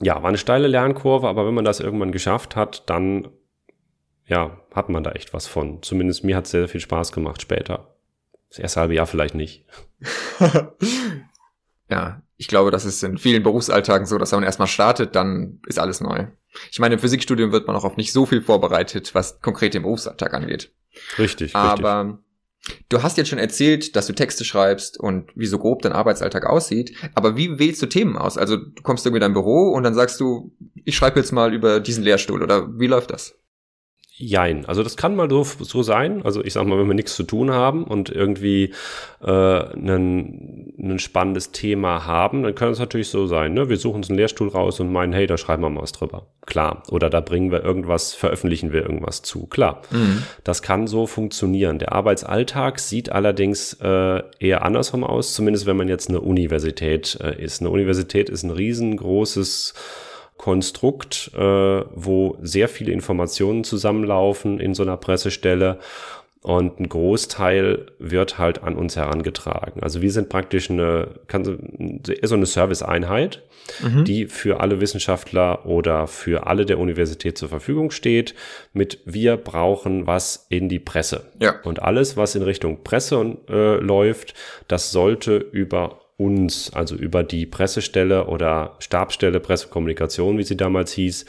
ja, 0.00 0.22
war 0.22 0.28
eine 0.28 0.38
steile 0.38 0.68
Lernkurve, 0.68 1.28
aber 1.28 1.46
wenn 1.46 1.54
man 1.54 1.64
das 1.64 1.80
irgendwann 1.80 2.12
geschafft 2.12 2.56
hat, 2.56 2.88
dann 2.88 3.28
ja, 4.26 4.60
hat 4.74 4.90
man 4.90 5.02
da 5.02 5.12
echt 5.12 5.32
was 5.32 5.46
von. 5.46 5.82
Zumindest 5.82 6.22
mir 6.22 6.36
hat 6.36 6.44
es 6.44 6.50
sehr 6.50 6.68
viel 6.68 6.80
Spaß 6.80 7.12
gemacht 7.12 7.40
später. 7.40 7.94
Das 8.50 8.58
erste 8.58 8.80
halbe 8.80 8.94
Jahr 8.94 9.06
vielleicht 9.06 9.34
nicht. 9.34 9.64
ja, 11.90 12.22
ich 12.36 12.48
glaube, 12.48 12.70
das 12.70 12.84
ist 12.84 13.02
in 13.02 13.18
vielen 13.18 13.42
Berufsalltagen 13.42 14.06
so, 14.06 14.18
dass 14.18 14.32
wenn 14.32 14.38
man 14.38 14.46
erstmal 14.46 14.68
startet, 14.68 15.16
dann 15.16 15.60
ist 15.66 15.78
alles 15.78 16.00
neu. 16.00 16.26
Ich 16.70 16.78
meine, 16.78 16.94
im 16.94 17.00
Physikstudium 17.00 17.52
wird 17.52 17.66
man 17.66 17.76
auch 17.76 17.84
auf 17.84 17.96
nicht 17.96 18.12
so 18.12 18.26
viel 18.26 18.42
vorbereitet, 18.42 19.14
was 19.14 19.40
konkret 19.40 19.74
den 19.74 19.82
Berufsalltag 19.82 20.34
angeht. 20.34 20.72
Richtig, 21.18 21.54
Aber 21.54 22.02
richtig. 22.04 22.24
Du 22.88 23.02
hast 23.02 23.16
jetzt 23.16 23.28
schon 23.28 23.38
erzählt, 23.38 23.96
dass 23.96 24.06
du 24.06 24.12
Texte 24.12 24.44
schreibst 24.44 24.98
und 24.98 25.30
wie 25.34 25.46
so 25.46 25.58
grob 25.58 25.82
dein 25.82 25.92
Arbeitsalltag 25.92 26.46
aussieht. 26.46 26.94
Aber 27.14 27.36
wie 27.36 27.58
wählst 27.58 27.82
du 27.82 27.86
Themen 27.86 28.16
aus? 28.16 28.38
Also 28.38 28.56
du 28.56 28.82
kommst 28.82 29.04
irgendwie 29.06 29.18
in 29.18 29.22
dein 29.22 29.32
Büro 29.32 29.70
und 29.72 29.82
dann 29.82 29.94
sagst 29.94 30.20
du, 30.20 30.52
ich 30.84 30.96
schreibe 30.96 31.20
jetzt 31.20 31.32
mal 31.32 31.54
über 31.54 31.80
diesen 31.80 32.04
Lehrstuhl 32.04 32.42
oder 32.42 32.68
wie 32.78 32.86
läuft 32.86 33.10
das? 33.10 33.34
Jein. 34.20 34.66
Also 34.66 34.82
das 34.82 34.96
kann 34.96 35.14
mal 35.14 35.30
so, 35.30 35.44
so 35.44 35.84
sein. 35.84 36.22
Also 36.24 36.42
ich 36.42 36.54
sag 36.54 36.66
mal, 36.66 36.76
wenn 36.76 36.88
wir 36.88 36.94
nichts 36.94 37.14
zu 37.14 37.22
tun 37.22 37.52
haben 37.52 37.84
und 37.84 38.10
irgendwie 38.10 38.72
äh, 39.24 39.30
ein, 39.30 40.98
spannendes 40.98 41.52
Thema 41.52 42.04
haben, 42.04 42.42
dann 42.42 42.56
kann 42.56 42.70
es 42.70 42.80
natürlich 42.80 43.10
so 43.10 43.28
sein. 43.28 43.54
Ne? 43.54 43.68
Wir 43.68 43.76
suchen 43.76 43.98
uns 43.98 44.10
einen 44.10 44.18
Lehrstuhl 44.18 44.48
raus 44.48 44.80
und 44.80 44.92
meinen, 44.92 45.12
hey, 45.12 45.28
da 45.28 45.38
schreiben 45.38 45.62
wir 45.62 45.70
mal 45.70 45.82
was 45.82 45.92
drüber. 45.92 46.26
Klar. 46.46 46.82
Oder 46.90 47.10
da 47.10 47.20
bringen 47.20 47.52
wir 47.52 47.62
irgendwas, 47.62 48.12
veröffentlichen 48.12 48.72
wir 48.72 48.82
irgendwas 48.82 49.22
zu. 49.22 49.46
Klar. 49.46 49.82
Mhm. 49.92 50.24
Das 50.42 50.62
kann 50.62 50.88
so 50.88 51.06
funktionieren. 51.06 51.78
Der 51.78 51.92
Arbeitsalltag 51.92 52.80
sieht 52.80 53.12
allerdings 53.12 53.74
äh, 53.74 54.22
eher 54.40 54.64
andersrum 54.64 55.04
aus, 55.04 55.32
zumindest 55.32 55.66
wenn 55.66 55.76
man 55.76 55.86
jetzt 55.86 56.08
eine 56.08 56.20
Universität 56.20 57.16
äh, 57.22 57.40
ist. 57.40 57.60
Eine 57.60 57.70
Universität 57.70 58.30
ist 58.30 58.42
ein 58.42 58.50
riesengroßes 58.50 59.74
Konstrukt, 60.38 61.32
äh, 61.34 61.40
wo 61.40 62.38
sehr 62.40 62.68
viele 62.68 62.92
Informationen 62.92 63.64
zusammenlaufen 63.64 64.60
in 64.60 64.74
so 64.74 64.82
einer 64.82 64.96
Pressestelle 64.96 65.78
und 66.42 66.78
ein 66.78 66.88
Großteil 66.88 67.86
wird 67.98 68.38
halt 68.38 68.62
an 68.62 68.76
uns 68.76 68.96
herangetragen. 68.96 69.82
Also 69.82 70.00
wir 70.02 70.12
sind 70.12 70.28
praktisch 70.28 70.70
eine, 70.70 71.08
kann, 71.26 71.44
so 71.44 72.34
eine 72.34 72.46
Serviceeinheit, 72.46 73.42
mhm. 73.82 74.04
die 74.04 74.26
für 74.26 74.60
alle 74.60 74.80
Wissenschaftler 74.80 75.66
oder 75.66 76.06
für 76.06 76.46
alle 76.46 76.64
der 76.64 76.78
Universität 76.78 77.36
zur 77.36 77.48
Verfügung 77.48 77.90
steht, 77.90 78.34
mit 78.72 79.00
wir 79.04 79.36
brauchen 79.36 80.06
was 80.06 80.46
in 80.48 80.68
die 80.68 80.78
Presse. 80.78 81.26
Ja. 81.40 81.56
Und 81.64 81.82
alles, 81.82 82.16
was 82.16 82.36
in 82.36 82.42
Richtung 82.42 82.84
Presse 82.84 83.36
äh, 83.48 83.76
läuft, 83.76 84.34
das 84.68 84.92
sollte 84.92 85.36
über 85.36 85.98
uns, 86.18 86.72
also 86.74 86.96
über 86.96 87.22
die 87.22 87.46
Pressestelle 87.46 88.26
oder 88.26 88.76
Stabstelle 88.80 89.40
Pressekommunikation, 89.40 90.36
wie 90.36 90.42
sie 90.42 90.56
damals 90.56 90.92
hieß, 90.92 91.24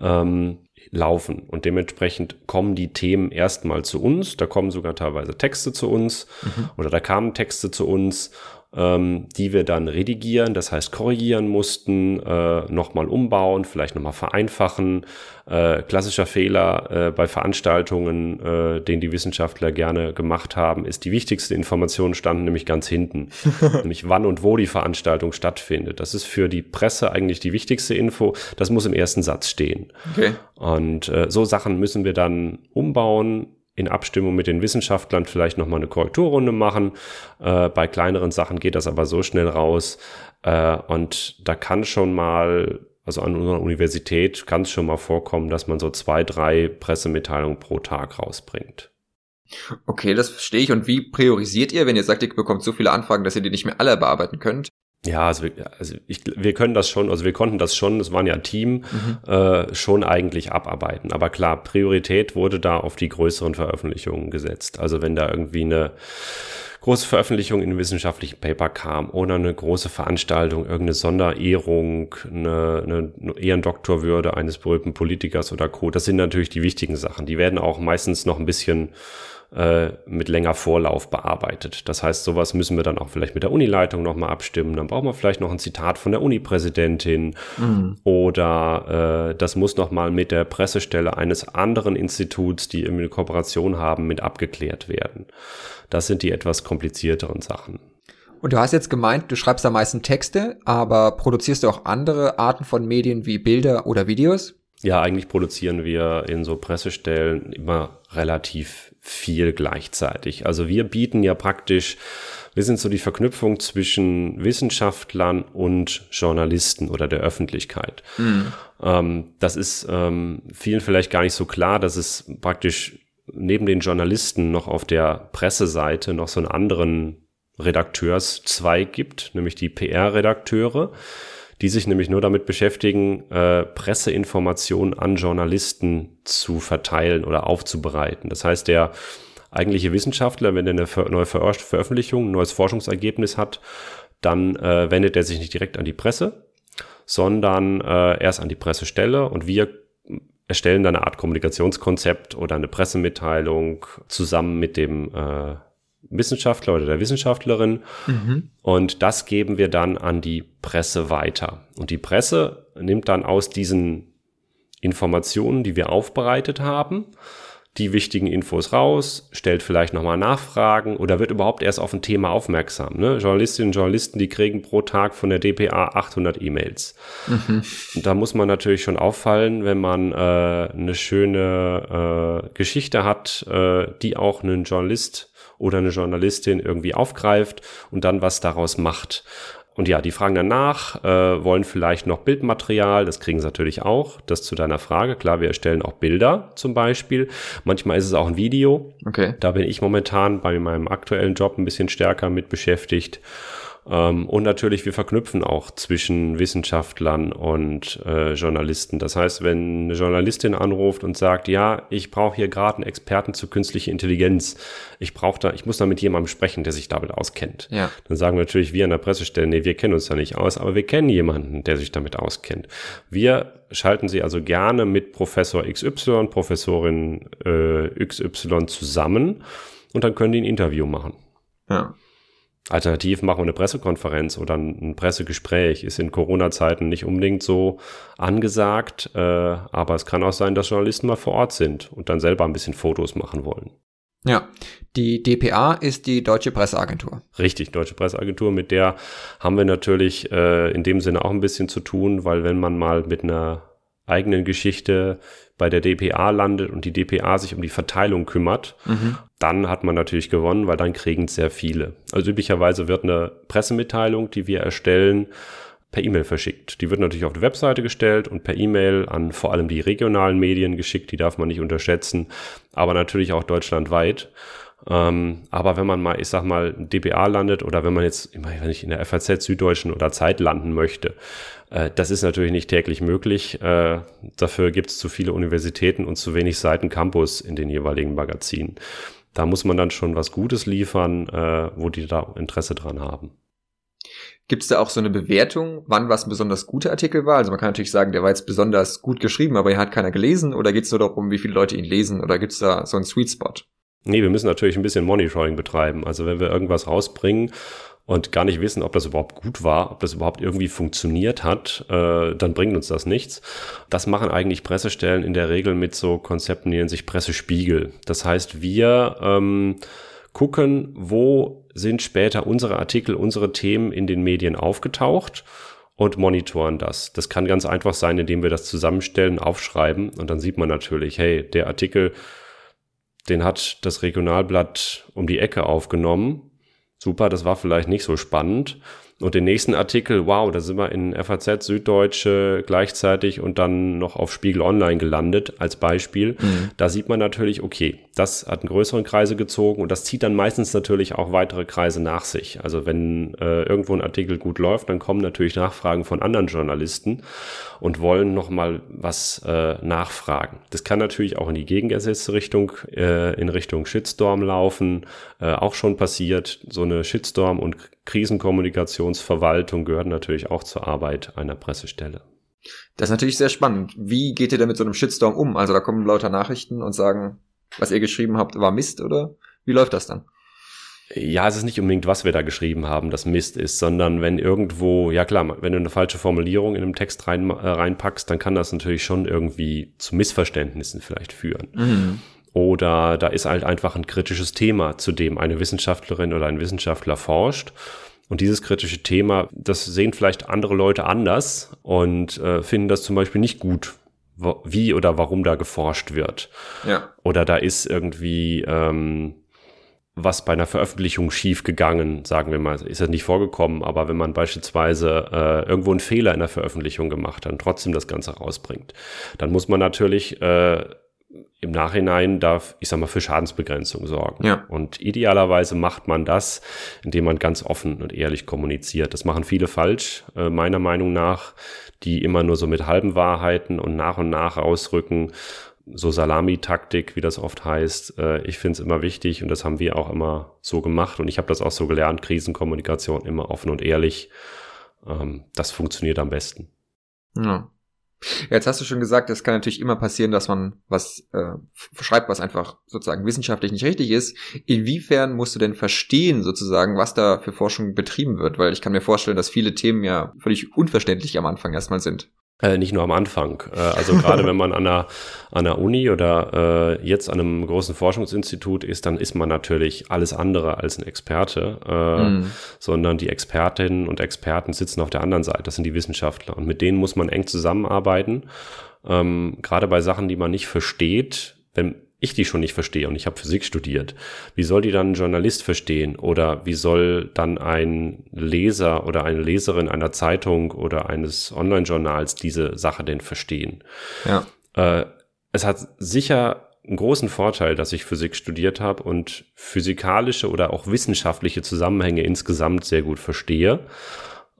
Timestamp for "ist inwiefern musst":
454.10-455.54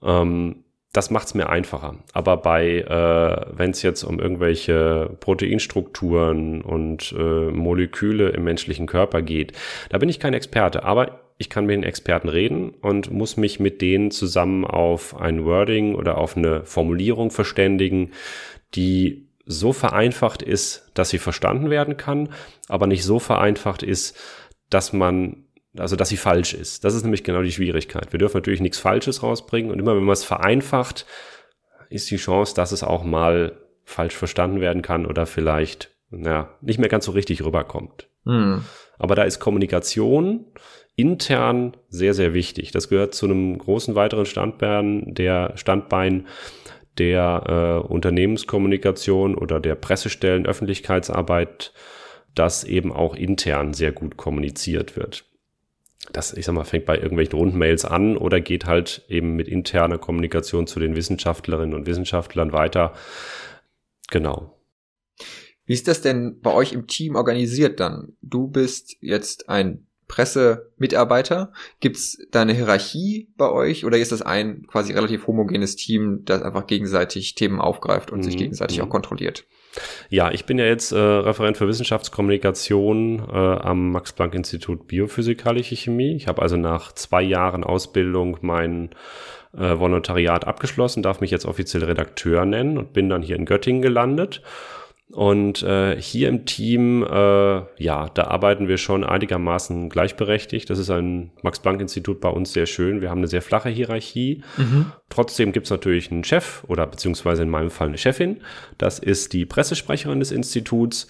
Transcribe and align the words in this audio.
Ähm, 0.01 0.63
das 0.93 1.09
macht 1.09 1.27
es 1.27 1.33
mir 1.33 1.49
einfacher. 1.49 1.95
Aber 2.13 2.37
bei, 2.37 2.79
äh, 2.79 3.57
wenn 3.57 3.71
es 3.71 3.81
jetzt 3.81 4.03
um 4.03 4.19
irgendwelche 4.19 5.15
Proteinstrukturen 5.19 6.61
und 6.61 7.15
äh, 7.17 7.51
Moleküle 7.51 8.29
im 8.29 8.43
menschlichen 8.43 8.87
Körper 8.87 9.21
geht, 9.21 9.53
da 9.89 9.97
bin 9.97 10.09
ich 10.09 10.19
kein 10.19 10.33
Experte. 10.33 10.83
Aber 10.83 11.21
ich 11.37 11.49
kann 11.49 11.65
mit 11.65 11.75
den 11.75 11.83
Experten 11.83 12.29
reden 12.29 12.71
und 12.81 13.09
muss 13.09 13.37
mich 13.37 13.59
mit 13.59 13.81
denen 13.81 14.11
zusammen 14.11 14.65
auf 14.65 15.19
ein 15.19 15.45
Wording 15.45 15.95
oder 15.95 16.17
auf 16.17 16.35
eine 16.35 16.65
Formulierung 16.65 17.31
verständigen, 17.31 18.11
die 18.75 19.27
so 19.45 19.73
vereinfacht 19.73 20.41
ist, 20.43 20.91
dass 20.93 21.09
sie 21.09 21.17
verstanden 21.17 21.69
werden 21.69 21.97
kann, 21.97 22.29
aber 22.67 22.85
nicht 22.85 23.03
so 23.03 23.17
vereinfacht 23.17 23.81
ist, 23.81 24.17
dass 24.69 24.93
man 24.93 25.45
also 25.77 25.95
dass 25.95 26.09
sie 26.09 26.17
falsch 26.17 26.53
ist. 26.53 26.83
Das 26.83 26.95
ist 26.95 27.03
nämlich 27.03 27.23
genau 27.23 27.41
die 27.41 27.51
Schwierigkeit. 27.51 28.11
Wir 28.11 28.19
dürfen 28.19 28.37
natürlich 28.37 28.61
nichts 28.61 28.79
Falsches 28.79 29.23
rausbringen 29.23 29.71
und 29.71 29.79
immer 29.79 29.95
wenn 29.95 30.03
man 30.03 30.13
es 30.13 30.23
vereinfacht, 30.23 31.05
ist 31.89 32.09
die 32.11 32.17
Chance, 32.17 32.55
dass 32.55 32.71
es 32.71 32.83
auch 32.83 33.03
mal 33.03 33.57
falsch 33.83 34.15
verstanden 34.15 34.61
werden 34.61 34.81
kann 34.81 35.05
oder 35.05 35.25
vielleicht 35.25 35.91
ja, 36.11 36.49
nicht 36.61 36.79
mehr 36.79 36.89
ganz 36.89 37.05
so 37.05 37.11
richtig 37.11 37.43
rüberkommt. 37.43 38.07
Hm. 38.25 38.63
Aber 38.97 39.15
da 39.15 39.23
ist 39.23 39.39
Kommunikation 39.39 40.45
intern 40.95 41.75
sehr, 41.89 42.13
sehr 42.13 42.33
wichtig. 42.33 42.71
Das 42.71 42.89
gehört 42.89 43.15
zu 43.15 43.25
einem 43.25 43.57
großen 43.57 43.95
weiteren 43.95 44.25
Standbein 44.25 45.13
der 45.13 45.53
Standbein 45.55 46.27
der 46.97 47.81
äh, 47.87 47.87
Unternehmenskommunikation 47.87 49.35
oder 49.35 49.59
der 49.59 49.75
Pressestellen 49.75 50.45
Öffentlichkeitsarbeit, 50.45 51.73
dass 52.35 52.63
eben 52.63 52.91
auch 52.91 53.15
intern 53.15 53.73
sehr 53.73 53.91
gut 53.91 54.17
kommuniziert 54.17 54.95
wird. 54.97 55.25
Das, 56.11 56.33
ich 56.33 56.45
sag 56.45 56.53
mal, 56.53 56.63
fängt 56.63 56.85
bei 56.85 56.97
irgendwelchen 56.97 57.37
Rundmails 57.37 57.85
an 57.85 58.17
oder 58.17 58.41
geht 58.41 58.65
halt 58.65 59.05
eben 59.07 59.35
mit 59.35 59.47
interner 59.47 59.97
Kommunikation 59.97 60.67
zu 60.67 60.79
den 60.79 60.95
Wissenschaftlerinnen 60.95 61.75
und 61.75 61.85
Wissenschaftlern 61.85 62.51
weiter. 62.53 62.93
Genau. 64.09 64.57
Wie 65.65 65.73
ist 65.73 65.87
das 65.87 66.01
denn 66.01 66.41
bei 66.41 66.51
euch 66.51 66.73
im 66.73 66.87
Team 66.87 67.15
organisiert 67.15 67.79
dann? 67.79 68.17
Du 68.21 68.47
bist 68.47 68.97
jetzt 68.99 69.47
ein 69.47 69.87
Pressemitarbeiter? 70.07 71.53
Gibt 71.79 71.95
es 71.95 72.17
da 72.31 72.41
eine 72.41 72.53
Hierarchie 72.53 73.29
bei 73.37 73.49
euch 73.49 73.85
oder 73.85 73.97
ist 73.97 74.11
das 74.11 74.21
ein 74.21 74.67
quasi 74.67 74.91
relativ 74.91 75.27
homogenes 75.27 75.77
Team, 75.77 76.23
das 76.25 76.41
einfach 76.41 76.67
gegenseitig 76.67 77.35
Themen 77.35 77.61
aufgreift 77.61 78.11
und 78.11 78.19
mhm. 78.19 78.23
sich 78.23 78.37
gegenseitig 78.37 78.79
mhm. 78.79 78.83
auch 78.83 78.89
kontrolliert? 78.89 79.45
Ja, 80.09 80.31
ich 80.31 80.45
bin 80.45 80.59
ja 80.59 80.65
jetzt 80.65 80.91
äh, 80.91 80.97
Referent 80.97 81.57
für 81.57 81.67
Wissenschaftskommunikation 81.67 83.19
äh, 83.31 83.35
am 83.35 83.91
Max-Planck-Institut 83.91 84.87
Biophysikalische 84.87 85.75
Chemie. 85.75 86.15
Ich 86.15 86.27
habe 86.27 86.41
also 86.41 86.57
nach 86.57 86.91
zwei 86.93 87.21
Jahren 87.21 87.63
Ausbildung 87.63 88.37
mein 88.41 88.89
äh, 89.57 89.79
Volontariat 89.79 90.45
abgeschlossen, 90.45 91.03
darf 91.03 91.21
mich 91.21 91.31
jetzt 91.31 91.45
offiziell 91.45 91.83
Redakteur 91.83 92.45
nennen 92.45 92.77
und 92.77 92.93
bin 92.93 93.09
dann 93.09 93.21
hier 93.21 93.35
in 93.35 93.45
Göttingen 93.45 93.81
gelandet 93.81 94.41
und 95.13 95.61
äh, 95.63 95.99
hier 95.99 96.29
im 96.29 96.45
Team, 96.45 97.03
äh, 97.03 97.61
ja, 97.83 98.09
da 98.13 98.23
arbeiten 98.25 98.67
wir 98.67 98.77
schon 98.77 99.03
einigermaßen 99.03 99.89
gleichberechtigt. 99.89 100.69
Das 100.69 100.79
ist 100.79 100.89
ein 100.89 101.31
Max-Planck-Institut 101.43 102.21
bei 102.21 102.29
uns 102.29 102.53
sehr 102.53 102.65
schön. 102.65 103.01
Wir 103.01 103.09
haben 103.09 103.19
eine 103.19 103.27
sehr 103.27 103.41
flache 103.41 103.69
Hierarchie. 103.69 104.43
Mhm. 104.57 104.91
Trotzdem 105.09 105.51
gibt's 105.51 105.69
natürlich 105.69 106.11
einen 106.11 106.23
Chef 106.23 106.63
oder 106.67 106.87
beziehungsweise 106.87 107.43
in 107.43 107.49
meinem 107.49 107.71
Fall 107.71 107.87
eine 107.87 107.97
Chefin. 107.97 108.41
Das 108.77 108.99
ist 108.99 109.33
die 109.33 109.45
Pressesprecherin 109.45 110.19
des 110.19 110.31
Instituts. 110.31 111.07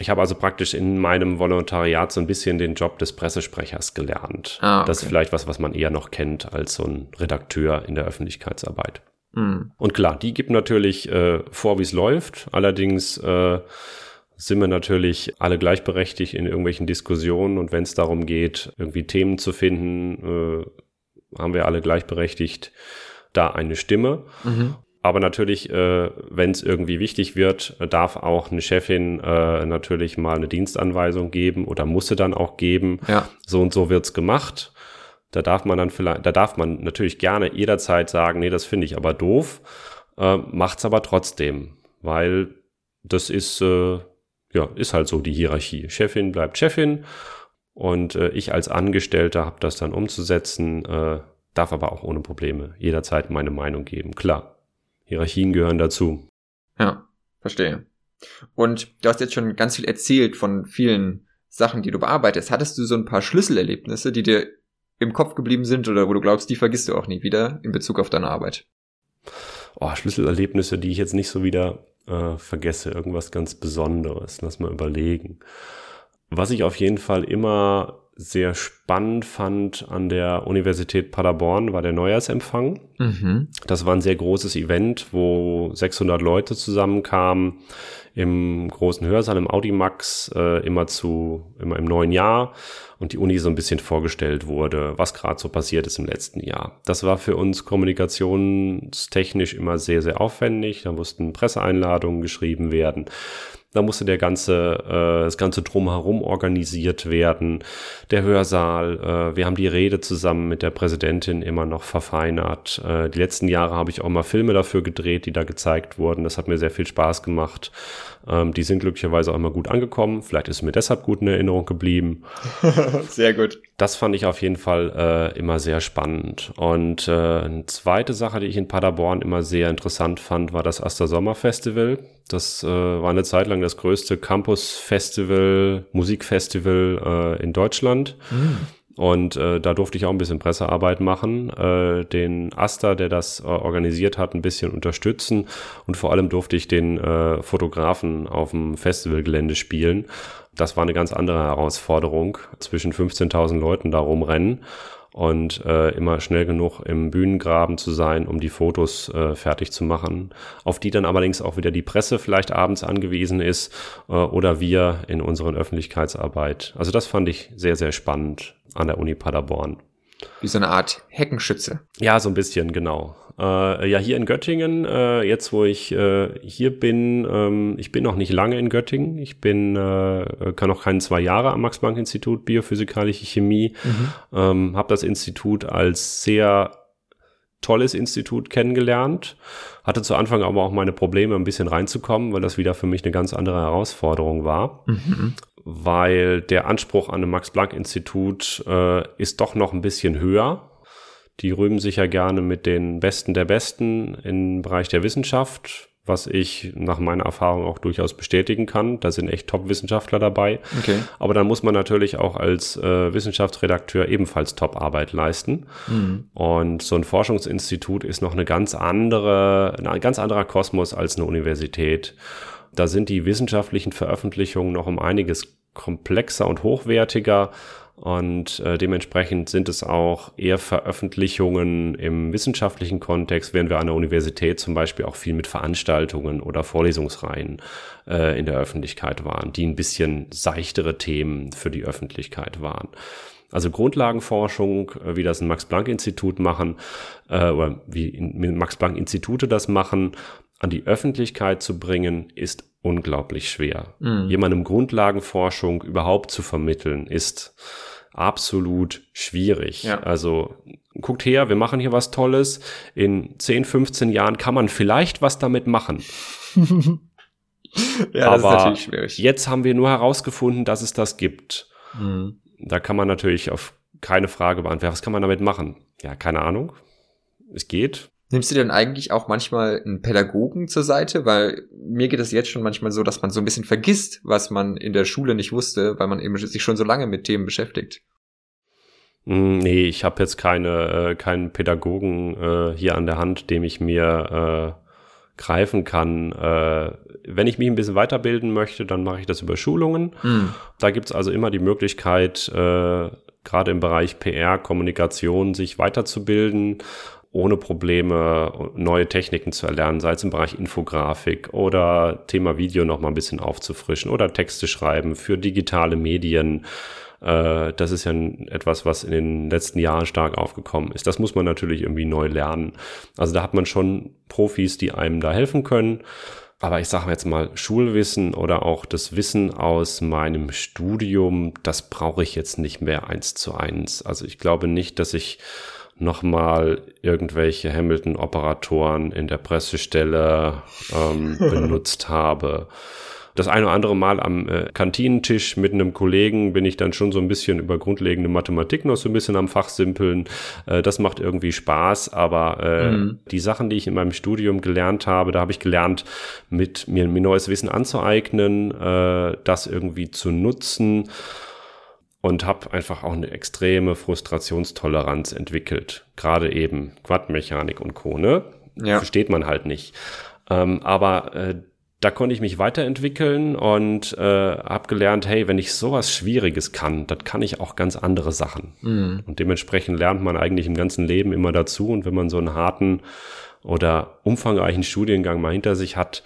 Ich 0.00 0.10
habe 0.10 0.20
also 0.20 0.34
praktisch 0.34 0.74
in 0.74 0.98
meinem 0.98 1.38
Volontariat 1.38 2.12
so 2.12 2.20
ein 2.20 2.26
bisschen 2.26 2.58
den 2.58 2.74
Job 2.74 2.98
des 2.98 3.12
Pressesprechers 3.14 3.94
gelernt. 3.94 4.58
Ah, 4.60 4.80
okay. 4.80 4.88
Das 4.88 5.02
ist 5.02 5.08
vielleicht 5.08 5.32
was, 5.32 5.46
was 5.46 5.58
man 5.58 5.74
eher 5.74 5.90
noch 5.90 6.10
kennt 6.10 6.52
als 6.52 6.74
so 6.74 6.84
ein 6.84 7.08
Redakteur 7.18 7.84
in 7.86 7.94
der 7.94 8.04
Öffentlichkeitsarbeit. 8.04 9.02
Mhm. 9.38 9.70
Und 9.76 9.94
klar, 9.94 10.18
die 10.18 10.34
gibt 10.34 10.50
natürlich 10.50 11.10
äh, 11.10 11.40
vor, 11.50 11.78
wie 11.78 11.82
es 11.82 11.92
läuft. 11.92 12.48
Allerdings 12.50 13.18
äh, 13.18 13.60
sind 14.36 14.60
wir 14.60 14.68
natürlich 14.68 15.34
alle 15.38 15.58
gleichberechtigt 15.58 16.34
in 16.34 16.46
irgendwelchen 16.46 16.86
Diskussionen 16.86 17.58
und 17.58 17.72
wenn 17.72 17.84
es 17.84 17.94
darum 17.94 18.26
geht, 18.26 18.72
irgendwie 18.78 19.06
Themen 19.06 19.38
zu 19.38 19.52
finden, 19.52 20.62
äh, 20.62 21.38
haben 21.38 21.54
wir 21.54 21.66
alle 21.66 21.80
gleichberechtigt 21.80 22.72
da 23.32 23.50
eine 23.50 23.76
Stimme. 23.76 24.24
Mhm. 24.44 24.74
Aber 25.02 25.20
natürlich, 25.20 25.70
äh, 25.70 26.10
wenn 26.30 26.50
es 26.50 26.62
irgendwie 26.62 26.98
wichtig 26.98 27.36
wird, 27.36 27.76
darf 27.90 28.16
auch 28.16 28.50
eine 28.50 28.60
Chefin 28.60 29.20
äh, 29.20 29.64
natürlich 29.64 30.18
mal 30.18 30.36
eine 30.36 30.48
Dienstanweisung 30.48 31.30
geben 31.30 31.66
oder 31.66 31.86
muss 31.86 32.08
sie 32.08 32.16
dann 32.16 32.34
auch 32.34 32.56
geben. 32.56 32.98
Ja. 33.06 33.28
So 33.46 33.62
und 33.62 33.72
so 33.72 33.90
wird's 33.90 34.12
gemacht. 34.12 34.72
Da 35.30 35.42
darf 35.42 35.64
man 35.64 35.76
dann 35.76 35.90
vielleicht, 35.90 36.24
da 36.24 36.32
darf 36.32 36.56
man 36.56 36.82
natürlich 36.82 37.18
gerne 37.18 37.52
jederzeit 37.54 38.08
sagen, 38.08 38.40
nee, 38.40 38.50
das 38.50 38.64
finde 38.64 38.86
ich 38.86 38.96
aber 38.96 39.12
doof, 39.12 39.60
äh, 40.16 40.36
macht's 40.36 40.84
aber 40.84 41.02
trotzdem, 41.02 41.76
weil 42.00 42.54
das 43.02 43.28
ist, 43.30 43.60
äh, 43.60 43.98
ja, 44.52 44.68
ist 44.74 44.94
halt 44.94 45.08
so 45.08 45.20
die 45.20 45.32
Hierarchie. 45.32 45.90
Chefin 45.90 46.32
bleibt 46.32 46.56
Chefin 46.56 47.04
und 47.74 48.14
äh, 48.14 48.30
ich 48.30 48.54
als 48.54 48.68
Angestellter 48.68 49.44
habe 49.44 49.60
das 49.60 49.76
dann 49.76 49.92
umzusetzen, 49.92 50.84
äh, 50.86 51.20
darf 51.54 51.72
aber 51.72 51.92
auch 51.92 52.02
ohne 52.02 52.20
Probleme 52.20 52.74
jederzeit 52.78 53.30
meine 53.30 53.50
Meinung 53.50 53.84
geben. 53.84 54.14
Klar, 54.14 54.58
Hierarchien 55.04 55.52
gehören 55.52 55.78
dazu. 55.78 56.28
Ja, 56.78 57.06
verstehe. 57.40 57.84
Und 58.54 58.94
du 59.02 59.08
hast 59.08 59.20
jetzt 59.20 59.34
schon 59.34 59.56
ganz 59.56 59.76
viel 59.76 59.84
erzählt 59.84 60.36
von 60.36 60.66
vielen 60.66 61.26
Sachen, 61.48 61.82
die 61.82 61.90
du 61.90 61.98
bearbeitest. 61.98 62.50
Hattest 62.50 62.78
du 62.78 62.84
so 62.84 62.94
ein 62.94 63.04
paar 63.04 63.22
Schlüsselerlebnisse, 63.22 64.12
die 64.12 64.22
dir 64.22 64.48
im 64.98 65.12
Kopf 65.12 65.34
geblieben 65.34 65.64
sind 65.64 65.88
oder 65.88 66.08
wo 66.08 66.14
du 66.14 66.20
glaubst, 66.20 66.50
die 66.50 66.56
vergisst 66.56 66.88
du 66.88 66.94
auch 66.94 67.06
nie 67.06 67.22
wieder 67.22 67.60
in 67.62 67.72
Bezug 67.72 67.98
auf 67.98 68.10
deine 68.10 68.28
Arbeit? 68.28 68.66
Oh, 69.76 69.94
Schlüsselerlebnisse, 69.94 70.78
die 70.78 70.90
ich 70.90 70.98
jetzt 70.98 71.14
nicht 71.14 71.28
so 71.28 71.42
wieder 71.42 71.84
äh, 72.06 72.36
vergesse. 72.36 72.90
Irgendwas 72.90 73.30
ganz 73.30 73.54
Besonderes. 73.54 74.40
Lass 74.42 74.58
mal 74.58 74.72
überlegen. 74.72 75.38
Was 76.30 76.50
ich 76.50 76.62
auf 76.62 76.76
jeden 76.76 76.98
Fall 76.98 77.24
immer 77.24 78.00
sehr 78.20 78.56
spannend 78.56 79.24
fand 79.24 79.88
an 79.88 80.08
der 80.08 80.48
Universität 80.48 81.12
Paderborn 81.12 81.72
war 81.72 81.82
der 81.82 81.92
Neujahrsempfang. 81.92 82.80
Mhm. 82.98 83.48
Das 83.68 83.86
war 83.86 83.94
ein 83.94 84.00
sehr 84.00 84.16
großes 84.16 84.56
Event, 84.56 85.06
wo 85.12 85.70
600 85.72 86.20
Leute 86.20 86.56
zusammenkamen 86.56 87.60
im 88.18 88.68
großen 88.68 89.06
Hörsaal 89.06 89.36
im 89.36 89.48
Audimax 89.48 90.32
äh, 90.34 90.66
immer 90.66 90.88
zu 90.88 91.44
immer 91.60 91.78
im 91.78 91.84
neuen 91.84 92.10
Jahr 92.10 92.52
und 92.98 93.12
die 93.12 93.18
Uni 93.18 93.38
so 93.38 93.48
ein 93.48 93.54
bisschen 93.54 93.78
vorgestellt 93.78 94.48
wurde, 94.48 94.94
was 94.96 95.14
gerade 95.14 95.38
so 95.38 95.48
passiert 95.48 95.86
ist 95.86 96.00
im 96.00 96.06
letzten 96.06 96.40
Jahr. 96.40 96.80
Das 96.84 97.04
war 97.04 97.16
für 97.16 97.36
uns 97.36 97.64
kommunikationstechnisch 97.64 99.54
immer 99.54 99.78
sehr 99.78 100.02
sehr 100.02 100.20
aufwendig. 100.20 100.82
Da 100.82 100.90
mussten 100.90 101.32
Presseeinladungen 101.32 102.20
geschrieben 102.20 102.72
werden. 102.72 103.06
Da 103.74 103.82
musste 103.82 104.06
der 104.06 104.16
ganze, 104.16 104.82
äh, 104.86 105.24
das 105.24 105.36
ganze 105.36 105.60
drumherum 105.60 106.22
organisiert 106.22 107.10
werden. 107.10 107.62
Der 108.10 108.22
Hörsaal, 108.22 108.98
äh, 108.98 109.36
wir 109.36 109.44
haben 109.44 109.56
die 109.56 109.66
Rede 109.66 110.00
zusammen 110.00 110.48
mit 110.48 110.62
der 110.62 110.70
Präsidentin 110.70 111.42
immer 111.42 111.66
noch 111.66 111.82
verfeinert. 111.82 112.82
Äh, 112.82 113.10
die 113.10 113.18
letzten 113.18 113.46
Jahre 113.46 113.74
habe 113.74 113.90
ich 113.90 114.00
auch 114.00 114.08
mal 114.08 114.22
Filme 114.22 114.54
dafür 114.54 114.82
gedreht, 114.82 115.26
die 115.26 115.32
da 115.32 115.44
gezeigt 115.44 115.98
wurden. 115.98 116.24
Das 116.24 116.38
hat 116.38 116.48
mir 116.48 116.56
sehr 116.56 116.70
viel 116.70 116.86
Spaß 116.86 117.22
gemacht. 117.22 117.70
Ähm, 118.26 118.52
die 118.52 118.62
sind 118.62 118.80
glücklicherweise 118.80 119.30
auch 119.30 119.36
immer 119.36 119.50
gut 119.50 119.68
angekommen. 119.68 120.22
Vielleicht 120.22 120.48
ist 120.48 120.62
mir 120.62 120.72
deshalb 120.72 121.02
gut 121.02 121.20
in 121.22 121.28
Erinnerung 121.28 121.66
geblieben. 121.66 122.24
sehr 123.08 123.34
gut. 123.34 123.60
Das 123.76 123.96
fand 123.96 124.14
ich 124.14 124.26
auf 124.26 124.42
jeden 124.42 124.56
Fall 124.56 124.92
äh, 125.34 125.38
immer 125.38 125.58
sehr 125.58 125.80
spannend. 125.80 126.52
Und 126.56 127.08
äh, 127.08 127.12
eine 127.12 127.66
zweite 127.66 128.14
Sache, 128.14 128.40
die 128.40 128.46
ich 128.46 128.56
in 128.56 128.68
Paderborn 128.68 129.22
immer 129.22 129.42
sehr 129.42 129.70
interessant 129.70 130.20
fand, 130.20 130.52
war 130.52 130.62
das 130.62 130.82
Aster 130.82 131.06
Sommer 131.06 131.34
Festival. 131.34 131.98
Das 132.28 132.62
äh, 132.62 132.66
war 132.68 133.10
eine 133.10 133.24
Zeit 133.24 133.46
lang 133.46 133.60
das 133.60 133.76
größte 133.76 134.16
Campus-Festival, 134.16 135.86
Musikfestival 135.92 137.36
äh, 137.38 137.42
in 137.42 137.52
Deutschland. 137.52 138.16
Mhm. 138.30 138.58
Und 138.98 139.36
äh, 139.36 139.60
da 139.60 139.74
durfte 139.74 139.96
ich 139.96 140.06
auch 140.06 140.10
ein 140.10 140.18
bisschen 140.18 140.40
Pressearbeit 140.40 140.98
machen, 140.98 141.50
äh, 141.50 142.04
den 142.04 142.52
Asta, 142.56 142.96
der 142.96 143.08
das 143.08 143.38
äh, 143.38 143.44
organisiert 143.46 144.18
hat, 144.18 144.34
ein 144.34 144.42
bisschen 144.42 144.72
unterstützen 144.72 145.46
und 145.86 145.96
vor 145.96 146.10
allem 146.10 146.28
durfte 146.28 146.56
ich 146.56 146.66
den 146.66 146.98
äh, 146.98 147.40
Fotografen 147.40 148.26
auf 148.26 148.50
dem 148.50 148.76
Festivalgelände 148.76 149.54
spielen. 149.54 150.06
Das 150.56 150.76
war 150.76 150.82
eine 150.82 150.94
ganz 150.94 151.12
andere 151.12 151.38
Herausforderung, 151.38 152.38
zwischen 152.58 152.92
15.000 152.92 153.60
Leuten 153.60 153.92
da 153.92 154.00
rumrennen 154.00 154.64
und 155.12 155.64
äh, 155.64 155.90
immer 155.90 156.20
schnell 156.20 156.46
genug 156.46 156.80
im 156.80 157.10
Bühnengraben 157.10 157.78
zu 157.78 157.90
sein, 157.90 158.26
um 158.26 158.40
die 158.40 158.48
Fotos 158.48 159.08
äh, 159.08 159.34
fertig 159.34 159.72
zu 159.72 159.84
machen, 159.84 160.30
auf 160.64 160.78
die 160.78 160.90
dann 160.90 161.04
allerdings 161.04 161.42
auch 161.42 161.56
wieder 161.56 161.70
die 161.70 161.82
Presse 161.82 162.18
vielleicht 162.18 162.52
abends 162.52 162.84
angewiesen 162.84 163.40
ist 163.40 163.74
äh, 164.08 164.12
oder 164.12 164.60
wir 164.60 165.00
in 165.08 165.20
unseren 165.20 165.56
Öffentlichkeitsarbeit. 165.56 166.74
Also 166.76 166.90
das 166.90 167.06
fand 167.06 167.28
ich 167.28 167.50
sehr, 167.56 167.76
sehr 167.76 167.92
spannend 167.92 168.54
an 168.74 168.86
der 168.86 168.98
Uni 168.98 169.14
Paderborn. 169.14 169.78
Wie 170.40 170.48
so 170.48 170.58
eine 170.58 170.68
Art 170.68 171.02
Heckenschütze. 171.08 171.80
Ja, 171.98 172.18
so 172.18 172.28
ein 172.28 172.34
bisschen, 172.34 172.72
genau. 172.72 173.16
Äh, 173.38 173.88
ja, 173.88 173.98
hier 173.98 174.16
in 174.16 174.26
Göttingen, 174.26 174.84
äh, 174.84 175.22
jetzt 175.22 175.52
wo 175.52 175.64
ich 175.64 175.92
äh, 175.92 176.28
hier 176.42 176.78
bin, 176.78 177.24
ähm, 177.30 177.76
ich 177.78 177.92
bin 177.92 178.02
noch 178.02 178.16
nicht 178.16 178.32
lange 178.32 178.58
in 178.58 178.68
Göttingen. 178.68 179.16
Ich 179.18 179.40
bin, 179.40 179.76
äh, 179.76 180.52
kann 180.56 180.68
noch 180.68 180.82
keine 180.82 180.98
zwei 180.98 181.20
Jahre 181.20 181.52
am 181.52 181.60
Max-Planck-Institut 181.60 182.44
Biophysikalische 182.44 183.24
Chemie. 183.26 183.74
Mhm. 183.84 184.08
Ähm, 184.32 184.76
habe 184.76 184.88
das 184.88 185.04
Institut 185.04 185.64
als 185.64 186.24
sehr 186.24 186.72
tolles 187.60 187.94
Institut 187.94 188.50
kennengelernt. 188.50 189.36
Hatte 189.84 190.02
zu 190.02 190.16
Anfang 190.16 190.42
aber 190.42 190.62
auch 190.64 190.72
meine 190.72 190.92
Probleme, 190.92 191.36
ein 191.36 191.44
bisschen 191.44 191.68
reinzukommen, 191.68 192.32
weil 192.32 192.40
das 192.40 192.58
wieder 192.58 192.74
für 192.74 192.86
mich 192.86 193.04
eine 193.04 193.12
ganz 193.12 193.34
andere 193.34 193.60
Herausforderung 193.60 194.44
war. 194.44 194.82
Mhm. 194.86 195.34
Weil 195.70 196.40
der 196.40 196.66
Anspruch 196.66 197.08
an 197.08 197.16
einem 197.16 197.30
Max-Planck-Institut 197.30 198.64
äh, 198.66 199.02
ist 199.18 199.40
doch 199.40 199.54
noch 199.54 199.74
ein 199.74 199.82
bisschen 199.82 200.18
höher 200.18 200.68
die 201.40 201.52
rühmen 201.52 201.78
sich 201.78 201.96
ja 201.96 202.06
gerne 202.06 202.40
mit 202.40 202.66
den 202.66 203.00
Besten 203.00 203.34
der 203.34 203.44
Besten 203.44 204.14
im 204.24 204.62
Bereich 204.62 204.88
der 204.88 205.02
Wissenschaft, 205.02 205.88
was 206.04 206.26
ich 206.26 206.72
nach 206.74 206.98
meiner 206.98 207.24
Erfahrung 207.26 207.64
auch 207.64 207.78
durchaus 207.78 208.14
bestätigen 208.14 208.66
kann. 208.66 208.98
Da 208.98 209.12
sind 209.12 209.28
echt 209.28 209.46
Top-Wissenschaftler 209.46 210.18
dabei. 210.18 210.58
Okay. 210.78 210.98
Aber 211.18 211.34
dann 211.34 211.46
muss 211.46 211.62
man 211.62 211.74
natürlich 211.74 212.16
auch 212.16 212.34
als 212.34 212.76
äh, 212.76 213.12
Wissenschaftsredakteur 213.14 214.08
ebenfalls 214.08 214.54
Top-Arbeit 214.54 215.12
leisten. 215.12 215.66
Mhm. 215.86 216.30
Und 216.34 216.82
so 216.82 216.96
ein 216.96 217.04
Forschungsinstitut 217.04 218.04
ist 218.04 218.20
noch 218.20 218.32
eine 218.32 218.44
ganz 218.44 218.74
andere, 218.74 219.76
ein 219.84 220.00
ganz 220.00 220.18
anderer 220.18 220.44
Kosmos 220.44 220.94
als 220.94 221.16
eine 221.16 221.26
Universität. 221.26 222.16
Da 222.74 222.86
sind 222.86 223.10
die 223.10 223.24
wissenschaftlichen 223.26 223.92
Veröffentlichungen 223.92 224.72
noch 224.72 224.86
um 224.86 224.98
einiges 224.98 225.57
komplexer 225.78 226.46
und 226.46 226.62
hochwertiger 226.62 227.52
und 228.00 228.60
äh, 228.60 228.78
dementsprechend 228.78 229.48
sind 229.48 229.68
es 229.68 229.82
auch 229.82 230.32
eher 230.36 230.58
Veröffentlichungen 230.58 231.96
im 231.96 232.32
wissenschaftlichen 232.32 233.00
Kontext, 233.00 233.54
während 233.54 233.70
wir 233.70 233.80
an 233.80 233.86
der 233.86 233.96
Universität 233.96 234.60
zum 234.60 234.74
Beispiel 234.74 235.04
auch 235.04 235.16
viel 235.16 235.34
mit 235.34 235.48
Veranstaltungen 235.48 236.40
oder 236.40 236.62
Vorlesungsreihen 236.62 237.60
äh, 238.06 238.38
in 238.38 238.46
der 238.46 238.56
Öffentlichkeit 238.56 239.24
waren, 239.24 239.52
die 239.52 239.66
ein 239.66 239.74
bisschen 239.74 240.26
seichtere 240.30 240.98
Themen 240.98 241.50
für 241.50 241.70
die 241.70 241.82
Öffentlichkeit 241.82 242.60
waren. 242.60 242.88
Also 243.50 243.70
Grundlagenforschung, 243.70 244.92
äh, 245.04 245.16
wie 245.16 245.24
das 245.24 245.40
ein 245.40 245.48
Max-Planck-Institut 245.48 246.38
machen, 246.38 246.76
äh, 247.28 247.50
oder 247.50 247.80
wie 247.88 248.16
Max-Planck-Institute 248.20 249.48
das 249.48 249.66
machen, 249.66 250.12
an 250.60 250.70
die 250.70 250.86
Öffentlichkeit 250.86 251.62
zu 251.62 251.80
bringen, 251.80 252.32
ist 252.36 252.67
unglaublich 252.82 253.50
schwer. 253.50 253.94
Mhm. 253.98 254.28
Jemandem 254.28 254.64
Grundlagenforschung 254.64 255.82
überhaupt 255.82 256.30
zu 256.30 256.42
vermitteln, 256.42 257.06
ist 257.06 257.54
absolut 258.12 259.02
schwierig. 259.12 259.84
Ja. 259.84 260.00
Also 260.00 260.54
guckt 261.00 261.24
her, 261.24 261.48
wir 261.48 261.56
machen 261.56 261.80
hier 261.80 261.92
was 261.92 262.10
Tolles. 262.10 262.60
In 262.94 263.38
10, 263.38 263.64
15 263.64 264.10
Jahren 264.10 264.38
kann 264.38 264.54
man 264.54 264.68
vielleicht 264.68 265.22
was 265.22 265.38
damit 265.38 265.66
machen. 265.66 266.02
ja, 268.12 268.30
das 268.30 268.44
Aber 268.44 268.48
ist 268.48 268.58
natürlich 268.58 268.82
schwierig. 268.82 269.18
Jetzt 269.18 269.48
haben 269.48 269.64
wir 269.64 269.74
nur 269.74 269.88
herausgefunden, 269.88 270.64
dass 270.64 270.82
es 270.82 270.92
das 270.92 271.16
gibt. 271.16 271.68
Mhm. 271.98 272.40
Da 272.58 272.80
kann 272.80 272.96
man 272.96 273.08
natürlich 273.08 273.50
auf 273.50 273.74
keine 274.00 274.28
Frage 274.28 274.62
beantworten. 274.62 274.92
Was 274.92 275.02
kann 275.02 275.12
man 275.12 275.22
damit 275.22 275.40
machen? 275.40 275.76
Ja, 276.02 276.14
keine 276.14 276.42
Ahnung. 276.42 276.72
Es 277.52 277.68
geht. 277.68 278.10
Nimmst 278.30 278.50
du 278.50 278.54
denn 278.54 278.70
eigentlich 278.70 279.10
auch 279.10 279.26
manchmal 279.28 279.82
einen 279.82 280.02
Pädagogen 280.02 280.68
zur 280.68 280.82
Seite? 280.82 281.24
Weil 281.24 281.62
mir 281.72 282.08
geht 282.08 282.20
es 282.20 282.30
jetzt 282.30 282.50
schon 282.50 282.62
manchmal 282.62 282.92
so, 282.92 283.02
dass 283.02 283.22
man 283.22 283.30
so 283.30 283.40
ein 283.40 283.44
bisschen 283.44 283.64
vergisst, 283.64 284.20
was 284.22 284.50
man 284.50 284.76
in 284.76 284.92
der 284.92 285.06
Schule 285.06 285.34
nicht 285.34 285.52
wusste, 285.52 285.98
weil 285.98 286.08
man 286.08 286.20
eben 286.20 286.36
sich 286.36 286.62
schon 286.62 286.76
so 286.76 286.84
lange 286.84 287.06
mit 287.06 287.24
Themen 287.24 287.46
beschäftigt. 287.46 288.02
Hm, 289.24 289.58
nee, 289.58 289.84
ich 289.84 290.04
habe 290.04 290.22
jetzt 290.22 290.36
keine, 290.36 291.10
äh, 291.10 291.14
keinen 291.14 291.52
Pädagogen 291.52 292.34
äh, 292.34 292.76
hier 292.76 292.96
an 292.96 293.06
der 293.06 293.16
Hand, 293.16 293.48
dem 293.48 293.64
ich 293.64 293.80
mir 293.80 294.76
äh, 294.76 294.88
greifen 295.38 295.84
kann. 295.84 296.32
Äh, 296.32 296.92
wenn 297.26 297.46
ich 297.46 297.58
mich 297.58 297.68
ein 297.68 297.76
bisschen 297.76 297.94
weiterbilden 297.94 298.52
möchte, 298.52 298.84
dann 298.84 299.04
mache 299.04 299.20
ich 299.20 299.26
das 299.26 299.40
über 299.40 299.56
Schulungen. 299.56 300.14
Mhm. 300.22 300.52
Da 300.78 300.90
gibt's 300.90 301.12
also 301.12 301.30
immer 301.30 301.50
die 301.50 301.60
Möglichkeit, 301.60 302.48
äh, 302.48 303.10
gerade 303.44 303.70
im 303.70 303.80
Bereich 303.80 304.18
PR, 304.18 304.58
Kommunikation, 304.58 305.54
sich 305.54 305.78
weiterzubilden 305.78 306.78
ohne 307.30 307.56
Probleme 307.56 308.70
neue 308.74 309.08
Techniken 309.08 309.52
zu 309.52 309.66
erlernen, 309.66 310.00
sei 310.00 310.12
es 310.12 310.24
im 310.24 310.30
Bereich 310.30 310.54
Infografik 310.54 311.52
oder 311.52 312.24
Thema 312.26 312.56
Video 312.56 312.84
noch 312.84 313.00
mal 313.00 313.08
ein 313.08 313.14
bisschen 313.14 313.40
aufzufrischen 313.40 314.10
oder 314.10 314.32
Texte 314.32 314.66
schreiben 314.66 315.14
für 315.14 315.36
digitale 315.36 315.96
Medien. 315.96 316.64
Äh, 317.20 317.72
das 317.74 317.90
ist 317.90 318.04
ja 318.04 318.12
etwas, 318.12 318.86
was 318.86 319.04
in 319.04 319.10
den 319.10 319.50
letzten 319.50 319.78
Jahren 319.78 320.06
stark 320.06 320.38
aufgekommen 320.38 320.92
ist. 320.92 321.06
Das 321.06 321.18
muss 321.18 321.34
man 321.34 321.44
natürlich 321.44 321.82
irgendwie 321.82 322.06
neu 322.06 322.28
lernen. 322.28 322.72
Also 323.16 323.34
da 323.34 323.42
hat 323.42 323.54
man 323.54 323.66
schon 323.66 324.14
Profis, 324.28 324.78
die 324.78 324.92
einem 324.92 325.20
da 325.20 325.32
helfen 325.32 325.64
können. 325.64 326.00
Aber 326.60 326.80
ich 326.80 326.88
sage 326.88 327.10
jetzt 327.10 327.24
mal, 327.24 327.50
Schulwissen 327.54 328.34
oder 328.34 328.64
auch 328.64 328.84
das 328.84 329.14
Wissen 329.14 329.54
aus 329.54 330.00
meinem 330.00 330.50
Studium, 330.50 331.54
das 331.62 331.88
brauche 331.88 332.24
ich 332.24 332.34
jetzt 332.34 332.58
nicht 332.58 332.80
mehr 332.80 333.08
eins 333.08 333.34
zu 333.34 333.54
eins. 333.54 334.02
Also 334.02 334.24
ich 334.24 334.38
glaube 334.38 334.66
nicht, 334.66 334.98
dass 334.98 335.14
ich 335.14 335.38
nochmal 336.00 336.82
irgendwelche 337.02 337.72
Hamilton-Operatoren 337.72 339.12
in 339.12 339.28
der 339.28 339.38
Pressestelle 339.38 340.62
ähm, 340.94 341.36
benutzt 341.38 342.08
habe. 342.08 342.68
Das 343.38 343.46
eine 343.46 343.66
oder 343.66 343.74
andere 343.74 343.94
Mal 343.94 344.18
am 344.18 344.48
äh, 344.48 344.64
Kantinentisch 344.74 345.56
mit 345.56 345.72
einem 345.72 345.94
Kollegen 345.94 346.52
bin 346.52 346.64
ich 346.64 346.76
dann 346.76 346.92
schon 346.92 347.12
so 347.12 347.20
ein 347.20 347.28
bisschen 347.28 347.60
über 347.60 347.78
grundlegende 347.78 348.28
Mathematik 348.28 348.84
noch 348.84 348.96
so 348.96 349.08
ein 349.08 349.12
bisschen 349.12 349.36
am 349.36 349.46
Fachsimpeln. 349.46 350.24
Äh, 350.66 350.82
das 350.82 350.98
macht 350.98 351.20
irgendwie 351.20 351.52
Spaß, 351.52 352.12
aber 352.12 352.58
äh, 352.60 352.90
mhm. 352.90 353.18
die 353.30 353.38
Sachen, 353.38 353.70
die 353.70 353.76
ich 353.76 353.86
in 353.86 353.94
meinem 353.94 354.10
Studium 354.10 354.60
gelernt 354.60 355.06
habe, 355.06 355.30
da 355.30 355.38
habe 355.38 355.52
ich 355.52 355.60
gelernt, 355.60 356.04
mit 356.50 356.88
mir, 356.88 357.06
mir 357.06 357.20
neues 357.20 357.48
Wissen 357.48 357.68
anzueignen, 357.68 358.72
äh, 358.72 359.36
das 359.44 359.68
irgendwie 359.68 360.10
zu 360.10 360.32
nutzen 360.32 361.08
und 362.20 362.44
habe 362.44 362.72
einfach 362.72 363.04
auch 363.04 363.12
eine 363.12 363.30
extreme 363.30 363.94
Frustrationstoleranz 363.94 365.32
entwickelt. 365.32 366.06
Gerade 366.16 366.52
eben 366.52 366.92
Quadmechanik 367.04 367.80
und 367.80 367.94
Co. 367.94 368.18
Ne? 368.18 368.44
Ja. 368.76 368.98
Versteht 368.98 369.28
man 369.28 369.46
halt 369.46 369.66
nicht. 369.66 369.94
Ähm, 370.50 370.82
aber 370.82 371.34
äh, 371.34 371.54
da 372.00 372.10
konnte 372.10 372.32
ich 372.32 372.40
mich 372.40 372.58
weiterentwickeln 372.58 373.56
und 373.56 374.16
äh, 374.18 374.20
habe 374.20 374.88
gelernt, 374.88 375.26
hey, 375.26 375.48
wenn 375.48 375.58
ich 375.58 375.74
sowas 375.74 376.14
Schwieriges 376.14 376.72
kann, 376.72 377.06
dann 377.06 377.24
kann 377.24 377.42
ich 377.42 377.60
auch 377.60 377.76
ganz 377.76 377.96
andere 377.96 378.32
Sachen. 378.32 378.74
Mhm. 378.80 379.22
Und 379.26 379.38
dementsprechend 379.38 379.98
lernt 379.98 380.22
man 380.22 380.36
eigentlich 380.36 380.66
im 380.66 380.74
ganzen 380.74 381.06
Leben 381.06 381.32
immer 381.32 381.52
dazu. 381.52 381.90
Und 381.90 382.04
wenn 382.04 382.14
man 382.14 382.30
so 382.30 382.38
einen 382.38 382.54
harten 382.54 383.00
oder 383.62 384.18
umfangreichen 384.22 384.84
Studiengang 384.84 385.40
mal 385.40 385.52
hinter 385.52 385.74
sich 385.74 385.96
hat, 385.96 386.22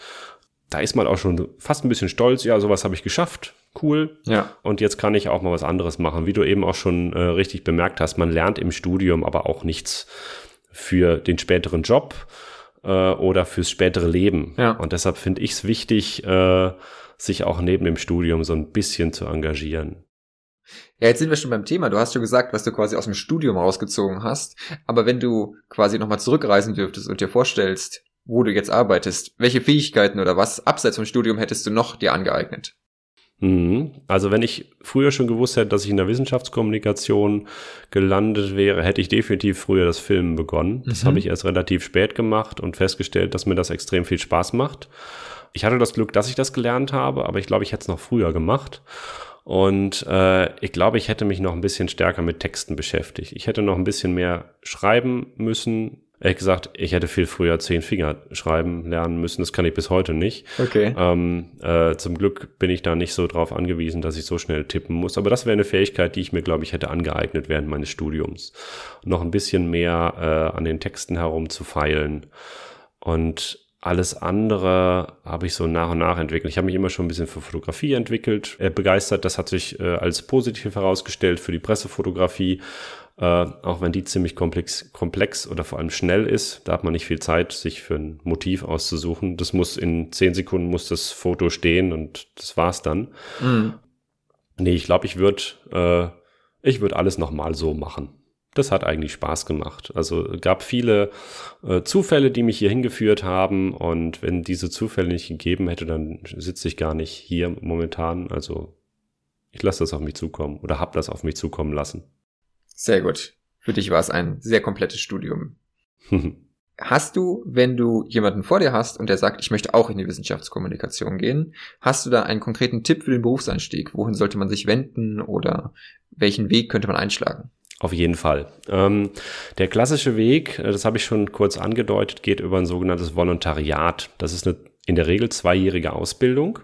da 0.69 0.81
ist 0.81 0.95
man 0.95 1.07
auch 1.07 1.19
schon 1.19 1.49
fast 1.59 1.85
ein 1.85 1.89
bisschen 1.89 2.09
stolz, 2.09 2.45
ja, 2.45 2.61
sowas 2.61 2.85
habe 2.85 2.95
ich 2.95 3.03
geschafft 3.03 3.55
cool. 3.81 4.19
Ja. 4.25 4.57
Und 4.63 4.81
jetzt 4.81 4.99
kann 4.99 5.15
ich 5.15 5.29
auch 5.29 5.43
mal 5.43 5.53
was 5.53 5.63
anderes 5.63 5.99
machen. 5.99 6.27
Wie 6.27 6.33
du 6.33 6.43
eben 6.43 6.65
auch 6.65 6.75
schon 6.75 7.13
äh, 7.13 7.21
richtig 7.21 7.65
bemerkt 7.65 8.01
hast, 8.01 8.19
man 8.19 8.31
lernt 8.31 8.59
im 8.59 8.73
Studium 8.73 9.25
aber 9.25 9.47
auch 9.47 9.65
nichts 9.65 10.07
für 10.71 11.19
den 11.19 11.39
späteren 11.39 11.83
Job 11.83 12.15
äh, 12.83 12.89
oder 12.89 13.45
fürs 13.45 13.71
spätere 13.71 14.09
Leben. 14.09 14.55
Ja. 14.57 14.73
Und 14.73 14.93
deshalb 14.93 15.17
finde 15.17 15.43
ich 15.43 15.53
es 15.53 15.65
wichtig, 15.65 16.25
äh, 16.25 16.73
sich 17.19 17.45
auch 17.45 17.61
neben 17.61 17.85
dem 17.85 17.97
Studium 17.97 18.45
so 18.45 18.53
ein 18.53 18.73
bisschen 18.73 19.13
zu 19.13 19.27
engagieren. 19.27 20.05
Ja, 20.99 21.09
jetzt 21.09 21.19
sind 21.19 21.31
wir 21.31 21.37
schon 21.37 21.51
beim 21.51 21.65
Thema. 21.65 21.91
Du 21.91 21.99
hast 21.99 22.13
schon 22.13 22.23
gesagt, 22.23 22.53
was 22.53 22.65
du 22.65 22.73
quasi 22.73 22.97
aus 22.97 23.05
dem 23.05 23.15
Studium 23.15 23.57
rausgezogen 23.57 24.23
hast. 24.23 24.57
Aber 24.87 25.07
wenn 25.07 25.21
du 25.21 25.57
quasi 25.69 25.99
nochmal 25.99 26.21
zurückreisen 26.21 26.75
dürftest 26.75 27.09
und 27.09 27.21
dir 27.21 27.29
vorstellst, 27.29 28.03
wo 28.25 28.43
du 28.43 28.53
jetzt 28.53 28.71
arbeitest, 28.71 29.35
welche 29.39 29.61
Fähigkeiten 29.61 30.21
oder 30.21 30.37
was 30.37 30.67
abseits 30.67 30.97
vom 30.97 31.05
Studium 31.05 31.39
hättest 31.39 31.67
du 31.67 31.71
noch 31.71 31.97
dir 31.97 32.13
angeeignet? 32.13 32.77
Mhm. 33.43 33.91
Also 34.07 34.31
wenn 34.31 34.43
ich 34.43 34.67
früher 34.83 35.11
schon 35.11 35.27
gewusst 35.27 35.57
hätte, 35.57 35.67
dass 35.67 35.85
ich 35.85 35.91
in 35.91 35.97
der 35.97 36.07
Wissenschaftskommunikation 36.07 37.49
gelandet 37.91 38.57
wäre, 38.57 38.85
hätte 38.85 39.01
ich 39.01 39.09
definitiv 39.09 39.59
früher 39.59 39.85
das 39.85 39.99
Filmen 39.99 40.37
begonnen. 40.37 40.85
Das 40.87 41.03
mhm. 41.03 41.09
habe 41.09 41.19
ich 41.19 41.27
erst 41.27 41.45
relativ 41.45 41.83
spät 41.83 42.15
gemacht 42.15 42.61
und 42.61 42.77
festgestellt, 42.77 43.35
dass 43.35 43.45
mir 43.45 43.57
das 43.57 43.71
extrem 43.71 44.05
viel 44.05 44.19
Spaß 44.19 44.53
macht. 44.53 44.89
Ich 45.53 45.65
hatte 45.65 45.79
das 45.79 45.93
Glück, 45.93 46.13
dass 46.13 46.29
ich 46.29 46.37
das 46.37 46.53
gelernt 46.53 46.93
habe, 46.93 47.27
aber 47.27 47.41
ich 47.41 47.47
glaube, 47.47 47.65
ich 47.65 47.73
hätte 47.73 47.83
es 47.83 47.89
noch 47.89 47.99
früher 47.99 48.33
gemacht. 48.33 48.81
Und 49.43 50.07
äh, 50.07 50.55
ich 50.65 50.71
glaube, 50.71 50.99
ich 50.99 51.09
hätte 51.09 51.25
mich 51.25 51.41
noch 51.41 51.53
ein 51.53 51.61
bisschen 51.61 51.89
stärker 51.89 52.23
mit 52.23 52.39
Texten 52.39 52.77
beschäftigt. 52.77 53.33
Ich 53.33 53.49
hätte 53.49 53.61
noch 53.61 53.77
ein 53.77 53.83
bisschen 53.83 54.15
mehr 54.15 54.55
schreiben 54.63 55.33
müssen, 55.37 56.03
Ehrlich 56.23 56.39
gesagt, 56.39 56.71
ich 56.75 56.93
hätte 56.93 57.09
viel 57.09 57.27
früher 57.27 57.59
zehn 57.59 57.83
Finger 57.83 58.15
schreiben 58.31 58.89
lernen 58.89 59.21
müssen. 59.21 59.43
Das 59.43 59.53
kann 59.53 59.65
ich 59.65 59.75
bis 59.75 59.91
heute 59.91 60.15
nicht. 60.15 60.47
Okay. 60.57 60.95
Ähm, 60.97 61.47
äh, 61.61 61.97
zum 61.97 62.17
Glück 62.17 62.61
bin 62.61 62.71
ich 62.71 62.83
da 62.83 62.95
nicht 62.95 63.13
so 63.13 63.27
drauf 63.27 63.53
angewiesen, 63.53 64.03
dass 64.03 64.17
ich 64.17 64.25
so 64.25 64.39
schnell 64.39 64.65
tippen 64.65 64.95
muss. 64.95 65.19
Aber 65.19 65.31
das 65.31 65.47
wäre 65.47 65.55
eine 65.55 65.65
Fähigkeit, 65.65 66.15
die 66.15 66.21
ich 66.21 66.33
mir, 66.33 66.43
glaube 66.43 66.63
ich, 66.63 66.73
hätte 66.73 66.91
angeeignet 66.91 67.49
während 67.49 67.67
meines 67.67 67.89
Studiums. 67.89 68.53
Noch 69.05 69.21
ein 69.21 69.33
bisschen 69.33 69.69
mehr 69.69 70.15
äh, 70.53 70.57
an 70.57 70.65
den 70.65 70.79
Texten 70.79 71.17
herumzufeilen. 71.17 72.27
Und 73.01 73.59
alles 73.81 74.15
andere 74.15 75.15
habe 75.25 75.47
ich 75.47 75.55
so 75.55 75.67
nach 75.67 75.91
und 75.91 75.99
nach 75.99 76.19
entwickelt. 76.19 76.53
Ich 76.53 76.57
habe 76.57 76.67
mich 76.67 76.77
immer 76.77 76.89
schon 76.89 77.07
ein 77.07 77.09
bisschen 77.09 77.27
für 77.27 77.41
Fotografie 77.41 77.95
entwickelt, 77.95 78.57
äh, 78.61 78.71
begeistert. 78.71 79.25
Das 79.25 79.39
hat 79.39 79.49
sich 79.49 79.81
äh, 79.81 79.97
als 79.97 80.23
positiv 80.23 80.77
herausgestellt 80.77 81.41
für 81.41 81.51
die 81.51 81.59
Pressefotografie 81.59 82.61
äh, 83.19 83.25
auch 83.25 83.81
wenn 83.81 83.93
die 83.93 84.05
ziemlich 84.05 84.35
komplex, 84.35 84.93
komplex 84.93 85.47
oder 85.47 85.65
vor 85.65 85.79
allem 85.79 85.91
schnell 85.91 86.27
ist. 86.27 86.63
Da 86.65 86.73
hat 86.73 86.85
man 86.85 86.93
nicht 86.93 87.07
viel 87.07 87.21
Zeit, 87.21 87.53
sich 87.53 87.83
für 87.83 87.95
ein 87.95 88.21
Motiv 88.25 88.65
auszusuchen. 88.65 89.37
Das 89.37 89.53
muss 89.53 89.77
in 89.77 90.13
zehn 90.13 90.35
Sekunden 90.35 90.69
muss 90.69 90.89
das 90.89 91.11
Foto 91.11 91.51
stehen 91.51 91.93
und 91.93 92.29
das 92.37 92.57
war's 92.57 92.83
dann. 92.83 93.09
Mhm. 93.41 93.75
Nee, 94.59 94.75
ich 94.75 94.85
glaube, 94.85 95.07
ich 95.07 95.17
würde 95.17 95.43
äh, 95.73 96.09
ich 96.63 96.81
würde 96.81 96.97
alles 96.97 97.19
nochmal 97.19 97.55
so 97.55 97.75
machen. 97.75 98.11
Das 98.55 98.71
hat 98.71 98.85
eigentlich 98.85 99.13
Spaß 99.13 99.47
gemacht. 99.47 99.93
Also 99.95 100.37
gab 100.41 100.63
viele 100.63 101.11
äh, 101.63 101.83
Zufälle, 101.83 102.31
die 102.31 102.43
mich 102.43 102.59
hier 102.59 102.69
hingeführt 102.69 103.25
haben. 103.25 103.75
Und 103.75 104.23
wenn 104.23 104.43
diese 104.43 104.71
Zufälle 104.71 105.09
nicht 105.09 105.29
gegeben 105.29 105.69
hätte, 105.69 105.87
dann 105.87 106.21
sitze 106.37 106.69
ich 106.69 106.77
gar 106.77 106.95
nicht 106.95 107.13
hier 107.13 107.57
momentan. 107.61 108.31
Also 108.31 108.77
ich 109.51 109.63
lasse 109.63 109.81
das 109.81 109.95
auf 109.95 110.01
mich 110.01 110.15
zukommen 110.15 110.59
oder 110.59 110.79
habe 110.79 110.93
das 110.95 111.09
auf 111.09 111.25
mich 111.25 111.37
zukommen 111.37 111.73
lassen. 111.73 112.05
Sehr 112.75 113.01
gut. 113.01 113.35
Für 113.61 113.73
dich 113.73 113.91
war 113.91 114.01
es 114.01 114.11
ein 114.11 114.41
sehr 114.41 114.61
komplettes 114.61 115.01
Studium. 115.01 115.57
Hast 116.81 117.17
du, 117.17 117.45
wenn 117.47 117.77
du 117.77 118.05
jemanden 118.09 118.43
vor 118.43 118.59
dir 118.59 118.73
hast 118.73 118.99
und 118.99 119.09
der 119.09 119.19
sagt, 119.19 119.41
ich 119.41 119.51
möchte 119.51 119.73
auch 119.73 119.89
in 119.89 119.99
die 119.99 120.07
Wissenschaftskommunikation 120.09 121.19
gehen, 121.19 121.55
hast 121.81 122.07
du 122.07 122.11
da 122.11 122.23
einen 122.23 122.41
konkreten 122.41 122.83
Tipp 122.83 123.05
für 123.05 123.13
den 123.13 123.23
Berufseinstieg? 123.23 123.95
Wohin 123.95 124.15
sollte 124.15 124.39
man 124.39 124.49
sich 124.49 124.67
wenden 124.67 125.21
oder 125.21 125.75
welchen 126.11 126.51
Weg 126.51 126.71
könnte 126.71 126.89
man 126.89 126.97
einschlagen? 126.97 127.51
Auf 127.79 127.93
jeden 127.93 128.15
Fall. 128.15 128.51
Ähm, 128.69 129.11
der 129.59 129.69
klassische 129.69 130.17
Weg, 130.17 130.59
äh, 130.59 130.73
das 130.73 130.85
habe 130.85 130.97
ich 130.97 131.05
schon 131.05 131.31
kurz 131.31 131.59
angedeutet, 131.59 132.23
geht 132.23 132.41
über 132.41 132.59
ein 132.59 132.67
sogenanntes 132.67 133.15
Volontariat. 133.15 134.11
Das 134.19 134.33
ist 134.33 134.47
eine 134.47 134.57
in 134.87 134.97
der 134.97 135.07
Regel 135.07 135.29
zweijährige 135.29 135.93
Ausbildung. 135.93 136.59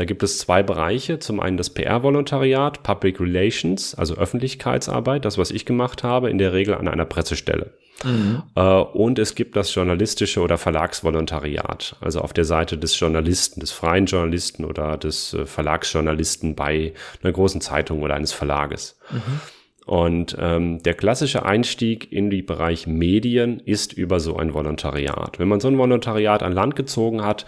Da 0.00 0.06
gibt 0.06 0.22
es 0.22 0.38
zwei 0.38 0.62
Bereiche. 0.62 1.18
Zum 1.18 1.40
einen 1.40 1.58
das 1.58 1.68
PR-Volontariat, 1.68 2.82
Public 2.82 3.20
Relations, 3.20 3.94
also 3.94 4.14
Öffentlichkeitsarbeit, 4.14 5.26
das, 5.26 5.36
was 5.36 5.50
ich 5.50 5.66
gemacht 5.66 6.02
habe, 6.02 6.30
in 6.30 6.38
der 6.38 6.54
Regel 6.54 6.72
an 6.72 6.88
einer 6.88 7.04
Pressestelle. 7.04 7.74
Mhm. 8.02 8.42
Äh, 8.54 8.62
und 8.62 9.18
es 9.18 9.34
gibt 9.34 9.56
das 9.56 9.74
journalistische 9.74 10.40
oder 10.40 10.56
Verlagsvolontariat, 10.56 11.96
also 12.00 12.22
auf 12.22 12.32
der 12.32 12.46
Seite 12.46 12.78
des 12.78 12.98
Journalisten, 12.98 13.60
des 13.60 13.72
freien 13.72 14.06
Journalisten 14.06 14.64
oder 14.64 14.96
des 14.96 15.34
äh, 15.34 15.44
Verlagsjournalisten 15.44 16.54
bei 16.54 16.94
einer 17.22 17.34
großen 17.34 17.60
Zeitung 17.60 18.00
oder 18.00 18.14
eines 18.14 18.32
Verlages. 18.32 18.98
Mhm. 19.10 19.40
Und 19.84 20.36
ähm, 20.38 20.82
der 20.82 20.94
klassische 20.94 21.44
Einstieg 21.44 22.10
in 22.10 22.30
die 22.30 22.42
Bereich 22.42 22.86
Medien 22.86 23.60
ist 23.60 23.92
über 23.92 24.18
so 24.20 24.36
ein 24.36 24.54
Volontariat. 24.54 25.38
Wenn 25.38 25.48
man 25.48 25.60
so 25.60 25.68
ein 25.68 25.76
Volontariat 25.76 26.42
an 26.42 26.52
Land 26.52 26.76
gezogen 26.76 27.22
hat, 27.22 27.44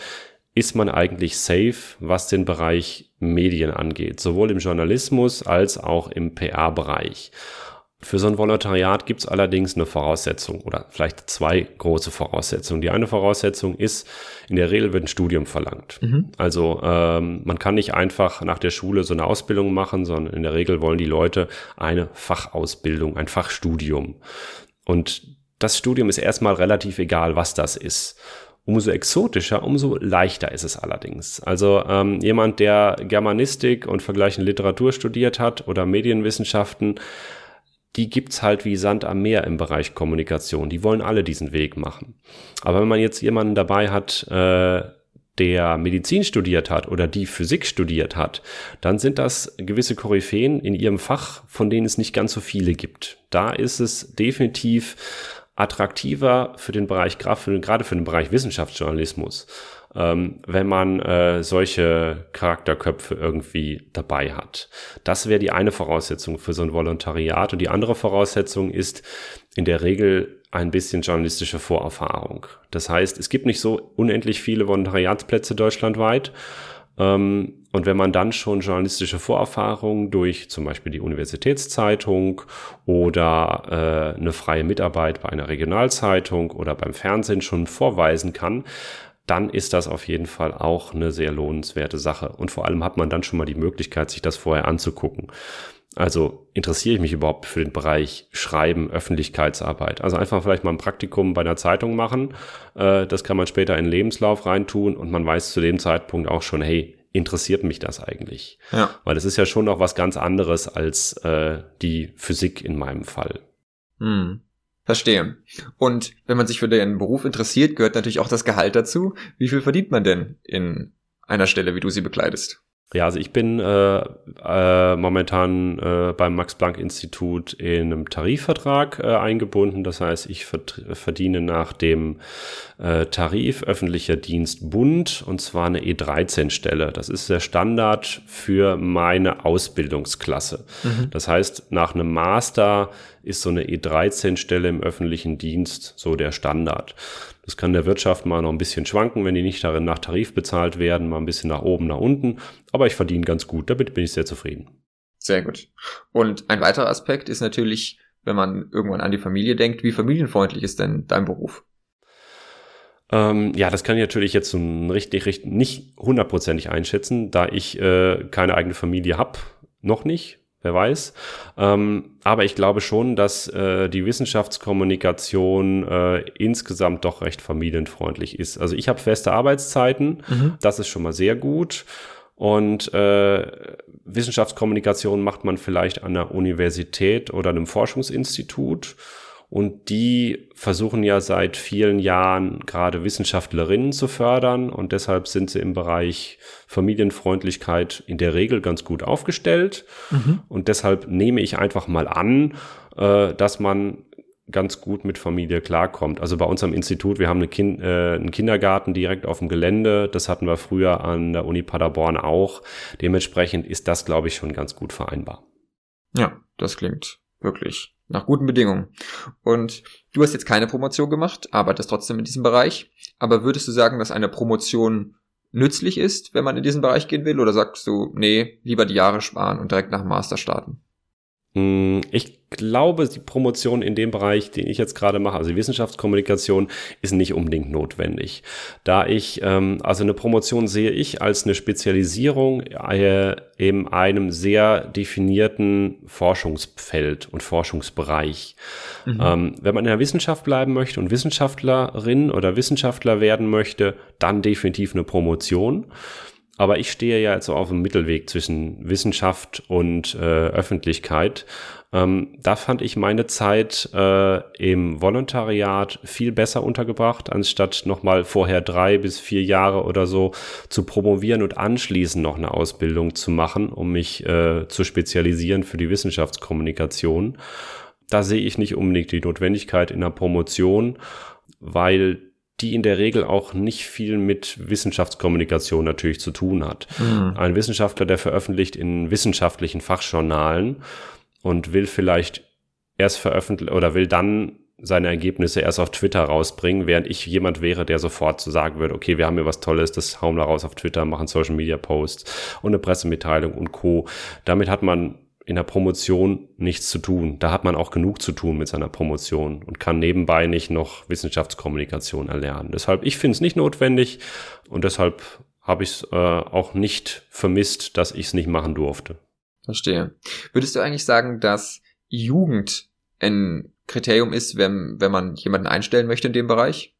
ist 0.54 0.74
man 0.74 0.88
eigentlich 0.88 1.38
safe, 1.38 1.96
was 2.00 2.28
den 2.28 2.44
Bereich 2.44 3.10
Medien 3.18 3.70
angeht, 3.70 4.20
sowohl 4.20 4.50
im 4.50 4.58
Journalismus 4.58 5.42
als 5.42 5.78
auch 5.78 6.10
im 6.10 6.34
PR-Bereich. 6.34 7.30
Für 8.04 8.18
so 8.18 8.26
ein 8.26 8.36
Volontariat 8.36 9.06
gibt 9.06 9.20
es 9.20 9.28
allerdings 9.28 9.76
eine 9.76 9.86
Voraussetzung 9.86 10.60
oder 10.62 10.86
vielleicht 10.90 11.30
zwei 11.30 11.60
große 11.60 12.10
Voraussetzungen. 12.10 12.80
Die 12.80 12.90
eine 12.90 13.06
Voraussetzung 13.06 13.76
ist, 13.76 14.08
in 14.48 14.56
der 14.56 14.72
Regel 14.72 14.92
wird 14.92 15.04
ein 15.04 15.08
Studium 15.08 15.46
verlangt. 15.46 16.00
Mhm. 16.02 16.32
Also 16.36 16.80
ähm, 16.82 17.42
man 17.44 17.60
kann 17.60 17.76
nicht 17.76 17.94
einfach 17.94 18.42
nach 18.42 18.58
der 18.58 18.70
Schule 18.70 19.04
so 19.04 19.14
eine 19.14 19.24
Ausbildung 19.24 19.72
machen, 19.72 20.04
sondern 20.04 20.34
in 20.34 20.42
der 20.42 20.52
Regel 20.52 20.82
wollen 20.82 20.98
die 20.98 21.04
Leute 21.04 21.46
eine 21.76 22.08
Fachausbildung, 22.12 23.16
ein 23.16 23.28
Fachstudium. 23.28 24.16
Und 24.84 25.22
das 25.60 25.78
Studium 25.78 26.08
ist 26.08 26.18
erstmal 26.18 26.54
relativ 26.54 26.98
egal, 26.98 27.36
was 27.36 27.54
das 27.54 27.76
ist. 27.76 28.18
Umso 28.64 28.92
exotischer, 28.92 29.64
umso 29.64 29.96
leichter 29.96 30.52
ist 30.52 30.62
es 30.62 30.76
allerdings. 30.76 31.40
Also 31.40 31.82
ähm, 31.88 32.20
jemand, 32.20 32.60
der 32.60 32.96
Germanistik 33.00 33.86
und 33.86 34.02
vergleichende 34.02 34.48
Literatur 34.48 34.92
studiert 34.92 35.40
hat 35.40 35.66
oder 35.66 35.84
Medienwissenschaften, 35.84 37.00
die 37.96 38.08
gibt's 38.08 38.42
halt 38.42 38.64
wie 38.64 38.76
Sand 38.76 39.04
am 39.04 39.20
Meer 39.20 39.44
im 39.44 39.56
Bereich 39.56 39.94
Kommunikation. 39.94 40.70
Die 40.70 40.82
wollen 40.82 41.02
alle 41.02 41.24
diesen 41.24 41.52
Weg 41.52 41.76
machen. 41.76 42.14
Aber 42.62 42.80
wenn 42.80 42.88
man 42.88 43.00
jetzt 43.00 43.20
jemanden 43.20 43.54
dabei 43.54 43.90
hat, 43.90 44.26
äh, 44.30 44.82
der 45.38 45.78
Medizin 45.78 46.24
studiert 46.24 46.70
hat 46.70 46.88
oder 46.88 47.08
die 47.08 47.26
Physik 47.26 47.66
studiert 47.66 48.16
hat, 48.16 48.42
dann 48.80 48.98
sind 48.98 49.18
das 49.18 49.54
gewisse 49.56 49.94
Koryphäen 49.94 50.60
in 50.60 50.74
ihrem 50.74 50.98
Fach, 50.98 51.42
von 51.48 51.70
denen 51.70 51.86
es 51.86 51.98
nicht 51.98 52.12
ganz 52.12 52.32
so 52.32 52.40
viele 52.40 52.74
gibt. 52.74 53.18
Da 53.30 53.50
ist 53.50 53.80
es 53.80 54.14
definitiv 54.14 55.41
attraktiver 55.54 56.54
für 56.56 56.72
den 56.72 56.86
Bereich, 56.86 57.18
gerade 57.18 57.84
für 57.84 57.94
den 57.94 58.04
Bereich 58.04 58.32
Wissenschaftsjournalismus 58.32 59.46
ähm, 59.94 60.38
wenn 60.46 60.66
man 60.66 61.00
äh, 61.00 61.42
solche 61.42 62.26
Charakterköpfe 62.32 63.14
irgendwie 63.14 63.88
dabei 63.92 64.32
hat. 64.32 64.68
Das 65.04 65.28
wäre 65.28 65.38
die 65.38 65.50
eine 65.50 65.70
Voraussetzung 65.70 66.38
für 66.38 66.54
so 66.54 66.62
ein 66.62 66.72
Volontariat. 66.72 67.52
Und 67.52 67.58
die 67.58 67.68
andere 67.68 67.94
Voraussetzung 67.94 68.70
ist 68.70 69.02
in 69.54 69.64
der 69.64 69.82
Regel 69.82 70.40
ein 70.50 70.70
bisschen 70.70 71.02
journalistische 71.02 71.58
Vorerfahrung. 71.58 72.46
Das 72.70 72.88
heißt, 72.88 73.18
es 73.18 73.28
gibt 73.28 73.46
nicht 73.46 73.60
so 73.60 73.92
unendlich 73.96 74.40
viele 74.40 74.66
Volontariatsplätze 74.66 75.54
deutschlandweit. 75.54 76.32
Ähm, 76.98 77.61
und 77.72 77.86
wenn 77.86 77.96
man 77.96 78.12
dann 78.12 78.32
schon 78.32 78.60
journalistische 78.60 79.18
Vorerfahrung 79.18 80.10
durch 80.10 80.50
zum 80.50 80.64
Beispiel 80.64 80.92
die 80.92 81.00
Universitätszeitung 81.00 82.42
oder 82.84 84.14
äh, 84.16 84.20
eine 84.20 84.32
freie 84.32 84.62
Mitarbeit 84.62 85.22
bei 85.22 85.30
einer 85.30 85.48
Regionalzeitung 85.48 86.50
oder 86.50 86.74
beim 86.74 86.92
Fernsehen 86.92 87.40
schon 87.40 87.66
vorweisen 87.66 88.34
kann, 88.34 88.64
dann 89.26 89.48
ist 89.50 89.72
das 89.72 89.88
auf 89.88 90.06
jeden 90.06 90.26
Fall 90.26 90.52
auch 90.52 90.94
eine 90.94 91.12
sehr 91.12 91.32
lohnenswerte 91.32 91.96
Sache. 91.96 92.30
Und 92.36 92.50
vor 92.50 92.66
allem 92.66 92.84
hat 92.84 92.96
man 92.96 93.08
dann 93.08 93.22
schon 93.22 93.38
mal 93.38 93.46
die 93.46 93.54
Möglichkeit, 93.54 94.10
sich 94.10 94.20
das 94.20 94.36
vorher 94.36 94.66
anzugucken. 94.68 95.28
Also 95.94 96.48
interessiere 96.54 96.96
ich 96.96 97.00
mich 97.00 97.12
überhaupt 97.12 97.46
für 97.46 97.62
den 97.62 97.72
Bereich 97.72 98.26
Schreiben, 98.32 98.90
Öffentlichkeitsarbeit. 98.90 100.00
Also 100.02 100.16
einfach 100.16 100.42
vielleicht 100.42 100.64
mal 100.64 100.70
ein 100.70 100.78
Praktikum 100.78 101.34
bei 101.34 101.42
einer 101.42 101.56
Zeitung 101.56 101.96
machen. 101.96 102.34
Äh, 102.74 103.06
das 103.06 103.24
kann 103.24 103.36
man 103.36 103.46
später 103.46 103.78
in 103.78 103.84
den 103.84 103.90
Lebenslauf 103.90 104.44
reintun 104.44 104.96
und 104.96 105.10
man 105.10 105.24
weiß 105.24 105.52
zu 105.52 105.60
dem 105.60 105.78
Zeitpunkt 105.78 106.28
auch 106.28 106.42
schon, 106.42 106.62
hey, 106.62 106.96
interessiert 107.12 107.64
mich 107.64 107.78
das 107.78 108.00
eigentlich? 108.00 108.58
Ja. 108.72 108.90
Weil 109.04 109.16
es 109.16 109.24
ist 109.24 109.36
ja 109.36 109.46
schon 109.46 109.66
noch 109.66 109.78
was 109.78 109.94
ganz 109.94 110.16
anderes 110.16 110.68
als 110.68 111.14
äh, 111.18 111.62
die 111.82 112.12
Physik 112.16 112.64
in 112.64 112.76
meinem 112.76 113.04
Fall. 113.04 113.40
Hm. 113.98 114.40
Verstehe. 114.84 115.36
Und 115.76 116.12
wenn 116.26 116.36
man 116.36 116.48
sich 116.48 116.58
für 116.58 116.68
den 116.68 116.98
Beruf 116.98 117.24
interessiert, 117.24 117.76
gehört 117.76 117.94
natürlich 117.94 118.18
auch 118.18 118.28
das 118.28 118.44
Gehalt 118.44 118.74
dazu. 118.74 119.14
Wie 119.38 119.48
viel 119.48 119.60
verdient 119.60 119.92
man 119.92 120.02
denn 120.02 120.38
in 120.42 120.92
einer 121.22 121.46
Stelle, 121.46 121.74
wie 121.74 121.80
du 121.80 121.88
sie 121.88 122.00
bekleidest? 122.00 122.62
Ja, 122.94 123.06
also 123.06 123.18
ich 123.18 123.30
bin 123.30 123.58
äh, 123.58 124.04
äh, 124.44 124.96
momentan 124.96 125.78
äh, 125.78 126.12
beim 126.14 126.34
Max-Planck-Institut 126.34 127.54
in 127.54 127.92
einem 127.92 128.10
Tarifvertrag 128.10 129.00
äh, 129.02 129.06
eingebunden. 129.16 129.82
Das 129.82 130.02
heißt, 130.02 130.28
ich 130.28 130.44
verdiene 130.44 131.40
nach 131.40 131.72
dem 131.72 132.16
äh, 132.78 133.06
Tarif 133.06 133.62
öffentlicher 133.62 134.16
Dienst 134.16 134.68
Bund 134.70 135.24
und 135.26 135.40
zwar 135.40 135.66
eine 135.66 135.80
E13-Stelle. 135.80 136.92
Das 136.92 137.08
ist 137.08 137.30
der 137.30 137.40
Standard 137.40 138.20
für 138.26 138.76
meine 138.76 139.44
Ausbildungsklasse. 139.46 140.64
Mhm. 140.82 141.10
Das 141.10 141.28
heißt, 141.28 141.72
nach 141.72 141.94
einem 141.94 142.12
Master 142.12 142.90
ist 143.22 143.40
so 143.40 143.48
eine 143.48 143.64
E13-Stelle 143.64 144.68
im 144.68 144.82
öffentlichen 144.82 145.38
Dienst 145.38 145.94
so 145.96 146.14
der 146.14 146.32
Standard. 146.32 146.94
Das 147.42 147.56
kann 147.56 147.72
der 147.72 147.86
Wirtschaft 147.86 148.24
mal 148.24 148.40
noch 148.40 148.50
ein 148.50 148.58
bisschen 148.58 148.86
schwanken, 148.86 149.24
wenn 149.24 149.34
die 149.34 149.42
nicht 149.42 149.64
darin 149.64 149.84
nach 149.84 149.98
Tarif 149.98 150.32
bezahlt 150.32 150.78
werden, 150.78 151.08
mal 151.08 151.18
ein 151.18 151.26
bisschen 151.26 151.48
nach 151.48 151.62
oben, 151.62 151.88
nach 151.88 151.98
unten. 151.98 152.38
Aber 152.70 152.86
ich 152.86 152.94
verdiene 152.94 153.24
ganz 153.24 153.48
gut, 153.48 153.68
damit 153.68 153.94
bin 153.94 154.04
ich 154.04 154.12
sehr 154.12 154.24
zufrieden. 154.24 154.82
Sehr 155.18 155.42
gut. 155.42 155.68
Und 156.12 156.48
ein 156.48 156.60
weiterer 156.60 156.88
Aspekt 156.88 157.28
ist 157.28 157.40
natürlich, 157.40 157.98
wenn 158.22 158.36
man 158.36 158.70
irgendwann 158.72 159.00
an 159.00 159.10
die 159.10 159.18
Familie 159.18 159.56
denkt, 159.56 159.82
wie 159.82 159.92
familienfreundlich 159.92 160.62
ist 160.62 160.78
denn 160.78 161.06
dein 161.08 161.24
Beruf? 161.24 161.64
Ähm, 163.10 163.52
ja, 163.54 163.70
das 163.70 163.84
kann 163.84 163.96
ich 163.96 164.02
natürlich 164.02 164.32
jetzt 164.32 164.50
so 164.50 164.58
richtig, 164.58 165.26
richtig 165.26 165.50
nicht 165.50 165.96
hundertprozentig 165.98 166.70
einschätzen, 166.70 167.30
da 167.30 167.46
ich 167.46 167.78
äh, 167.80 168.24
keine 168.30 168.54
eigene 168.54 168.74
Familie 168.74 169.18
habe, 169.18 169.38
noch 169.80 170.04
nicht 170.04 170.41
wer 170.62 170.74
weiß. 170.74 171.12
Ähm, 171.58 172.16
aber 172.24 172.44
ich 172.44 172.54
glaube 172.54 172.80
schon, 172.80 173.16
dass 173.16 173.48
äh, 173.48 173.88
die 173.88 174.06
Wissenschaftskommunikation 174.06 175.86
äh, 175.86 176.18
insgesamt 176.38 177.04
doch 177.04 177.22
recht 177.22 177.42
familienfreundlich 177.42 178.38
ist. 178.38 178.58
Also 178.58 178.76
ich 178.76 178.88
habe 178.88 178.98
feste 178.98 179.32
Arbeitszeiten, 179.32 180.22
mhm. 180.28 180.54
das 180.60 180.78
ist 180.78 180.88
schon 180.88 181.02
mal 181.02 181.12
sehr 181.12 181.36
gut. 181.36 181.84
Und 182.34 182.92
äh, 182.92 183.46
Wissenschaftskommunikation 184.04 185.22
macht 185.22 185.44
man 185.44 185.58
vielleicht 185.58 186.02
an 186.02 186.14
der 186.14 186.34
Universität 186.34 187.32
oder 187.32 187.50
einem 187.50 187.66
Forschungsinstitut. 187.66 188.96
Und 189.52 189.90
die 189.90 190.48
versuchen 190.54 191.02
ja 191.02 191.20
seit 191.20 191.58
vielen 191.58 191.98
Jahren 191.98 192.60
gerade 192.60 193.04
Wissenschaftlerinnen 193.04 193.92
zu 193.92 194.08
fördern 194.08 194.70
und 194.70 194.92
deshalb 194.92 195.28
sind 195.28 195.50
sie 195.50 195.58
im 195.58 195.74
Bereich 195.74 196.38
Familienfreundlichkeit 196.66 198.02
in 198.06 198.16
der 198.16 198.32
Regel 198.32 198.62
ganz 198.62 198.82
gut 198.82 199.02
aufgestellt. 199.02 199.84
Mhm. 200.10 200.40
Und 200.48 200.68
deshalb 200.68 201.06
nehme 201.06 201.42
ich 201.42 201.58
einfach 201.58 201.86
mal 201.86 202.08
an, 202.08 202.54
äh, 202.96 203.34
dass 203.34 203.60
man 203.60 204.06
ganz 204.50 204.80
gut 204.80 205.04
mit 205.04 205.18
Familie 205.18 205.60
klarkommt. 205.60 206.22
Also 206.22 206.38
bei 206.38 206.46
uns 206.46 206.64
am 206.64 206.72
Institut, 206.72 207.18
wir 207.18 207.28
haben 207.28 207.40
eine 207.40 207.48
kind, 207.48 207.78
äh, 207.82 208.14
einen 208.14 208.30
Kindergarten 208.30 208.94
direkt 208.94 209.26
auf 209.26 209.40
dem 209.40 209.50
Gelände. 209.50 210.08
Das 210.08 210.30
hatten 210.30 210.46
wir 210.46 210.56
früher 210.56 211.04
an 211.04 211.34
der 211.34 211.44
Uni 211.44 211.62
Paderborn 211.62 212.16
auch. 212.16 212.62
Dementsprechend 213.02 213.66
ist 213.66 213.86
das, 213.86 214.06
glaube 214.06 214.28
ich, 214.28 214.34
schon 214.34 214.54
ganz 214.54 214.74
gut 214.74 214.94
vereinbar. 214.94 215.44
Ja, 216.16 216.40
das 216.56 216.78
klingt 216.78 217.18
wirklich 217.40 217.94
nach 218.12 218.26
guten 218.26 218.46
Bedingungen. 218.46 218.88
Und 219.42 219.82
du 220.12 220.22
hast 220.22 220.32
jetzt 220.32 220.46
keine 220.46 220.66
Promotion 220.66 221.10
gemacht, 221.10 221.48
arbeitest 221.52 221.90
trotzdem 221.90 222.18
in 222.18 222.24
diesem 222.24 222.42
Bereich. 222.42 222.90
Aber 223.18 223.42
würdest 223.42 223.66
du 223.66 223.72
sagen, 223.72 223.98
dass 223.98 224.10
eine 224.10 224.28
Promotion 224.28 225.16
nützlich 225.50 225.98
ist, 225.98 226.34
wenn 226.34 226.44
man 226.44 226.56
in 226.56 226.62
diesen 226.62 226.82
Bereich 226.82 227.08
gehen 227.08 227.24
will? 227.24 227.40
Oder 227.40 227.52
sagst 227.52 227.86
du, 227.86 228.12
nee, 228.14 228.60
lieber 228.62 228.86
die 228.86 228.94
Jahre 228.94 229.20
sparen 229.20 229.58
und 229.58 229.70
direkt 229.70 229.90
nach 229.90 230.00
dem 230.00 230.08
Master 230.08 230.36
starten? 230.36 230.82
Mm, 231.54 232.00
ich 232.10 232.38
glaube, 232.50 233.08
die 233.08 233.18
Promotion 233.18 233.82
in 233.82 233.94
dem 233.94 234.10
Bereich, 234.10 234.50
den 234.50 234.66
ich 234.66 234.78
jetzt 234.78 234.94
gerade 234.94 235.18
mache, 235.18 235.36
also 235.36 235.50
die 235.50 235.56
Wissenschaftskommunikation, 235.56 236.68
ist 237.00 237.12
nicht 237.12 237.34
unbedingt 237.34 237.70
notwendig. 237.70 238.42
Da 238.84 239.06
ich, 239.06 239.40
ähm, 239.42 239.78
also 239.82 240.02
eine 240.02 240.14
Promotion 240.14 240.66
sehe 240.66 240.90
ich 240.90 241.20
als 241.20 241.44
eine 241.44 241.54
Spezialisierung 241.54 242.62
äh, 242.62 243.36
in 243.58 243.88
einem 243.88 244.30
sehr 244.30 244.86
definierten 244.86 245.98
Forschungsfeld 246.06 247.28
und 247.32 247.42
Forschungsbereich. 247.42 248.56
Mhm. 249.04 249.20
Ähm, 249.20 249.54
wenn 249.60 249.74
man 249.74 249.84
in 249.84 249.90
der 249.90 249.98
Wissenschaft 249.98 250.44
bleiben 250.44 250.72
möchte 250.72 251.00
und 251.00 251.10
Wissenschaftlerin 251.10 252.30
oder 252.30 252.56
Wissenschaftler 252.56 253.20
werden 253.20 253.48
möchte, 253.48 253.94
dann 254.18 254.42
definitiv 254.42 254.94
eine 254.94 255.04
Promotion. 255.04 255.86
Aber 256.62 256.78
ich 256.78 256.92
stehe 256.92 257.20
ja 257.20 257.34
jetzt 257.34 257.46
so 257.46 257.56
auf 257.56 257.70
dem 257.70 257.82
Mittelweg 257.82 258.30
zwischen 258.30 258.88
Wissenschaft 258.88 259.64
und 259.66 260.14
äh, 260.14 260.18
Öffentlichkeit. 260.18 261.44
Ähm, 261.92 262.38
da 262.40 262.54
fand 262.54 262.82
ich 262.82 262.94
meine 262.94 263.26
Zeit 263.26 263.88
äh, 263.92 264.36
im 264.58 265.02
Volontariat 265.02 265.98
viel 266.04 266.30
besser 266.30 266.62
untergebracht, 266.62 267.32
anstatt 267.32 267.82
nochmal 267.84 268.22
vorher 268.22 268.60
drei 268.60 268.96
bis 268.96 269.18
vier 269.18 269.42
Jahre 269.42 269.82
oder 269.82 270.06
so 270.06 270.30
zu 270.68 270.84
promovieren 270.84 271.42
und 271.42 271.58
anschließend 271.58 272.22
noch 272.22 272.36
eine 272.36 272.54
Ausbildung 272.54 273.16
zu 273.16 273.32
machen, 273.32 273.70
um 273.70 273.90
mich 273.90 274.24
äh, 274.24 274.68
zu 274.68 274.84
spezialisieren 274.84 275.64
für 275.64 275.78
die 275.78 275.90
Wissenschaftskommunikation. 275.90 277.38
Da 278.08 278.22
sehe 278.22 278.40
ich 278.40 278.56
nicht 278.56 278.76
unbedingt 278.76 279.10
die 279.10 279.20
Notwendigkeit 279.20 279.90
in 279.90 280.00
der 280.00 280.10
Promotion, 280.10 280.96
weil 281.58 282.31
die 282.62 282.74
in 282.74 282.82
der 282.82 282.98
Regel 282.98 283.24
auch 283.24 283.52
nicht 283.52 283.84
viel 283.84 284.16
mit 284.18 284.70
Wissenschaftskommunikation 284.70 285.84
natürlich 285.84 286.20
zu 286.20 286.30
tun 286.30 286.64
hat. 286.64 286.86
Mhm. 286.98 287.34
Ein 287.36 287.54
Wissenschaftler, 287.54 288.06
der 288.06 288.18
veröffentlicht 288.18 288.76
in 288.76 289.10
wissenschaftlichen 289.10 289.80
Fachjournalen 289.80 290.76
und 291.42 291.72
will 291.72 291.86
vielleicht 291.86 292.44
erst 292.96 293.18
veröffentlichen 293.18 293.74
oder 293.74 293.94
will 293.94 294.06
dann 294.06 294.52
seine 294.84 295.08
Ergebnisse 295.08 295.60
erst 295.60 295.78
auf 295.78 295.90
Twitter 295.90 296.22
rausbringen, 296.22 296.86
während 296.86 297.06
ich 297.06 297.24
jemand 297.26 297.60
wäre, 297.60 297.84
der 297.84 297.98
sofort 297.98 298.40
so 298.40 298.50
sagen 298.50 298.80
würde, 298.80 298.94
okay, 298.94 299.16
wir 299.16 299.26
haben 299.26 299.36
hier 299.36 299.46
was 299.46 299.60
Tolles, 299.60 299.92
das 299.92 300.20
hauen 300.20 300.36
wir 300.36 300.42
raus 300.42 300.64
auf 300.64 300.74
Twitter, 300.74 301.04
machen 301.04 301.28
Social 301.28 301.54
Media 301.54 301.76
Posts 301.76 302.58
und 302.62 302.70
eine 302.70 302.78
Pressemitteilung 302.78 303.52
und 303.52 303.70
Co. 303.70 304.08
Damit 304.44 304.68
hat 304.68 304.82
man 304.82 305.18
in 305.44 305.56
der 305.56 305.62
Promotion 305.64 306.48
nichts 306.56 306.88
zu 306.88 306.98
tun. 306.98 307.38
Da 307.38 307.50
hat 307.50 307.64
man 307.64 307.74
auch 307.74 307.90
genug 307.90 308.22
zu 308.22 308.32
tun 308.32 308.58
mit 308.58 308.68
seiner 308.68 308.88
Promotion 308.88 309.62
und 309.62 309.80
kann 309.80 309.98
nebenbei 309.98 310.46
nicht 310.46 310.70
noch 310.70 311.08
Wissenschaftskommunikation 311.08 312.28
erlernen. 312.28 312.70
Deshalb, 312.72 313.04
ich 313.04 313.18
finde 313.18 313.34
es 313.34 313.40
nicht 313.40 313.56
notwendig 313.56 314.20
und 314.68 314.84
deshalb 314.84 315.22
habe 315.60 315.84
ich 315.84 315.90
es 315.90 316.08
äh, 316.12 316.16
auch 316.16 316.74
nicht 316.74 317.22
vermisst, 317.30 317.96
dass 317.96 318.12
ich 318.12 318.26
es 318.26 318.34
nicht 318.34 318.48
machen 318.48 318.74
durfte. 318.74 319.18
Verstehe. 319.64 320.14
Würdest 320.52 320.74
du 320.74 320.80
eigentlich 320.80 321.04
sagen, 321.04 321.40
dass 321.40 321.82
Jugend 322.08 322.88
ein 323.20 323.72
Kriterium 323.86 324.32
ist, 324.32 324.56
wenn, 324.56 324.96
wenn 324.98 325.12
man 325.12 325.36
jemanden 325.36 325.68
einstellen 325.68 326.06
möchte 326.06 326.26
in 326.26 326.32
dem 326.32 326.48
Bereich? 326.48 326.96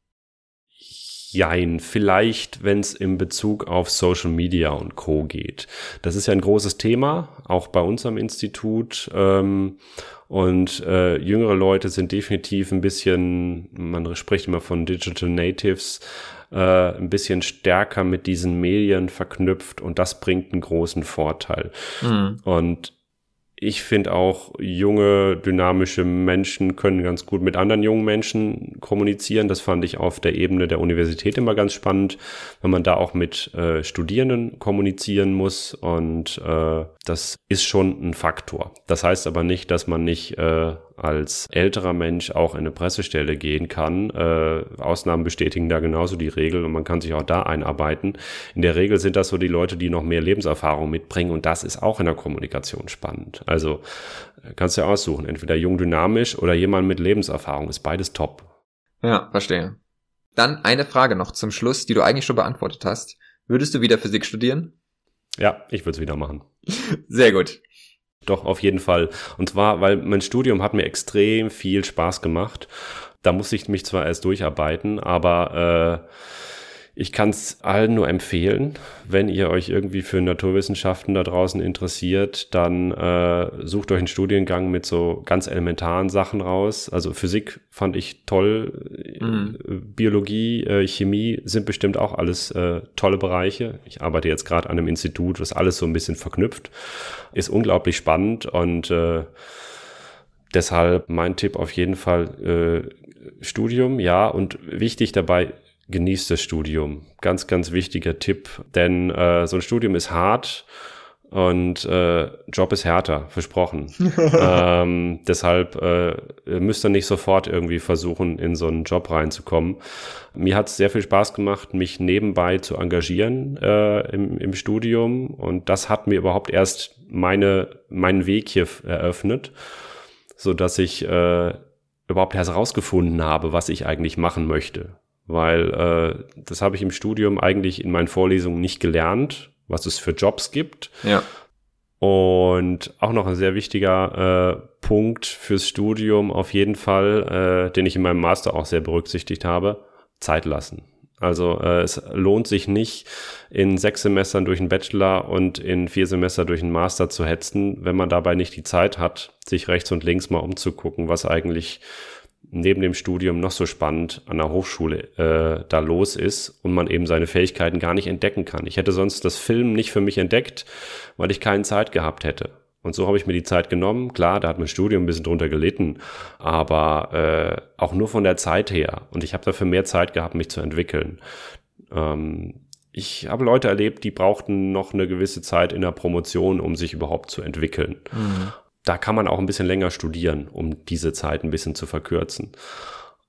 Jein, 1.33 1.81
vielleicht, 1.81 2.63
wenn 2.63 2.81
es 2.81 2.93
in 2.93 3.17
Bezug 3.17 3.67
auf 3.67 3.89
Social 3.89 4.31
Media 4.31 4.71
und 4.71 4.97
Co. 4.97 5.25
geht. 5.25 5.67
Das 6.03 6.15
ist 6.15 6.27
ja 6.27 6.33
ein 6.33 6.43
großes 6.43 6.77
Thema, 6.77 7.29
auch 7.47 7.69
bei 7.69 7.81
uns 7.81 8.05
am 8.05 8.19
Institut. 8.19 9.11
Ähm, 9.15 9.79
und 10.29 10.81
äh, 10.87 11.17
jüngere 11.17 11.55
Leute 11.55 11.89
sind 11.89 12.13
definitiv 12.13 12.71
ein 12.73 12.83
bisschen, 12.83 13.69
man 13.73 14.15
spricht 14.15 14.47
immer 14.47 14.61
von 14.61 14.85
Digital 14.85 15.29
Natives, 15.29 16.01
äh, 16.51 16.57
ein 16.57 17.09
bisschen 17.09 17.41
stärker 17.41 18.05
mit 18.05 18.27
diesen 18.27 18.61
Medien 18.61 19.09
verknüpft 19.09 19.81
und 19.81 19.99
das 19.99 20.21
bringt 20.21 20.53
einen 20.53 20.61
großen 20.61 21.03
Vorteil. 21.03 21.71
Mhm. 22.03 22.41
Und 22.45 22.93
ich 23.63 23.83
finde 23.83 24.13
auch, 24.13 24.53
junge, 24.59 25.37
dynamische 25.37 26.05
Menschen 26.05 26.75
können 26.75 27.03
ganz 27.03 27.27
gut 27.27 27.43
mit 27.43 27.57
anderen 27.57 27.85
jungen 27.85 28.05
Menschen 28.05 28.81
kommunizieren. 28.81 29.47
Das 29.47 29.61
fand 29.61 29.85
ich 29.85 29.99
auf 29.99 30.19
der 30.19 30.35
Ebene 30.35 30.67
der 30.67 30.81
Universität 30.81 31.39
immer 31.39 31.55
ganz 31.55 31.73
spannend, 31.73 32.19
wenn 32.61 32.73
man 32.73 32.83
da 32.83 32.95
auch 32.95 33.15
mit 33.15 33.55
äh, 33.55 33.85
Studierenden 33.85 34.59
kommunizieren 34.59 35.33
muss. 35.33 35.75
Und 35.75 36.39
äh, 36.45 36.85
das 37.05 37.37
ist 37.49 37.63
schon 37.63 38.09
ein 38.11 38.15
Faktor. 38.15 38.73
Das 38.89 39.05
heißt 39.05 39.29
aber 39.29 39.45
nicht, 39.45 39.71
dass 39.71 39.87
man 39.87 40.03
nicht 40.03 40.37
äh, 40.39 40.75
als 40.97 41.49
älterer 41.51 41.93
Mensch 41.93 42.31
auch 42.31 42.55
in 42.55 42.61
eine 42.61 42.71
Pressestelle 42.71 43.37
gehen 43.37 43.69
kann. 43.69 44.11
Äh, 44.11 44.65
Ausnahmen 44.79 45.25
bestätigen 45.25 45.69
da 45.69 45.81
genauso 45.81 46.17
die 46.17 46.29
Regel 46.29 46.65
und 46.65 46.73
man 46.73 46.85
kann 46.85 47.01
sich 47.01 47.15
auch 47.15 47.23
da 47.23 47.43
einarbeiten. 47.43 48.19
In 48.55 48.63
der 48.63 48.77
Regel 48.77 48.99
sind 48.99 49.17
das 49.17 49.29
so 49.29 49.39
die 49.39 49.49
Leute, 49.49 49.77
die 49.77 49.91
noch 49.91 50.03
mehr 50.03 50.21
Lebenserfahrung 50.21 50.91
mitbringen 50.91 51.31
und 51.31 51.47
das 51.47 51.65
ist 51.65 51.83
auch 51.83 52.01
in 52.01 52.07
der 52.07 52.15
Kommunikation 52.15 52.89
spannend. 52.89 53.43
Also 53.47 53.81
äh, 54.43 54.53
kannst 54.55 54.77
du 54.77 54.83
ja 54.83 54.87
aussuchen, 54.87 55.27
entweder 55.27 55.55
jung 55.55 55.79
dynamisch 55.79 56.39
oder 56.39 56.55
jemand 56.55 56.89
mit 56.89 57.01
Lebenserfahrung, 57.01 57.69
ist 57.69 57.81
beides 57.81 58.13
top. 58.13 58.43
Ja, 59.03 59.29
verstehe. 59.31 59.77
Dann 60.35 60.65
eine 60.65 60.85
Frage 60.85 61.17
noch 61.17 61.33
zum 61.33 61.51
Schluss, 61.51 61.87
die 61.87 61.95
du 61.95 62.03
eigentlich 62.03 62.25
schon 62.25 62.37
beantwortet 62.37 62.85
hast. 62.85 63.17
Würdest 63.47 63.75
du 63.75 63.81
wieder 63.81 63.99
Physik 63.99 64.25
studieren? 64.25 64.75
Ja, 65.39 65.65
ich 65.71 65.83
würde 65.83 65.97
es 65.97 66.01
wieder 66.01 66.17
machen. 66.17 66.43
Sehr 67.09 67.33
gut. 67.33 67.61
Doch, 68.27 68.45
auf 68.45 68.63
jeden 68.63 68.79
Fall. 68.79 69.11
Und 69.39 69.51
zwar, 69.51 69.81
weil 69.81 69.97
mein 69.97 70.21
Studium 70.21 70.63
hat 70.63 70.75
mir 70.75 70.85
extrem 70.85 71.51
viel 71.51 71.85
Spaß 71.85 72.23
gemacht. 72.23 72.69
Da 73.23 73.33
musste 73.33 73.57
ich 73.57 73.69
mich 73.69 73.85
zwar 73.85 74.07
erst 74.07 74.25
durcharbeiten, 74.25 74.99
aber 75.01 76.03
äh, 76.05 76.09
ich 76.95 77.11
kann 77.11 77.31
es 77.31 77.63
allen 77.63 77.95
nur 77.95 78.07
empfehlen, 78.07 78.75
wenn 79.09 79.31
ihr 79.31 79.49
euch 79.49 79.71
irgendwie 79.71 80.03
für 80.03 80.21
Naturwissenschaften 80.21 81.15
da 81.15 81.23
draußen 81.23 81.59
interessiert, 81.59 82.55
dann 82.55 82.93
äh, 82.93 83.51
sucht 83.67 83.93
euch 83.93 83.99
einen 83.99 84.09
Studiengang 84.09 84.71
mit 84.71 84.85
so 84.85 85.23
ganz 85.25 85.47
elementaren 85.47 86.11
Sachen 86.11 86.43
raus. 86.43 86.91
Also 86.91 87.15
Physik 87.15 87.61
fand 87.71 87.97
ich 87.97 88.27
toll, 88.27 89.17
mhm. 89.21 89.57
Biologie, 89.97 90.65
äh, 90.65 90.87
Chemie 90.87 91.41
sind 91.45 91.65
bestimmt 91.65 91.97
auch 91.97 92.13
alles 92.13 92.51
äh, 92.51 92.83
tolle 92.95 93.17
Bereiche. 93.17 93.79
Ich 93.87 94.03
arbeite 94.03 94.29
jetzt 94.29 94.45
gerade 94.45 94.69
an 94.69 94.79
einem 94.79 94.89
Institut, 94.89 95.41
das 95.41 95.55
alles 95.55 95.79
so 95.79 95.87
ein 95.87 95.95
bisschen 95.95 96.17
verknüpft. 96.17 96.71
Ist 97.33 97.49
unglaublich 97.49 97.97
spannend 97.97 98.45
und 98.45 98.91
äh, 98.91 99.25
deshalb 100.53 101.09
mein 101.09 101.37
Tipp 101.37 101.57
auf 101.57 101.73
jeden 101.73 101.97
Fall 101.97 102.85
äh, 102.91 103.43
Studium, 103.43 103.99
ja, 103.99 104.29
und 104.29 104.59
wichtig 104.63 105.13
dabei, 105.13 105.55
genießt 105.89 106.31
das 106.31 106.41
Studium. 106.41 107.03
Ganz, 107.21 107.47
ganz 107.47 107.73
wichtiger 107.73 108.19
Tipp, 108.19 108.49
denn 108.75 109.11
äh, 109.11 109.47
so 109.47 109.57
ein 109.57 109.63
Studium 109.63 109.95
ist 109.95 110.11
hart 110.11 110.65
und 111.33 111.87
äh, 111.87 112.29
Job 112.53 112.73
ist 112.75 112.85
härter, 112.85 113.27
versprochen. 113.29 113.87
ähm, 114.39 115.21
deshalb 115.27 115.81
äh, 115.81 116.15
müsst 116.61 116.85
ihr 116.85 116.91
nicht 116.91 117.07
sofort 117.07 117.47
irgendwie 117.47 117.79
versuchen, 117.79 118.39
in 118.39 118.55
so 118.55 118.67
einen 118.67 118.85
Job 118.85 119.11
reinzukommen. 119.11 119.77
Mir 120.35 120.57
hat 120.57 120.69
es 120.69 120.77
sehr 120.77 120.91
viel 120.91 121.01
Spaß 121.01 121.33
gemacht, 121.33 121.73
mich 121.73 122.01
nebenbei 122.01 122.59
zu 122.59 122.77
engagieren 122.77 123.57
äh, 123.57 124.01
im, 124.15 124.37
im 124.39 124.55
Studium 124.55 125.29
und 125.29 125.71
das 125.71 125.89
hat 125.89 126.07
mir 126.07 126.17
überhaupt 126.17 126.51
erst 126.51 127.01
meine, 127.09 127.81
meinen 127.89 128.27
Weg 128.27 128.51
hier 128.51 128.67
eröffnet, 128.87 129.53
so 130.37 130.53
dass 130.53 130.79
ich 130.79 131.03
äh, 131.09 131.55
überhaupt 132.09 132.35
herausgefunden 132.35 133.25
habe, 133.25 133.55
was 133.55 133.71
ich 133.71 133.87
eigentlich 133.87 134.19
machen 134.19 134.47
möchte 134.47 135.02
weil 135.33 135.71
äh, 135.73 136.25
das 136.37 136.63
habe 136.63 136.77
ich 136.77 136.83
im 136.83 136.91
Studium 136.91 137.39
eigentlich 137.41 137.83
in 137.83 137.91
meinen 137.91 138.09
Vorlesungen 138.09 138.61
nicht 138.61 138.81
gelernt, 138.81 139.51
was 139.69 139.87
es 139.87 139.99
für 139.99 140.13
Jobs 140.13 140.51
gibt. 140.51 140.91
Ja. 141.03 141.23
Und 141.99 142.95
auch 142.99 143.13
noch 143.13 143.27
ein 143.27 143.37
sehr 143.37 143.55
wichtiger 143.55 144.57
äh, 144.57 144.87
Punkt 144.87 145.25
fürs 145.25 145.69
Studium 145.69 146.33
auf 146.33 146.53
jeden 146.53 146.75
Fall, 146.75 147.69
äh, 147.69 147.73
den 147.73 147.87
ich 147.87 147.95
in 147.95 148.03
meinem 148.03 148.21
Master 148.21 148.55
auch 148.55 148.67
sehr 148.67 148.81
berücksichtigt 148.81 149.45
habe, 149.45 149.85
Zeit 150.19 150.45
lassen. 150.45 150.83
Also 151.23 151.61
äh, 151.61 151.83
es 151.83 152.03
lohnt 152.13 152.49
sich 152.49 152.67
nicht, 152.67 153.07
in 153.49 153.79
sechs 153.79 154.03
Semestern 154.03 154.45
durch 154.45 154.59
einen 154.59 154.69
Bachelor 154.69 155.29
und 155.29 155.61
in 155.61 155.87
vier 155.87 156.09
Semester 156.09 156.45
durch 156.45 156.63
einen 156.63 156.73
Master 156.73 157.09
zu 157.09 157.25
hetzen, 157.25 157.79
wenn 157.85 157.95
man 157.95 158.09
dabei 158.09 158.35
nicht 158.35 158.57
die 158.57 158.65
Zeit 158.65 158.99
hat, 158.99 159.33
sich 159.47 159.69
rechts 159.69 159.93
und 159.93 160.03
links 160.03 160.31
mal 160.31 160.41
umzugucken, 160.41 161.09
was 161.09 161.25
eigentlich 161.25 161.81
neben 162.53 162.83
dem 162.83 162.93
Studium 162.93 163.41
noch 163.41 163.51
so 163.51 163.65
spannend 163.65 164.23
an 164.27 164.37
der 164.37 164.51
Hochschule 164.51 165.09
äh, 165.17 165.65
da 165.69 165.79
los 165.79 166.17
ist 166.17 166.61
und 166.63 166.73
man 166.73 166.87
eben 166.87 167.07
seine 167.07 167.27
Fähigkeiten 167.27 167.79
gar 167.79 167.95
nicht 167.95 168.07
entdecken 168.07 168.45
kann. 168.45 168.67
Ich 168.67 168.77
hätte 168.77 168.93
sonst 168.93 169.25
das 169.25 169.39
Film 169.39 169.73
nicht 169.73 169.91
für 169.91 170.03
mich 170.03 170.19
entdeckt, 170.19 170.67
weil 171.17 171.31
ich 171.31 171.41
keine 171.41 171.63
Zeit 171.63 171.93
gehabt 171.93 172.25
hätte. 172.25 172.51
Und 172.83 172.95
so 172.95 173.07
habe 173.07 173.17
ich 173.17 173.27
mir 173.27 173.33
die 173.33 173.43
Zeit 173.43 173.71
genommen. 173.71 174.13
Klar, 174.13 174.39
da 174.39 174.49
hat 174.49 174.59
mein 174.59 174.69
Studium 174.69 175.05
ein 175.05 175.07
bisschen 175.07 175.25
drunter 175.25 175.49
gelitten, 175.49 175.99
aber 176.39 177.15
äh, 177.15 177.83
auch 177.83 177.95
nur 177.95 178.09
von 178.09 178.23
der 178.23 178.37
Zeit 178.37 178.71
her. 178.71 179.03
Und 179.11 179.25
ich 179.25 179.33
habe 179.33 179.45
dafür 179.45 179.67
mehr 179.67 179.85
Zeit 179.85 180.13
gehabt, 180.13 180.35
mich 180.35 180.51
zu 180.51 180.61
entwickeln. 180.61 181.21
Ähm, 181.91 182.67
ich 182.93 183.29
habe 183.29 183.45
Leute 183.45 183.69
erlebt, 183.69 184.05
die 184.05 184.11
brauchten 184.11 184.73
noch 184.73 184.93
eine 184.93 185.09
gewisse 185.09 185.41
Zeit 185.41 185.73
in 185.73 185.81
der 185.81 185.93
Promotion, 185.93 186.61
um 186.61 186.77
sich 186.77 186.93
überhaupt 186.93 187.31
zu 187.31 187.41
entwickeln. 187.41 188.01
Mhm 188.13 188.53
da 188.85 188.99
kann 188.99 189.15
man 189.15 189.29
auch 189.29 189.39
ein 189.39 189.47
bisschen 189.47 189.67
länger 189.67 189.91
studieren, 189.91 190.49
um 190.49 190.85
diese 190.87 191.13
Zeit 191.13 191.45
ein 191.45 191.51
bisschen 191.51 191.75
zu 191.75 191.87
verkürzen. 191.87 192.53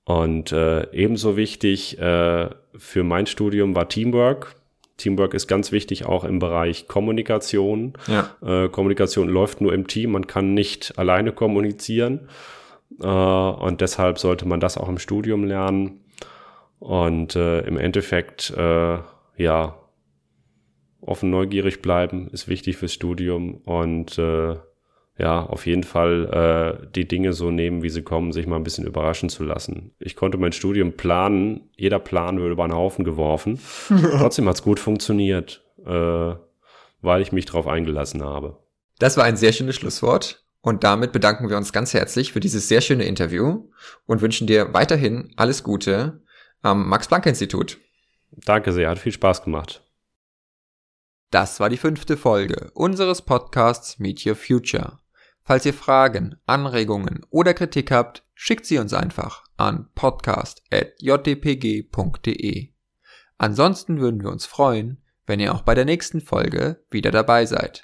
Und 0.04 0.52
äh, 0.52 0.90
ebenso 0.92 1.36
wichtig 1.36 1.98
äh, 1.98 2.50
für 2.76 3.04
mein 3.04 3.26
Studium 3.26 3.74
war 3.74 3.88
Teamwork. 3.88 4.56
Teamwork 4.96 5.34
ist 5.34 5.48
ganz 5.48 5.72
wichtig 5.72 6.04
auch 6.04 6.24
im 6.24 6.38
Bereich 6.38 6.88
Kommunikation. 6.88 7.94
Ja. 8.06 8.30
Äh, 8.42 8.68
Kommunikation 8.68 9.28
läuft 9.28 9.60
nur 9.60 9.72
im 9.72 9.86
Team, 9.86 10.12
man 10.12 10.26
kann 10.26 10.54
nicht 10.54 10.98
alleine 10.98 11.32
kommunizieren. 11.32 12.28
Äh, 13.00 13.06
und 13.06 13.80
deshalb 13.80 14.18
sollte 14.18 14.46
man 14.46 14.60
das 14.60 14.76
auch 14.76 14.88
im 14.88 14.98
Studium 14.98 15.44
lernen. 15.44 16.00
Und 16.78 17.34
äh, 17.34 17.60
im 17.60 17.78
Endeffekt, 17.78 18.50
äh, 18.56 18.98
ja, 19.36 19.78
offen 21.00 21.30
neugierig 21.30 21.82
bleiben 21.82 22.28
ist 22.28 22.48
wichtig 22.48 22.76
fürs 22.76 22.92
Studium 22.92 23.56
und 23.64 24.18
äh, 24.18 24.56
ja, 25.16 25.46
auf 25.46 25.66
jeden 25.66 25.84
Fall 25.84 26.80
äh, 26.82 26.86
die 26.94 27.06
Dinge 27.06 27.32
so 27.32 27.50
nehmen, 27.50 27.82
wie 27.82 27.88
sie 27.88 28.02
kommen, 28.02 28.32
sich 28.32 28.46
mal 28.46 28.56
ein 28.56 28.64
bisschen 28.64 28.86
überraschen 28.86 29.28
zu 29.28 29.44
lassen. 29.44 29.92
Ich 30.00 30.16
konnte 30.16 30.38
mein 30.38 30.52
Studium 30.52 30.92
planen, 30.92 31.70
jeder 31.76 32.00
Plan 32.00 32.40
wurde 32.40 32.52
über 32.52 32.64
einen 32.64 32.74
Haufen 32.74 33.04
geworfen. 33.04 33.60
Trotzdem 33.88 34.48
hat's 34.48 34.62
gut 34.62 34.80
funktioniert, 34.80 35.64
äh, 35.86 36.34
weil 37.00 37.22
ich 37.22 37.30
mich 37.30 37.46
darauf 37.46 37.68
eingelassen 37.68 38.24
habe. 38.24 38.58
Das 38.98 39.16
war 39.16 39.24
ein 39.24 39.36
sehr 39.36 39.52
schönes 39.52 39.76
Schlusswort. 39.76 40.44
Und 40.60 40.82
damit 40.82 41.12
bedanken 41.12 41.50
wir 41.50 41.58
uns 41.58 41.74
ganz 41.74 41.92
herzlich 41.92 42.32
für 42.32 42.40
dieses 42.40 42.68
sehr 42.68 42.80
schöne 42.80 43.04
Interview 43.04 43.68
und 44.06 44.22
wünschen 44.22 44.46
dir 44.46 44.72
weiterhin 44.72 45.30
alles 45.36 45.62
Gute 45.62 46.22
am 46.62 46.88
Max-Planck-Institut. 46.88 47.78
Danke 48.30 48.72
sehr, 48.72 48.88
hat 48.88 48.98
viel 48.98 49.12
Spaß 49.12 49.44
gemacht. 49.44 49.84
Das 51.30 51.60
war 51.60 51.68
die 51.68 51.76
fünfte 51.76 52.16
Folge 52.16 52.70
unseres 52.72 53.20
Podcasts 53.20 53.98
Meet 53.98 54.24
Your 54.24 54.36
Future. 54.36 55.00
Falls 55.44 55.66
ihr 55.66 55.74
Fragen, 55.74 56.36
Anregungen 56.46 57.26
oder 57.28 57.52
Kritik 57.52 57.90
habt, 57.90 58.24
schickt 58.34 58.64
sie 58.64 58.78
uns 58.78 58.94
einfach 58.94 59.44
an 59.58 59.90
podcast.jdpg.de. 59.94 62.68
Ansonsten 63.36 64.00
würden 64.00 64.22
wir 64.22 64.30
uns 64.30 64.46
freuen, 64.46 65.02
wenn 65.26 65.40
ihr 65.40 65.54
auch 65.54 65.60
bei 65.60 65.74
der 65.74 65.84
nächsten 65.84 66.22
Folge 66.22 66.82
wieder 66.90 67.10
dabei 67.10 67.44
seid. 67.44 67.82